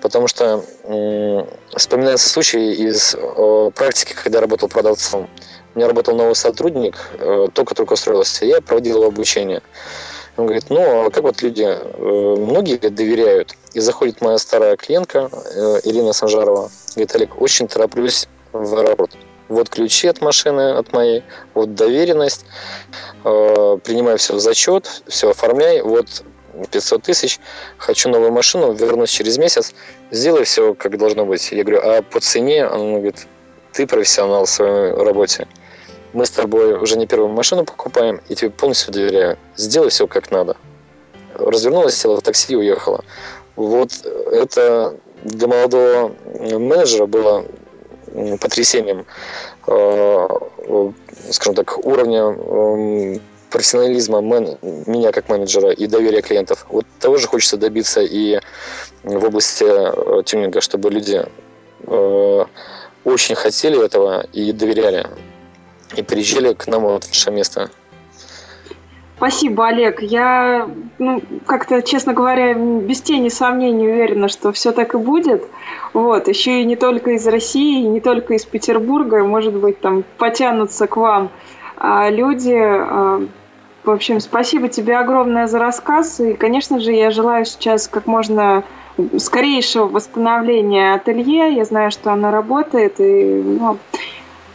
Потому 0.00 0.28
что 0.28 0.64
э, 0.84 1.44
вспоминается 1.76 2.28
случай 2.28 2.72
из 2.72 3.14
э, 3.14 3.70
практики, 3.74 4.14
когда 4.14 4.40
работал 4.40 4.68
продавцом. 4.68 5.28
У 5.74 5.78
меня 5.78 5.88
работал 5.88 6.16
новый 6.16 6.34
сотрудник, 6.34 6.96
э, 7.18 7.48
только-только 7.52 7.92
устроился, 7.92 8.46
я 8.46 8.60
проводил 8.60 8.98
его 8.98 9.08
обучение. 9.08 9.62
Он 10.36 10.46
говорит, 10.46 10.70
ну, 10.70 11.06
а 11.06 11.10
как 11.10 11.24
вот 11.24 11.42
люди, 11.42 11.64
э, 11.66 12.36
многие 12.38 12.76
доверяют. 12.76 13.54
И 13.74 13.80
заходит 13.80 14.20
моя 14.20 14.38
старая 14.38 14.76
клиентка, 14.76 15.30
э, 15.32 15.80
Ирина 15.84 16.12
Санжарова, 16.12 16.70
говорит, 16.94 17.14
Олег, 17.14 17.40
очень 17.40 17.68
тороплюсь 17.68 18.28
в 18.52 18.76
аэропорт. 18.76 19.12
Вот 19.48 19.68
ключи 19.68 20.08
от 20.08 20.20
машины, 20.20 20.72
от 20.72 20.92
моей, 20.92 21.24
вот 21.54 21.74
доверенность, 21.74 22.44
э, 23.24 23.78
принимаю 23.84 24.18
все 24.18 24.34
в 24.34 24.40
зачет, 24.40 25.02
все 25.06 25.30
оформляй, 25.30 25.82
вот 25.82 26.22
500 26.70 27.02
тысяч, 27.02 27.40
хочу 27.78 28.08
новую 28.08 28.32
машину, 28.32 28.72
вернусь 28.72 29.10
через 29.10 29.38
месяц, 29.38 29.72
сделай 30.10 30.44
все, 30.44 30.74
как 30.74 30.98
должно 30.98 31.24
быть. 31.24 31.50
Я 31.52 31.64
говорю, 31.64 31.80
а 31.82 32.02
по 32.02 32.20
цене? 32.20 32.66
Он 32.66 32.94
говорит, 32.94 33.26
ты 33.72 33.86
профессионал 33.86 34.44
в 34.44 34.50
своей 34.50 34.92
работе. 34.92 35.46
Мы 36.12 36.26
с 36.26 36.30
тобой 36.30 36.74
уже 36.74 36.96
не 36.98 37.06
первую 37.06 37.30
машину 37.30 37.64
покупаем, 37.64 38.20
и 38.28 38.34
тебе 38.34 38.50
полностью 38.50 38.92
доверяю. 38.92 39.38
Сделай 39.56 39.90
все 39.90 40.06
как 40.08 40.30
надо. 40.30 40.56
Развернулась, 41.34 41.96
села 41.96 42.16
в 42.16 42.22
такси 42.22 42.52
и 42.52 42.56
уехала. 42.56 43.04
Вот 43.60 43.90
это 44.32 44.96
для 45.22 45.46
молодого 45.46 46.14
менеджера 46.34 47.04
было 47.04 47.44
потрясением, 48.40 49.04
э, 49.66 50.28
скажем 51.30 51.54
так, 51.54 51.84
уровня 51.84 53.20
профессионализма 53.50 54.22
мен, 54.22 54.56
меня 54.86 55.12
как 55.12 55.28
менеджера 55.28 55.72
и 55.72 55.86
доверия 55.86 56.22
клиентов. 56.22 56.66
Вот 56.70 56.86
того 57.00 57.18
же 57.18 57.26
хочется 57.26 57.58
добиться 57.58 58.00
и 58.00 58.40
в 59.02 59.24
области 59.24 59.64
э, 59.66 60.22
тюнинга, 60.22 60.62
чтобы 60.62 60.90
люди 60.90 61.22
э, 61.86 62.44
очень 63.04 63.34
хотели 63.34 63.84
этого 63.84 64.24
и 64.32 64.52
доверяли. 64.52 65.06
И 65.96 66.02
приезжали 66.02 66.54
к 66.54 66.66
нам 66.66 66.84
в 66.84 67.00
наше 67.06 67.30
место. 67.30 67.70
Спасибо, 69.20 69.66
Олег. 69.66 70.00
Я, 70.00 70.66
ну, 70.98 71.22
как-то, 71.44 71.82
честно 71.82 72.14
говоря, 72.14 72.54
без 72.54 73.02
тени 73.02 73.28
сомнений 73.28 73.86
уверена, 73.86 74.28
что 74.28 74.50
все 74.50 74.72
так 74.72 74.94
и 74.94 74.96
будет. 74.96 75.44
Вот, 75.92 76.26
еще 76.26 76.62
и 76.62 76.64
не 76.64 76.74
только 76.74 77.10
из 77.10 77.26
России, 77.26 77.82
не 77.82 78.00
только 78.00 78.32
из 78.32 78.46
Петербурга, 78.46 79.22
может 79.22 79.54
быть, 79.54 79.78
там 79.78 80.04
потянутся 80.16 80.86
к 80.86 80.96
вам 80.96 81.30
а 81.76 82.08
люди, 82.10 82.56
а, 82.58 83.22
в 83.84 83.90
общем, 83.90 84.20
спасибо 84.20 84.68
тебе 84.68 84.96
огромное 84.98 85.46
за 85.46 85.58
рассказ. 85.58 86.20
И, 86.20 86.32
конечно 86.32 86.78
же, 86.78 86.92
я 86.92 87.10
желаю 87.10 87.44
сейчас 87.44 87.88
как 87.88 88.06
можно 88.06 88.64
скорейшего 89.18 89.86
восстановления 89.86 90.94
ателье. 90.94 91.54
Я 91.54 91.64
знаю, 91.66 91.90
что 91.90 92.12
она 92.12 92.30
работает, 92.30 93.00
и 93.00 93.42
ну, 93.42 93.78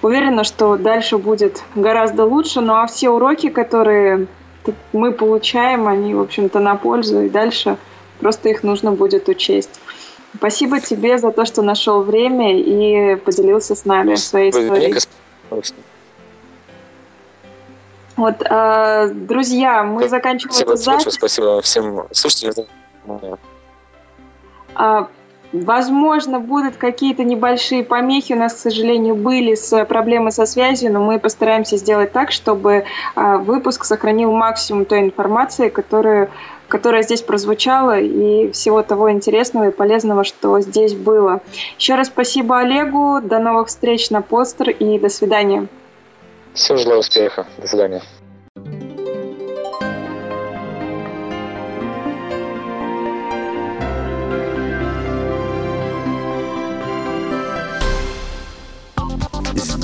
уверена, 0.03 0.43
что 0.43 0.78
дальше 0.78 1.18
будет 1.18 1.63
гораздо 1.76 2.26
лучше. 2.26 2.61
Ну 2.61 2.74
а 2.74 2.86
все 2.86 3.09
уроки, 3.09 3.49
которые 3.49 4.28
мы 4.93 5.11
получаем, 5.11 5.88
они, 5.88 6.13
в 6.13 6.22
общем-то, 6.22 6.59
на 6.59 6.76
пользу, 6.76 7.22
и 7.24 7.30
дальше 7.30 7.78
просто 8.20 8.49
их 8.49 8.63
нужно 8.63 8.91
будет 8.91 9.30
учесть. 9.30 9.80
Спасибо 10.36 10.80
тебе 10.80 11.18
за 11.18 11.32
то, 11.32 11.45
что 11.45 11.61
нашел 11.61 12.01
время 12.01 12.59
и 12.59 13.16
поделился 13.16 13.76
с 13.76 13.86
нами 13.86 14.16
своей 14.16 14.51
историей. 14.51 14.95
Вот, 18.18 18.36
э, 18.41 19.09
друзья, 19.13 19.84
мы 19.84 20.07
заканчиваем 20.07 20.53
спасибо, 20.53 20.78
запись. 20.78 21.13
Спасибо 21.13 21.61
всем 21.61 22.05
слушателям. 22.11 22.68
А, 24.74 25.07
возможно, 25.64 26.39
будут 26.39 26.78
какие-то 26.78 27.24
небольшие 27.24 27.84
помехи. 27.84 28.34
У 28.34 28.38
нас, 28.38 28.53
к 28.53 28.58
сожалению, 28.58 29.16
были 29.16 29.56
с 29.56 29.86
проблемы 29.86 30.32
со 30.32 30.45
связью, 30.45 30.91
но 30.91 31.01
мы 31.01 31.20
постараемся 31.20 31.78
сделать 31.78 32.12
так, 32.12 32.32
чтобы 32.32 32.86
а, 33.16 33.38
выпуск 33.38 33.86
сохранил 33.86 34.32
максимум 34.32 34.86
той 34.86 34.99
информации, 34.99 35.70
которую, 35.70 36.30
которая 36.68 37.03
здесь 37.03 37.22
прозвучала, 37.22 37.99
и 37.99 38.51
всего 38.51 38.84
того 38.84 39.12
интересного 39.12 39.70
и 39.70 39.72
полезного, 39.72 40.24
что 40.24 40.60
здесь 40.60 40.93
было. 40.93 41.41
Еще 41.78 41.95
раз 41.95 42.08
спасибо 42.08 42.60
Олегу. 42.60 43.22
До 43.22 43.39
новых 43.39 43.68
встреч 43.68 44.10
на 44.10 44.22
постер 44.22 44.70
и 44.70 44.99
до 44.99 45.10
свидания. 45.10 45.68
Всем 46.53 46.78
желаю 46.78 46.99
успеха. 46.99 47.45
До 47.58 47.68
свидания. 47.68 48.01